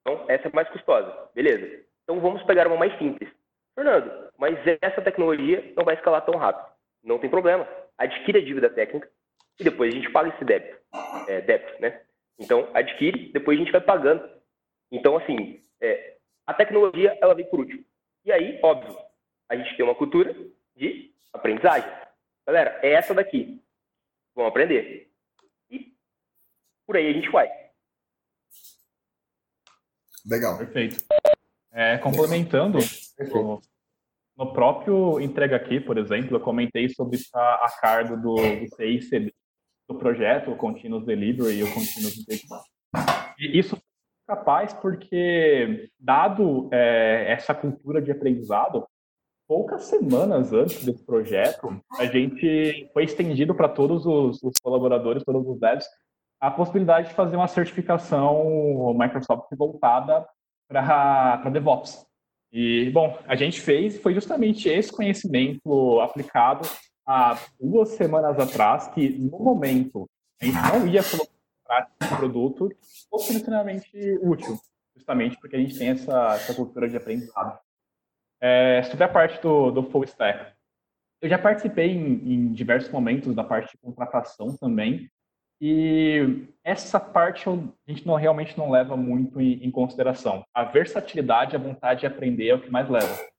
Então, 0.00 0.26
essa 0.28 0.48
é 0.48 0.52
mais 0.52 0.68
custosa. 0.68 1.30
Beleza. 1.34 1.84
Então, 2.02 2.20
vamos 2.20 2.42
pegar 2.42 2.66
uma 2.66 2.76
mais 2.76 2.96
simples. 2.98 3.32
Fernando, 3.74 4.30
mas 4.38 4.58
essa 4.82 5.00
tecnologia 5.00 5.72
não 5.76 5.84
vai 5.84 5.94
escalar 5.94 6.24
tão 6.24 6.36
rápido. 6.36 6.68
Não 7.02 7.18
tem 7.18 7.30
problema. 7.30 7.66
Adquire 7.96 8.38
a 8.38 8.44
dívida 8.44 8.68
técnica 8.68 9.08
e 9.58 9.64
depois 9.64 9.92
a 9.92 9.96
gente 9.96 10.10
paga 10.10 10.30
esse 10.30 10.44
débito. 10.44 10.78
É, 11.28 11.40
débito, 11.40 11.80
né? 11.80 12.02
Então, 12.38 12.68
adquire, 12.74 13.32
depois 13.32 13.58
a 13.58 13.62
gente 13.62 13.72
vai 13.72 13.80
pagando. 13.80 14.28
Então, 14.90 15.16
assim, 15.16 15.60
é, 15.80 16.18
a 16.46 16.54
tecnologia, 16.54 17.16
ela 17.20 17.34
vem 17.34 17.48
por 17.48 17.60
último. 17.60 17.84
E 18.24 18.32
aí, 18.32 18.58
óbvio, 18.62 18.96
a 19.48 19.56
gente 19.56 19.76
tem 19.76 19.84
uma 19.84 19.94
cultura 19.94 20.34
de 20.76 21.12
aprendizagem. 21.32 21.90
Galera, 22.46 22.78
é 22.82 22.92
essa 22.92 23.14
daqui 23.14 23.62
vão 24.34 24.46
aprender. 24.46 25.10
E 25.70 25.94
por 26.86 26.96
aí 26.96 27.08
a 27.08 27.12
gente 27.12 27.30
vai. 27.30 27.48
Legal. 30.26 30.58
Perfeito. 30.58 31.04
É, 31.72 31.98
complementando, 31.98 32.78
no, 33.32 33.60
no, 34.36 34.52
próprio 34.52 35.20
entrega 35.20 35.56
aqui, 35.56 35.80
por 35.80 35.98
exemplo, 35.98 36.36
eu 36.36 36.40
comentei 36.40 36.88
sobre 36.88 37.18
a, 37.34 37.66
a 37.66 37.78
cargo 37.80 38.16
do, 38.16 38.34
do 38.34 38.76
CICD, 38.76 39.34
do 39.88 39.94
projeto, 39.96 40.50
o 40.50 40.56
Continuous 40.56 41.04
Delivery 41.04 41.58
e 41.58 41.62
o 41.62 41.72
Continuous 41.72 42.18
Integration. 42.18 42.60
E 43.38 43.58
isso 43.58 43.76
é 43.76 44.34
capaz 44.34 44.72
porque, 44.72 45.90
dado 45.98 46.68
é, 46.72 47.32
essa 47.32 47.54
cultura 47.54 48.00
de 48.00 48.10
aprendizado, 48.10 48.86
poucas 49.46 49.84
semanas 49.84 50.52
antes 50.52 50.84
desse 50.84 51.04
projeto, 51.04 51.80
a 51.98 52.06
gente 52.06 52.88
foi 52.92 53.04
estendido 53.04 53.54
para 53.54 53.68
todos 53.68 54.06
os, 54.06 54.42
os, 54.42 54.58
colaboradores, 54.62 55.24
todos 55.24 55.46
os 55.46 55.60
devs, 55.60 55.86
a 56.40 56.50
possibilidade 56.50 57.08
de 57.08 57.14
fazer 57.14 57.36
uma 57.36 57.48
certificação 57.48 58.94
Microsoft 58.98 59.48
voltada 59.56 60.26
para 60.68 61.50
DevOps. 61.50 62.06
E, 62.52 62.90
bom, 62.90 63.18
a 63.26 63.34
gente 63.34 63.60
fez, 63.60 63.98
foi 64.00 64.14
justamente 64.14 64.68
esse 64.68 64.92
conhecimento 64.92 66.00
aplicado 66.00 66.66
há 67.06 67.38
duas 67.60 67.90
semanas 67.90 68.38
atrás, 68.38 68.88
que 68.88 69.08
no 69.10 69.38
momento 69.38 70.08
a 70.40 70.44
gente 70.44 70.56
não 70.56 70.86
ia 70.86 71.02
colocar 71.02 71.90
esse 72.00 72.16
produto, 72.16 72.70
fosse 73.10 73.36
extremamente 73.36 74.18
útil, 74.22 74.58
justamente 74.96 75.38
porque 75.38 75.56
a 75.56 75.58
gente 75.58 75.78
tem 75.78 75.90
essa, 75.90 76.34
essa 76.34 76.54
cultura 76.54 76.88
de 76.88 76.96
aprendizado. 76.96 77.58
É, 78.40 78.82
sobre 78.84 79.04
a 79.04 79.08
parte 79.08 79.40
do, 79.40 79.70
do 79.70 79.82
full 79.84 80.04
stack, 80.04 80.52
eu 81.22 81.28
já 81.28 81.38
participei 81.38 81.90
em, 81.90 82.34
em, 82.34 82.52
diversos 82.52 82.90
momentos 82.90 83.34
da 83.34 83.42
parte 83.42 83.72
de 83.72 83.78
contratação 83.78 84.56
também, 84.56 85.10
e 85.60 86.46
essa 86.62 87.00
parte 87.00 87.48
a 87.48 87.52
gente 87.90 88.06
não, 88.06 88.16
realmente 88.16 88.58
não 88.58 88.70
leva 88.70 88.96
muito 88.96 89.40
em, 89.40 89.64
em 89.64 89.70
consideração. 89.70 90.44
A 90.52 90.64
versatilidade, 90.64 91.56
a 91.56 91.58
vontade 91.58 92.00
de 92.00 92.06
aprender 92.06 92.48
é 92.48 92.54
o 92.54 92.60
que 92.60 92.70
mais 92.70 92.90
leva. 92.90 93.33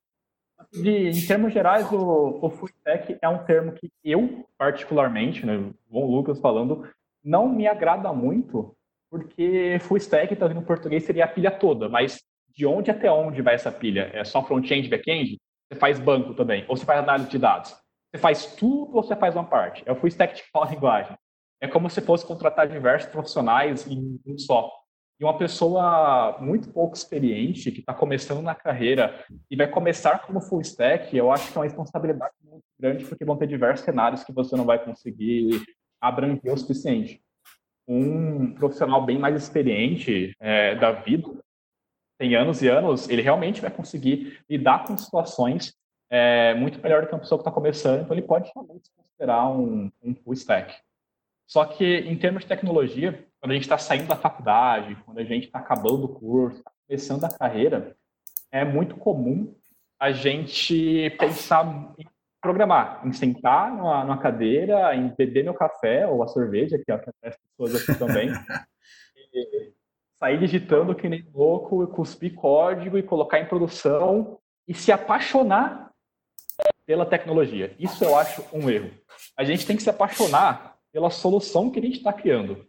De, 0.72 1.10
em 1.10 1.28
termos 1.28 1.54
gerais, 1.54 1.92
o, 1.92 2.40
o 2.42 2.50
full 2.50 2.70
stack 2.70 3.18
é 3.22 3.30
um 3.30 3.44
termo 3.46 3.74
que 3.74 3.92
eu, 4.04 4.46
particularmente, 4.58 5.46
né, 5.46 5.72
o 5.90 6.06
Lucas 6.06 6.40
falando, 6.40 6.88
não 7.24 7.48
me 7.48 7.68
agrada 7.68 8.12
muito, 8.14 8.76
porque 9.10 9.78
full 9.82 9.98
stack, 9.98 10.36
tá 10.36 10.50
no 10.50 10.62
português, 10.62 11.04
seria 11.04 11.26
a 11.26 11.30
pilha 11.30 11.52
toda, 11.52 11.88
mas 11.90 12.22
de 12.54 12.66
onde 12.66 12.92
até 12.92 13.12
onde 13.12 13.42
vai 13.42 13.56
essa 13.56 13.72
pilha? 13.72 14.10
É 14.14 14.24
só 14.24 14.44
front-end, 14.44 14.90
back-end? 14.90 15.38
Você 15.68 15.80
faz 15.80 16.00
banco 16.00 16.34
também, 16.34 16.66
ou 16.68 16.78
você 16.78 16.86
faz 16.86 17.00
análise 17.00 17.30
de 17.30 17.38
dados? 17.38 17.76
Você 18.12 18.20
faz 18.20 18.46
tudo 18.56 18.96
ou 18.96 19.04
você 19.04 19.16
faz 19.16 19.36
uma 19.36 19.44
parte? 19.44 19.84
É 19.86 19.92
o 19.92 19.96
full 19.96 20.08
stack 20.08 20.36
de 20.36 20.44
qual 20.52 20.70
linguagem? 20.70 21.18
É 21.60 21.68
como 21.68 21.90
se 21.90 22.02
fosse 22.02 22.26
contratar 22.26 22.68
diversos 22.68 23.10
profissionais 23.12 23.88
em 23.88 24.20
um 24.26 24.38
só. 24.38 24.72
E 25.20 25.24
uma 25.24 25.38
pessoa 25.38 26.38
muito 26.42 26.70
pouco 26.70 26.96
experiente, 26.96 27.72
que 27.72 27.80
está 27.80 27.94
começando 27.94 28.42
na 28.42 28.54
carreira 28.54 29.24
e 29.50 29.56
vai 29.56 29.68
começar 29.68 30.20
como 30.20 30.42
full 30.42 30.62
stack, 30.62 31.16
eu 31.16 31.32
acho 31.32 31.52
que 31.52 31.58
é 31.58 31.62
uma 31.62 31.66
responsabilidade 31.66 32.34
muito 32.44 32.66
grande, 32.78 33.06
porque 33.06 33.24
vão 33.24 33.38
ter 33.38 33.48
diversos 33.48 33.86
cenários 33.86 34.24
que 34.24 34.34
você 34.34 34.56
não 34.58 34.66
vai 34.66 34.84
conseguir 34.84 35.64
abranger 36.02 36.54
o 36.54 36.58
suficiente. 36.58 37.22
Um 37.88 38.54
profissional 38.56 39.06
bem 39.06 39.18
mais 39.18 39.42
experiente 39.42 40.36
é, 40.40 40.76
da 40.76 40.92
vida, 40.92 41.30
tem 42.18 42.36
anos 42.36 42.62
e 42.62 42.68
anos, 42.68 43.08
ele 43.08 43.22
realmente 43.22 43.62
vai 43.62 43.72
conseguir 43.72 44.40
lidar 44.50 44.86
com 44.86 44.98
situações 44.98 45.74
é, 46.10 46.54
muito 46.56 46.82
melhor 46.82 47.02
do 47.02 47.08
que 47.08 47.14
uma 47.14 47.20
pessoa 47.20 47.40
que 47.40 47.42
está 47.42 47.52
começando, 47.52 48.02
então 48.02 48.16
ele 48.16 48.26
pode 48.26 48.52
realmente 48.54 48.90
considerar 48.96 49.50
um, 49.50 49.92
um 50.04 50.16
full 50.16 50.34
stack. 50.34 50.76
Só 51.48 51.64
que, 51.66 52.00
em 52.00 52.18
termos 52.18 52.44
de 52.44 52.50
tecnologia, 52.50 53.26
quando 53.46 53.52
a 53.52 53.56
gente 53.58 53.66
está 53.66 53.78
saindo 53.78 54.08
da 54.08 54.16
faculdade, 54.16 54.98
quando 55.06 55.20
a 55.20 55.24
gente 55.24 55.46
está 55.46 55.60
acabando 55.60 56.06
o 56.06 56.10
curso, 56.10 56.64
tá 56.64 56.72
começando 56.88 57.26
a 57.26 57.30
carreira, 57.30 57.96
é 58.52 58.66
muito 58.66 58.96
comum 58.96 59.54
a 60.00 60.12
gente 60.12 61.12
pensar 61.20 61.94
em 61.96 62.08
programar, 62.42 63.06
em 63.06 63.14
sentar 63.14 63.72
numa, 63.72 64.04
numa 64.04 64.18
cadeira, 64.18 64.96
em 64.96 65.10
beber 65.16 65.44
meu 65.44 65.54
café 65.54 66.08
ou 66.08 66.24
a 66.24 66.28
cerveja, 66.28 66.82
que 66.84 66.92
as 66.92 67.38
pessoas 67.38 67.76
aqui 67.76 68.00
também, 68.00 68.32
sair 70.20 70.40
digitando 70.40 70.96
que 70.96 71.08
nem 71.08 71.30
louco, 71.32 71.86
cuspir 71.90 72.34
código 72.34 72.98
e 72.98 73.04
colocar 73.04 73.40
em 73.40 73.46
produção 73.46 74.40
e 74.68 74.74
se 74.74 74.92
apaixonar 74.92 75.92
pela 76.84 77.06
tecnologia. 77.06 77.76
Isso 77.78 78.04
eu 78.04 78.18
acho 78.18 78.44
um 78.52 78.68
erro. 78.72 78.90
A 79.38 79.44
gente 79.44 79.68
tem 79.68 79.76
que 79.76 79.84
se 79.84 79.90
apaixonar 79.92 80.80
pela 80.92 81.12
solução 81.12 81.70
que 81.70 81.78
a 81.78 81.84
gente 81.84 81.98
está 81.98 82.12
criando, 82.12 82.66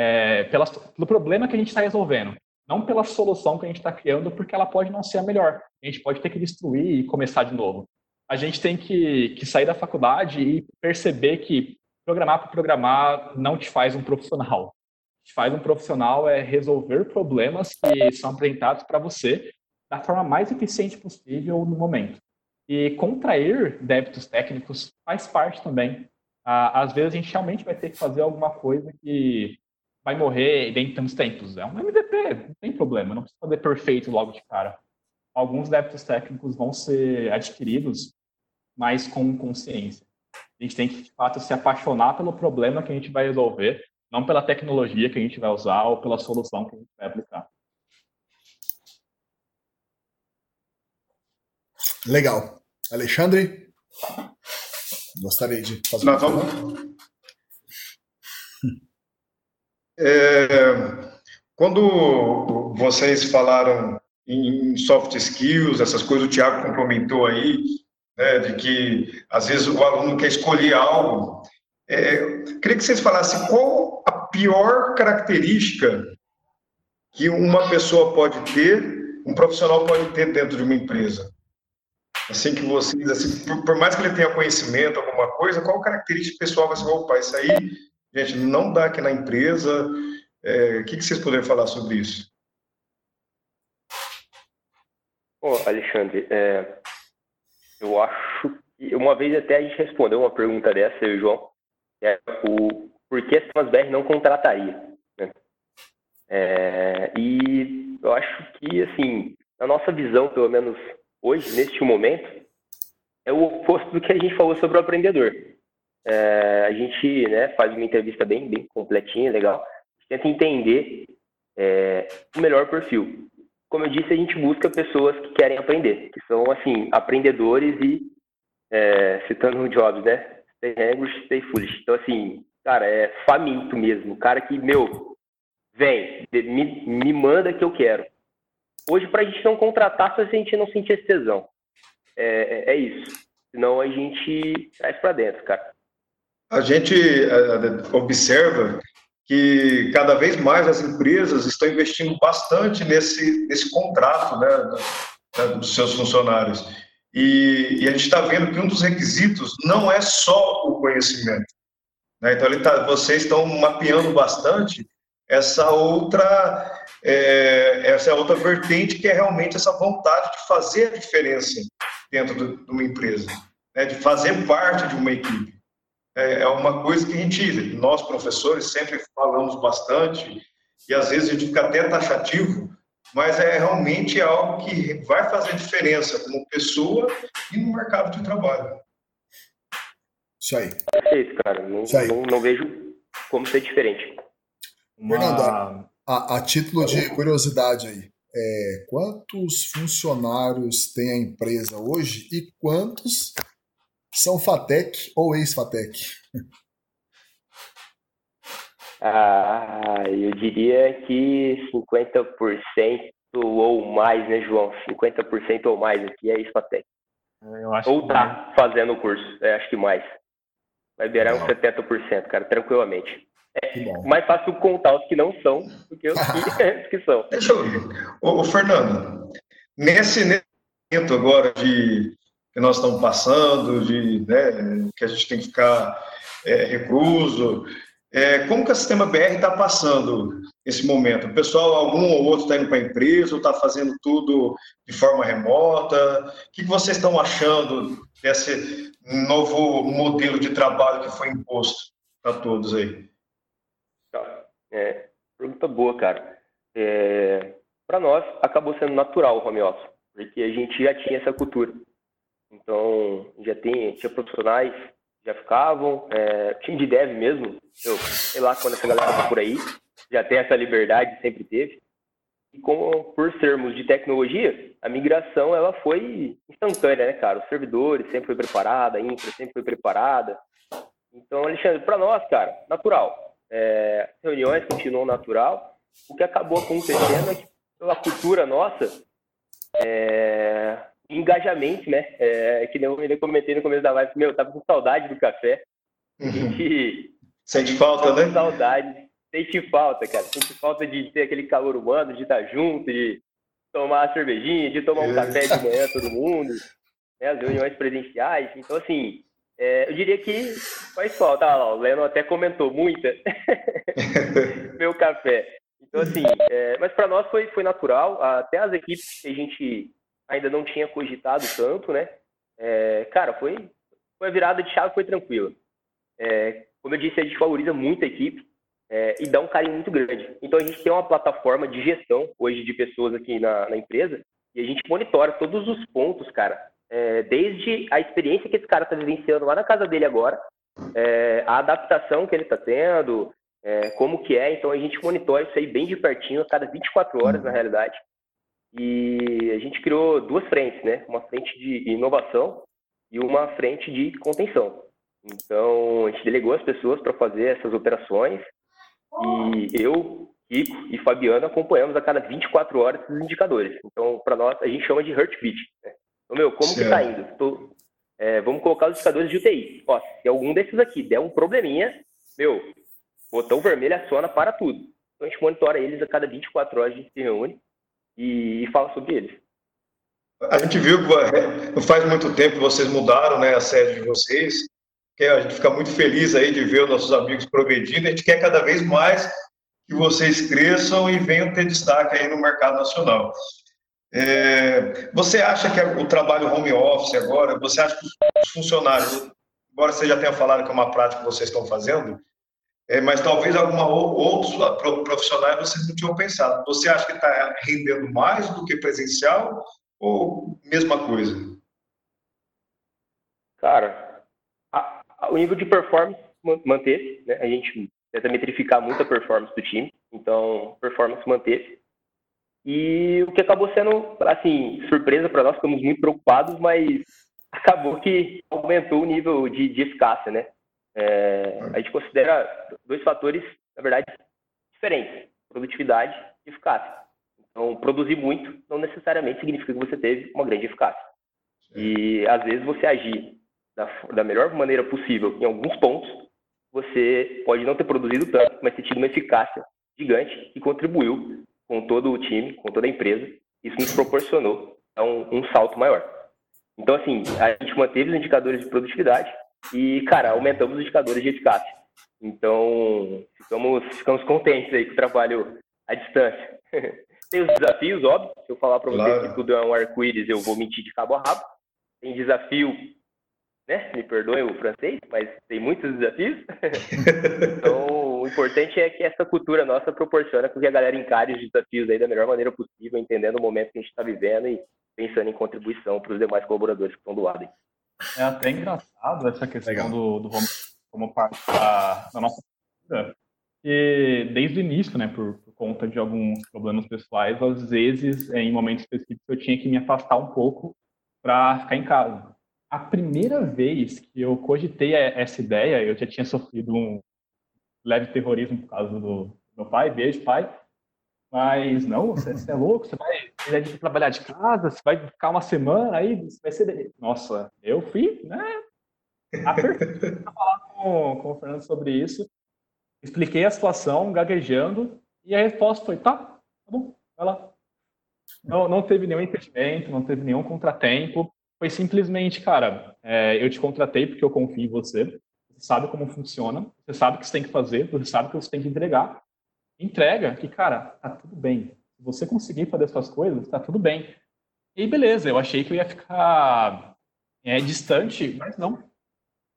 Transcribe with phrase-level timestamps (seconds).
[0.00, 2.34] é, pela, pelo problema que a gente está resolvendo,
[2.66, 5.60] não pela solução que a gente está criando, porque ela pode não ser a melhor.
[5.82, 7.84] A gente pode ter que destruir e começar de novo.
[8.26, 11.76] A gente tem que, que sair da faculdade e perceber que
[12.06, 14.74] programar por programar não te faz um profissional.
[15.22, 19.50] Te faz um profissional é resolver problemas que são apresentados para você
[19.90, 22.18] da forma mais eficiente possível no momento.
[22.66, 26.08] E contrair débitos técnicos faz parte também
[26.44, 29.58] às vezes a gente realmente vai ter que fazer alguma coisa que
[30.04, 31.56] vai morrer dentro dos tempos.
[31.56, 34.78] É um MVP, não tem problema, não precisa fazer perfeito logo de cara.
[35.34, 38.14] Alguns débitos técnicos vão ser adquiridos,
[38.76, 40.06] mas com consciência.
[40.60, 43.82] A gente tem que, de fato, se apaixonar pelo problema que a gente vai resolver,
[44.10, 47.06] não pela tecnologia que a gente vai usar ou pela solução que a gente vai
[47.06, 47.48] aplicar.
[52.06, 52.60] Legal.
[52.90, 53.72] Alexandre?
[55.22, 56.89] Gostaria de fazer Nós vamos...
[60.00, 60.74] É,
[61.54, 67.62] quando vocês falaram em soft skills, essas coisas, o Tiago complementou aí,
[68.16, 71.42] né, de que às vezes o aluno quer escolher algo.
[71.88, 76.04] É, queria que vocês falassem qual a pior característica
[77.12, 81.30] que uma pessoa pode ter, um profissional pode ter dentro de uma empresa
[82.30, 86.38] assim que vocês, assim, por, por, mais que ele tenha conhecimento, alguma coisa, qual característica
[86.38, 87.48] pessoal vai ser, opa, isso aí,
[88.14, 89.88] gente, não dá aqui na empresa,
[90.42, 92.30] é, o que, que vocês poderiam falar sobre isso?
[95.42, 96.80] Bom, Alexandre, é,
[97.80, 101.20] eu acho que uma vez até a gente respondeu uma pergunta dessa, eu e o
[101.20, 101.50] João,
[102.02, 104.80] é o por que a Simas BR não contrataria,
[105.18, 105.32] né?
[106.28, 110.78] É, e eu acho que, assim, na nossa visão, pelo menos
[111.20, 112.46] hoje, neste momento,
[113.26, 115.32] é o oposto do que a gente falou sobre o aprendedor.
[116.06, 119.64] É, a gente né, faz uma entrevista bem, bem completinha, legal.
[120.08, 121.04] tenta entender
[121.56, 123.28] é, o melhor perfil.
[123.68, 128.00] Como eu disse, a gente busca pessoas que querem aprender, que são, assim, aprendedores e,
[128.70, 130.40] é, citando o Jobs, né?
[130.56, 131.80] Stay hungry, stay foolish.
[131.82, 134.16] Então, assim, cara, é faminto mesmo.
[134.16, 135.16] cara que, meu,
[135.74, 138.04] vem, me, me manda que eu quero.
[138.90, 141.48] Hoje, para a gente não contratar se a gente não sentir esse tesão.
[142.16, 143.28] É, é, é isso.
[143.50, 145.72] Senão a gente traz para dentro, cara.
[146.50, 148.80] A gente é, observa
[149.26, 155.94] que cada vez mais as empresas estão investindo bastante nesse, nesse contrato né, dos seus
[155.94, 156.66] funcionários.
[157.14, 161.46] E, e a gente está vendo que um dos requisitos não é só o conhecimento.
[162.20, 162.32] Né?
[162.32, 164.84] Então, tá, vocês estão mapeando bastante
[165.28, 171.60] essa outra é, essa outra vertente que é realmente essa vontade de fazer a diferença
[172.10, 173.26] dentro de uma empresa,
[173.74, 175.59] né, de fazer parte de uma equipe.
[176.16, 180.42] É, é uma coisa que a gente, nós professores, sempre falamos bastante,
[180.88, 182.68] e às vezes a gente fica até taxativo,
[183.14, 187.06] mas é realmente algo que vai fazer diferença como pessoa
[187.52, 188.80] e no mercado de trabalho.
[190.40, 190.70] Isso aí.
[190.90, 191.68] Perfeito, cara.
[191.68, 192.08] Não, Isso aí.
[192.08, 192.64] Não, não vejo
[193.30, 194.16] como ser diferente.
[194.96, 202.52] Fernando, a, a, título de curiosidade aí, é, quantos funcionários tem a empresa hoje e
[202.58, 203.32] quantos
[204.12, 205.92] são FATEC ou ex-FATEC?
[209.00, 214.72] Ah, eu diria que 50% ou mais, né, João?
[214.88, 216.84] 50% ou mais aqui é ex-FATEC.
[217.86, 220.04] Ou tá fazendo o curso, é, acho que mais.
[220.98, 223.26] Vai beirar uns 70%, cara, tranquilamente.
[223.62, 227.26] É mais fácil contar os que não são do que os que, que são.
[227.30, 227.80] Deixa eu ver.
[228.22, 229.32] Ô, ô, Fernando,
[229.76, 230.24] nesse
[230.92, 232.16] momento agora de
[232.52, 235.98] que nós estamos passando, de né, que a gente tem que ficar
[236.44, 237.64] é, recluso,
[238.12, 241.28] é, como que o sistema BR está passando esse momento?
[241.28, 245.24] O pessoal, algum ou outro está indo para a empresa, está fazendo tudo de forma
[245.24, 246.24] remota?
[246.26, 248.92] O que, que vocês estão achando desse
[249.28, 253.08] novo modelo de trabalho que foi imposto para todos aí?
[254.72, 256.38] É, pergunta boa, cara.
[256.74, 257.54] É,
[257.86, 261.72] para nós, acabou sendo natural o home office, porque a gente já tinha essa cultura.
[262.50, 264.74] Então, já tem, tinha profissionais
[265.24, 269.38] já ficavam, é, time de dev mesmo, eu sei lá quando essa galera tá por
[269.38, 269.56] aí,
[270.10, 271.78] já tem essa liberdade, sempre teve.
[272.54, 277.40] E como, por sermos de tecnologia, a migração ela foi instantânea, né, cara?
[277.40, 280.38] Os servidores sempre foi preparada, a infra sempre foi preparada.
[281.12, 285.76] Então, Alexandre, para nós, cara, natural é, reuniões continuam natural.
[286.08, 287.48] O que acabou acontecendo é que,
[287.78, 289.04] pela cultura nossa,
[289.76, 290.78] é,
[291.10, 292.06] engajamento, né?
[292.18, 295.18] É, que nem eu comentei no começo da live, meu, eu tava com saudade do
[295.18, 295.62] café.
[296.20, 296.52] Uhum.
[296.58, 297.10] E,
[297.44, 298.32] sente falta, né?
[298.32, 300.24] Saudade, sente falta, cara.
[300.24, 303.20] Sente falta de ter aquele calor humano, de estar junto, de
[303.72, 306.52] tomar uma cervejinha, de tomar um café de manhã todo mundo,
[307.20, 307.28] né?
[307.28, 308.50] As reuniões presenciais.
[308.56, 309.24] Então, assim,
[309.58, 310.54] é, eu diria que
[310.94, 311.44] faz falta.
[311.44, 313.14] Ah, o Leno até comentou muita.
[314.78, 315.58] Meu café.
[315.82, 318.22] Então, assim, é, mas para nós foi, foi natural.
[318.22, 319.90] Até as equipes que a gente
[320.30, 322.08] ainda não tinha cogitado tanto, né?
[322.58, 323.56] É, cara, foi,
[324.18, 325.52] foi a virada de chave, foi tranquila.
[326.18, 328.46] É, como eu disse, a gente valoriza muito a equipe
[328.88, 330.36] é, e dá um carinho muito grande.
[330.40, 334.24] Então, a gente tem uma plataforma de gestão hoje de pessoas aqui na, na empresa
[334.54, 338.84] e a gente monitora todos os pontos, cara, é, desde a experiência que esse cara
[338.84, 340.40] está vivenciando lá na casa dele agora,
[340.94, 344.52] é, a adaptação que ele está tendo, é, como que é.
[344.52, 347.96] Então a gente monitora isso aí bem de pertinho, a cada 24 horas na realidade.
[348.78, 351.04] E a gente criou duas frentes, né?
[351.08, 352.62] Uma frente de inovação
[353.10, 354.82] e uma frente de contenção.
[355.24, 358.40] Então a gente delegou as pessoas para fazer essas operações
[359.22, 363.78] e eu, Kiko e Fabiano acompanhamos a cada 24 horas esses indicadores.
[363.84, 365.56] Então, para nós, a gente chama de heartbeat.
[365.84, 365.92] Né?
[366.28, 366.84] Ô, meu, como certo.
[366.84, 367.36] que tá indo?
[367.36, 367.74] Tô,
[368.18, 369.84] é, vamos colocar os indicadores de UTI.
[369.86, 372.00] Ó, se algum desses aqui der um probleminha,
[372.38, 372.60] meu,
[373.30, 374.78] botão vermelho aciona para tudo.
[374.78, 377.60] Então a gente monitora eles a cada 24 horas, a gente se reúne
[378.20, 379.40] e, e fala sobre eles.
[380.50, 384.00] A gente viu que é, não faz muito tempo que vocês mudaram né, a sede
[384.00, 384.54] de vocês,
[385.20, 388.40] a gente fica muito feliz aí de ver os nossos amigos progredindo, a gente quer
[388.40, 389.30] cada vez mais
[389.86, 393.32] que vocês cresçam e venham ter destaque aí no mercado nacional.
[394.14, 399.30] É, você acha que o trabalho home office agora, você acha que os funcionários,
[399.70, 402.18] embora você já tenha falado que é uma prática que vocês estão fazendo,
[402.90, 404.52] é, mas talvez alguma outros
[405.04, 406.64] profissionais vocês não tinham pensado.
[406.66, 409.64] Você acha que está rendendo mais do que presencial
[410.00, 411.56] ou mesma coisa?
[413.58, 414.24] Cara,
[414.72, 416.20] a, a, o nível de performance
[416.66, 417.34] manteve, né?
[417.34, 421.78] A gente tenta metrificar muito a performance do time, então performance manteve.
[422.64, 427.02] E o que acabou sendo, assim, surpresa para nós, ficamos muito preocupados, mas
[427.52, 430.48] acabou que aumentou o nível de, de eficácia, né?
[430.94, 432.48] É, a gente considera
[432.84, 433.42] dois fatores,
[433.76, 434.06] na verdade,
[434.72, 436.14] diferentes: produtividade
[436.46, 437.00] e eficácia.
[437.50, 441.02] Então, produzir muito não necessariamente significa que você teve uma grande eficácia.
[441.74, 443.36] E às vezes você agir
[443.76, 446.08] da, da melhor maneira possível em alguns pontos,
[446.72, 449.64] você pode não ter produzido tanto, mas ter tido uma eficácia
[449.98, 453.26] gigante que contribuiu com todo o time, com toda a empresa,
[453.62, 456.02] isso nos proporcionou um, um salto maior.
[456.78, 459.30] Então, assim, a gente manteve os indicadores de produtividade
[459.72, 461.74] e, cara, aumentamos os indicadores de eficácia.
[462.20, 465.58] Então, ficamos, ficamos contentes aí com o trabalho
[465.88, 466.58] à distância.
[467.30, 468.32] Tem os desafios, óbvio.
[468.44, 469.28] Se eu falar para vocês claro.
[469.28, 471.42] que tudo é um arco-íris, eu vou mentir de cabo a rabo.
[472.00, 472.74] Tem desafio,
[473.68, 473.92] né?
[473.94, 476.44] Me perdoem o francês, mas tem muitos desafios.
[477.58, 478.00] então,
[478.30, 482.08] importante é que essa cultura nossa proporciona que a galera encare os desafios aí da
[482.08, 484.60] melhor maneira possível, entendendo o momento que a gente está vivendo e
[484.96, 487.42] pensando em contribuição para os demais colaboradores que estão do lado.
[487.42, 487.48] Aí.
[488.16, 490.46] É até engraçado essa questão do, do home
[490.90, 492.42] como parte da, da nossa
[492.80, 493.14] cultura,
[493.62, 498.50] que desde o início, né, por, por, conta de alguns problemas pessoais, às vezes, em
[498.50, 500.74] momentos específicos, eu tinha que me afastar um pouco
[501.22, 502.34] para ficar em casa.
[502.70, 507.00] A primeira vez que eu cogitei essa ideia, eu já tinha sofrido um
[507.84, 510.50] leve terrorismo por causa do meu pai, beijo, pai.
[511.30, 513.09] Mas não, você, você é louco, você vai
[513.50, 516.92] de trabalhar de casa, você vai ficar uma semana aí, vai ser.
[516.98, 518.44] Nossa, eu fui, né?
[519.44, 522.28] Apertado para falar com, com o Fernando sobre isso.
[523.02, 527.50] Expliquei a situação, gaguejando, e a resposta foi: tá, tá bom, vai lá.
[528.44, 531.32] Não, não teve nenhum impedimento, não teve nenhum contratempo.
[531.58, 535.04] Foi simplesmente, cara, é, eu te contratei porque eu confio em você.
[535.50, 538.30] Você sabe como funciona, você sabe o que você tem que fazer, você sabe o
[538.30, 539.22] que você tem que entregar.
[539.78, 544.14] Entrega, que, cara, tá tudo bem se você conseguir fazer suas coisas, tá tudo bem.
[544.74, 546.96] E beleza, eu achei que eu ia ficar
[547.44, 548.82] é, distante, mas não.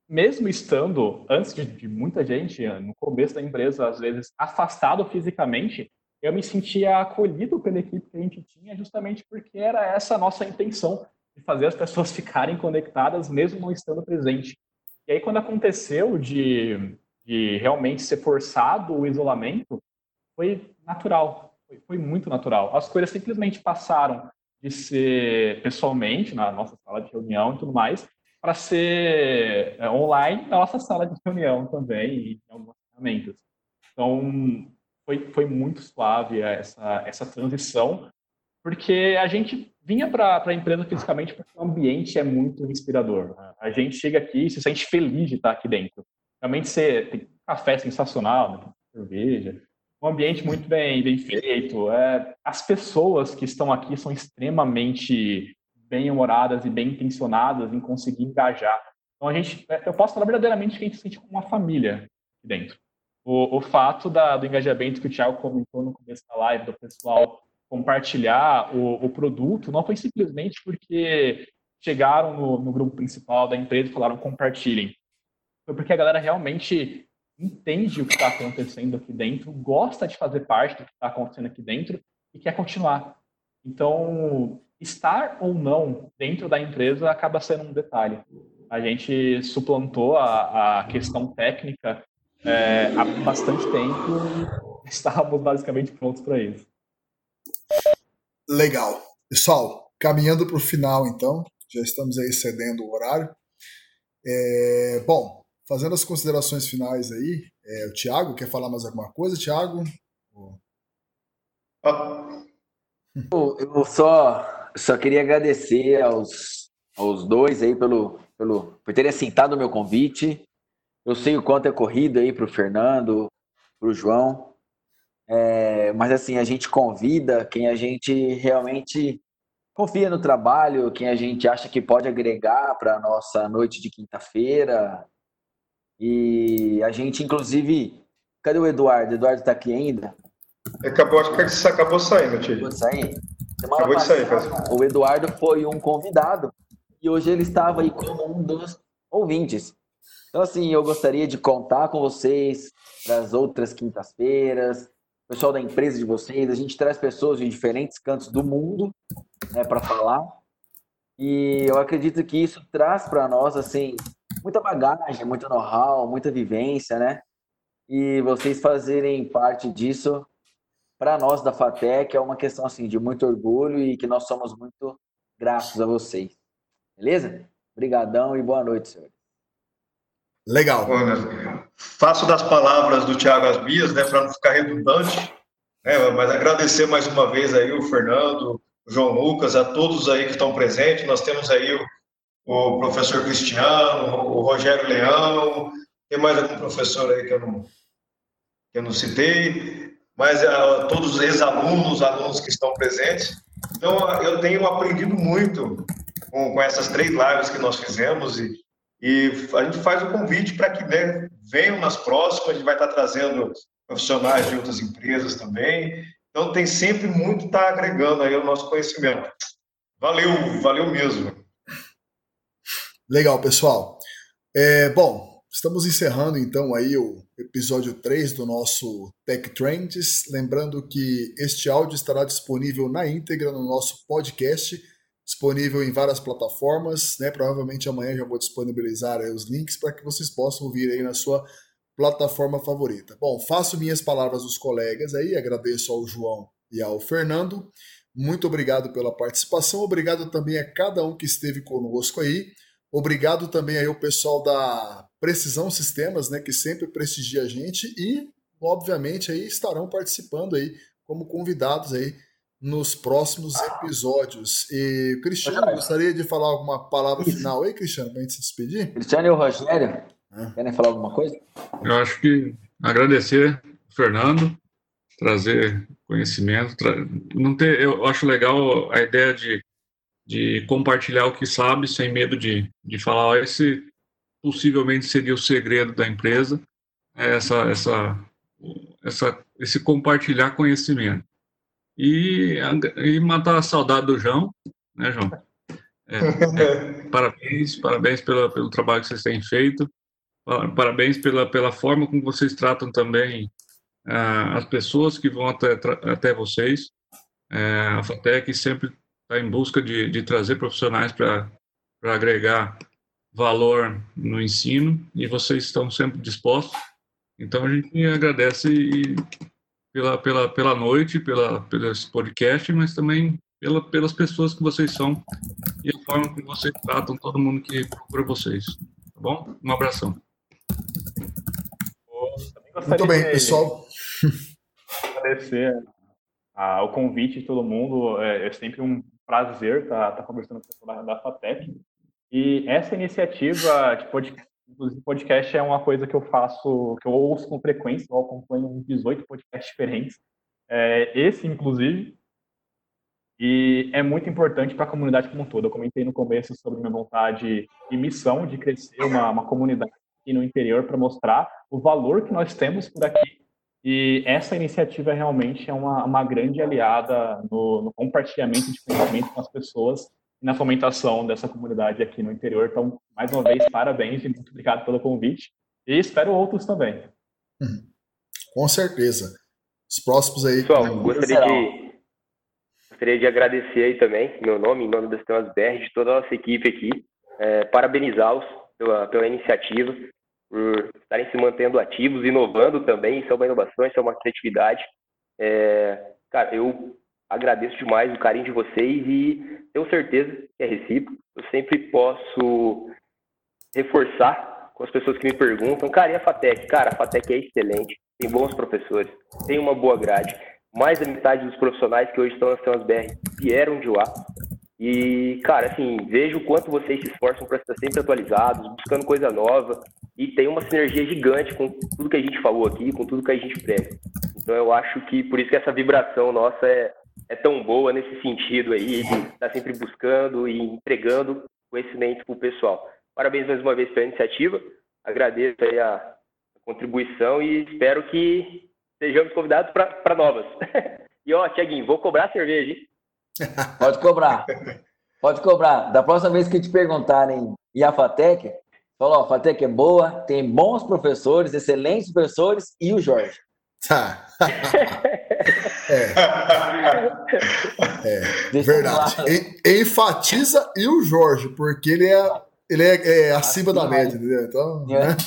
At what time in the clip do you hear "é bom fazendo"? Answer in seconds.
104.26-105.94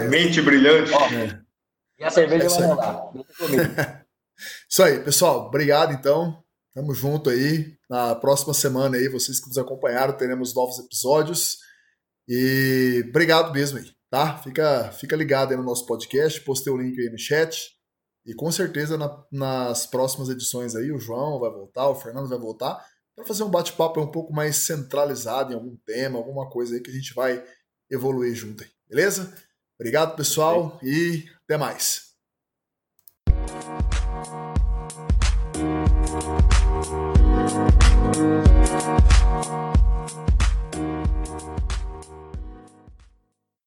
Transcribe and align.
É. 0.00 0.08
Mente 0.08 0.42
brilhante. 0.42 0.92
Ó, 0.92 1.06
é. 1.06 1.38
E 2.00 2.04
a 2.04 2.10
cerveja 2.10 2.48
vai 2.48 2.66
rolar. 2.66 3.10
Isso 4.68 4.82
aí, 4.82 4.98
pessoal. 4.98 5.46
Obrigado, 5.46 5.92
então. 5.92 6.43
Tamo 6.74 6.92
junto 6.92 7.30
aí. 7.30 7.76
Na 7.88 8.14
próxima 8.16 8.52
semana 8.52 8.96
aí, 8.96 9.08
vocês 9.08 9.38
que 9.38 9.48
nos 9.48 9.58
acompanharam, 9.58 10.16
teremos 10.16 10.54
novos 10.54 10.78
episódios. 10.78 11.58
E 12.28 13.04
obrigado 13.08 13.52
mesmo 13.52 13.78
aí, 13.78 13.90
tá? 14.10 14.38
Fica, 14.38 14.90
fica 14.92 15.14
ligado 15.14 15.52
aí 15.52 15.56
no 15.56 15.62
nosso 15.62 15.86
podcast, 15.86 16.40
postei 16.40 16.72
o 16.72 16.76
link 16.76 16.98
aí 17.00 17.10
no 17.10 17.18
chat. 17.18 17.70
E 18.26 18.34
com 18.34 18.50
certeza 18.50 18.96
na, 18.96 19.24
nas 19.30 19.86
próximas 19.86 20.28
edições 20.30 20.74
aí 20.74 20.90
o 20.90 20.98
João 20.98 21.38
vai 21.38 21.50
voltar, 21.50 21.88
o 21.88 21.94
Fernando 21.94 22.28
vai 22.28 22.38
voltar 22.38 22.84
para 23.14 23.24
fazer 23.24 23.44
um 23.44 23.50
bate-papo 23.50 24.00
um 24.00 24.10
pouco 24.10 24.32
mais 24.32 24.56
centralizado 24.56 25.52
em 25.52 25.54
algum 25.54 25.76
tema, 25.84 26.18
alguma 26.18 26.48
coisa 26.48 26.74
aí 26.74 26.80
que 26.80 26.90
a 26.90 26.94
gente 26.94 27.14
vai 27.14 27.44
evoluir 27.90 28.34
junto 28.34 28.64
aí, 28.64 28.70
beleza? 28.88 29.32
Obrigado, 29.78 30.16
pessoal, 30.16 30.80
e 30.82 31.24
até 31.44 31.56
mais. 31.56 32.13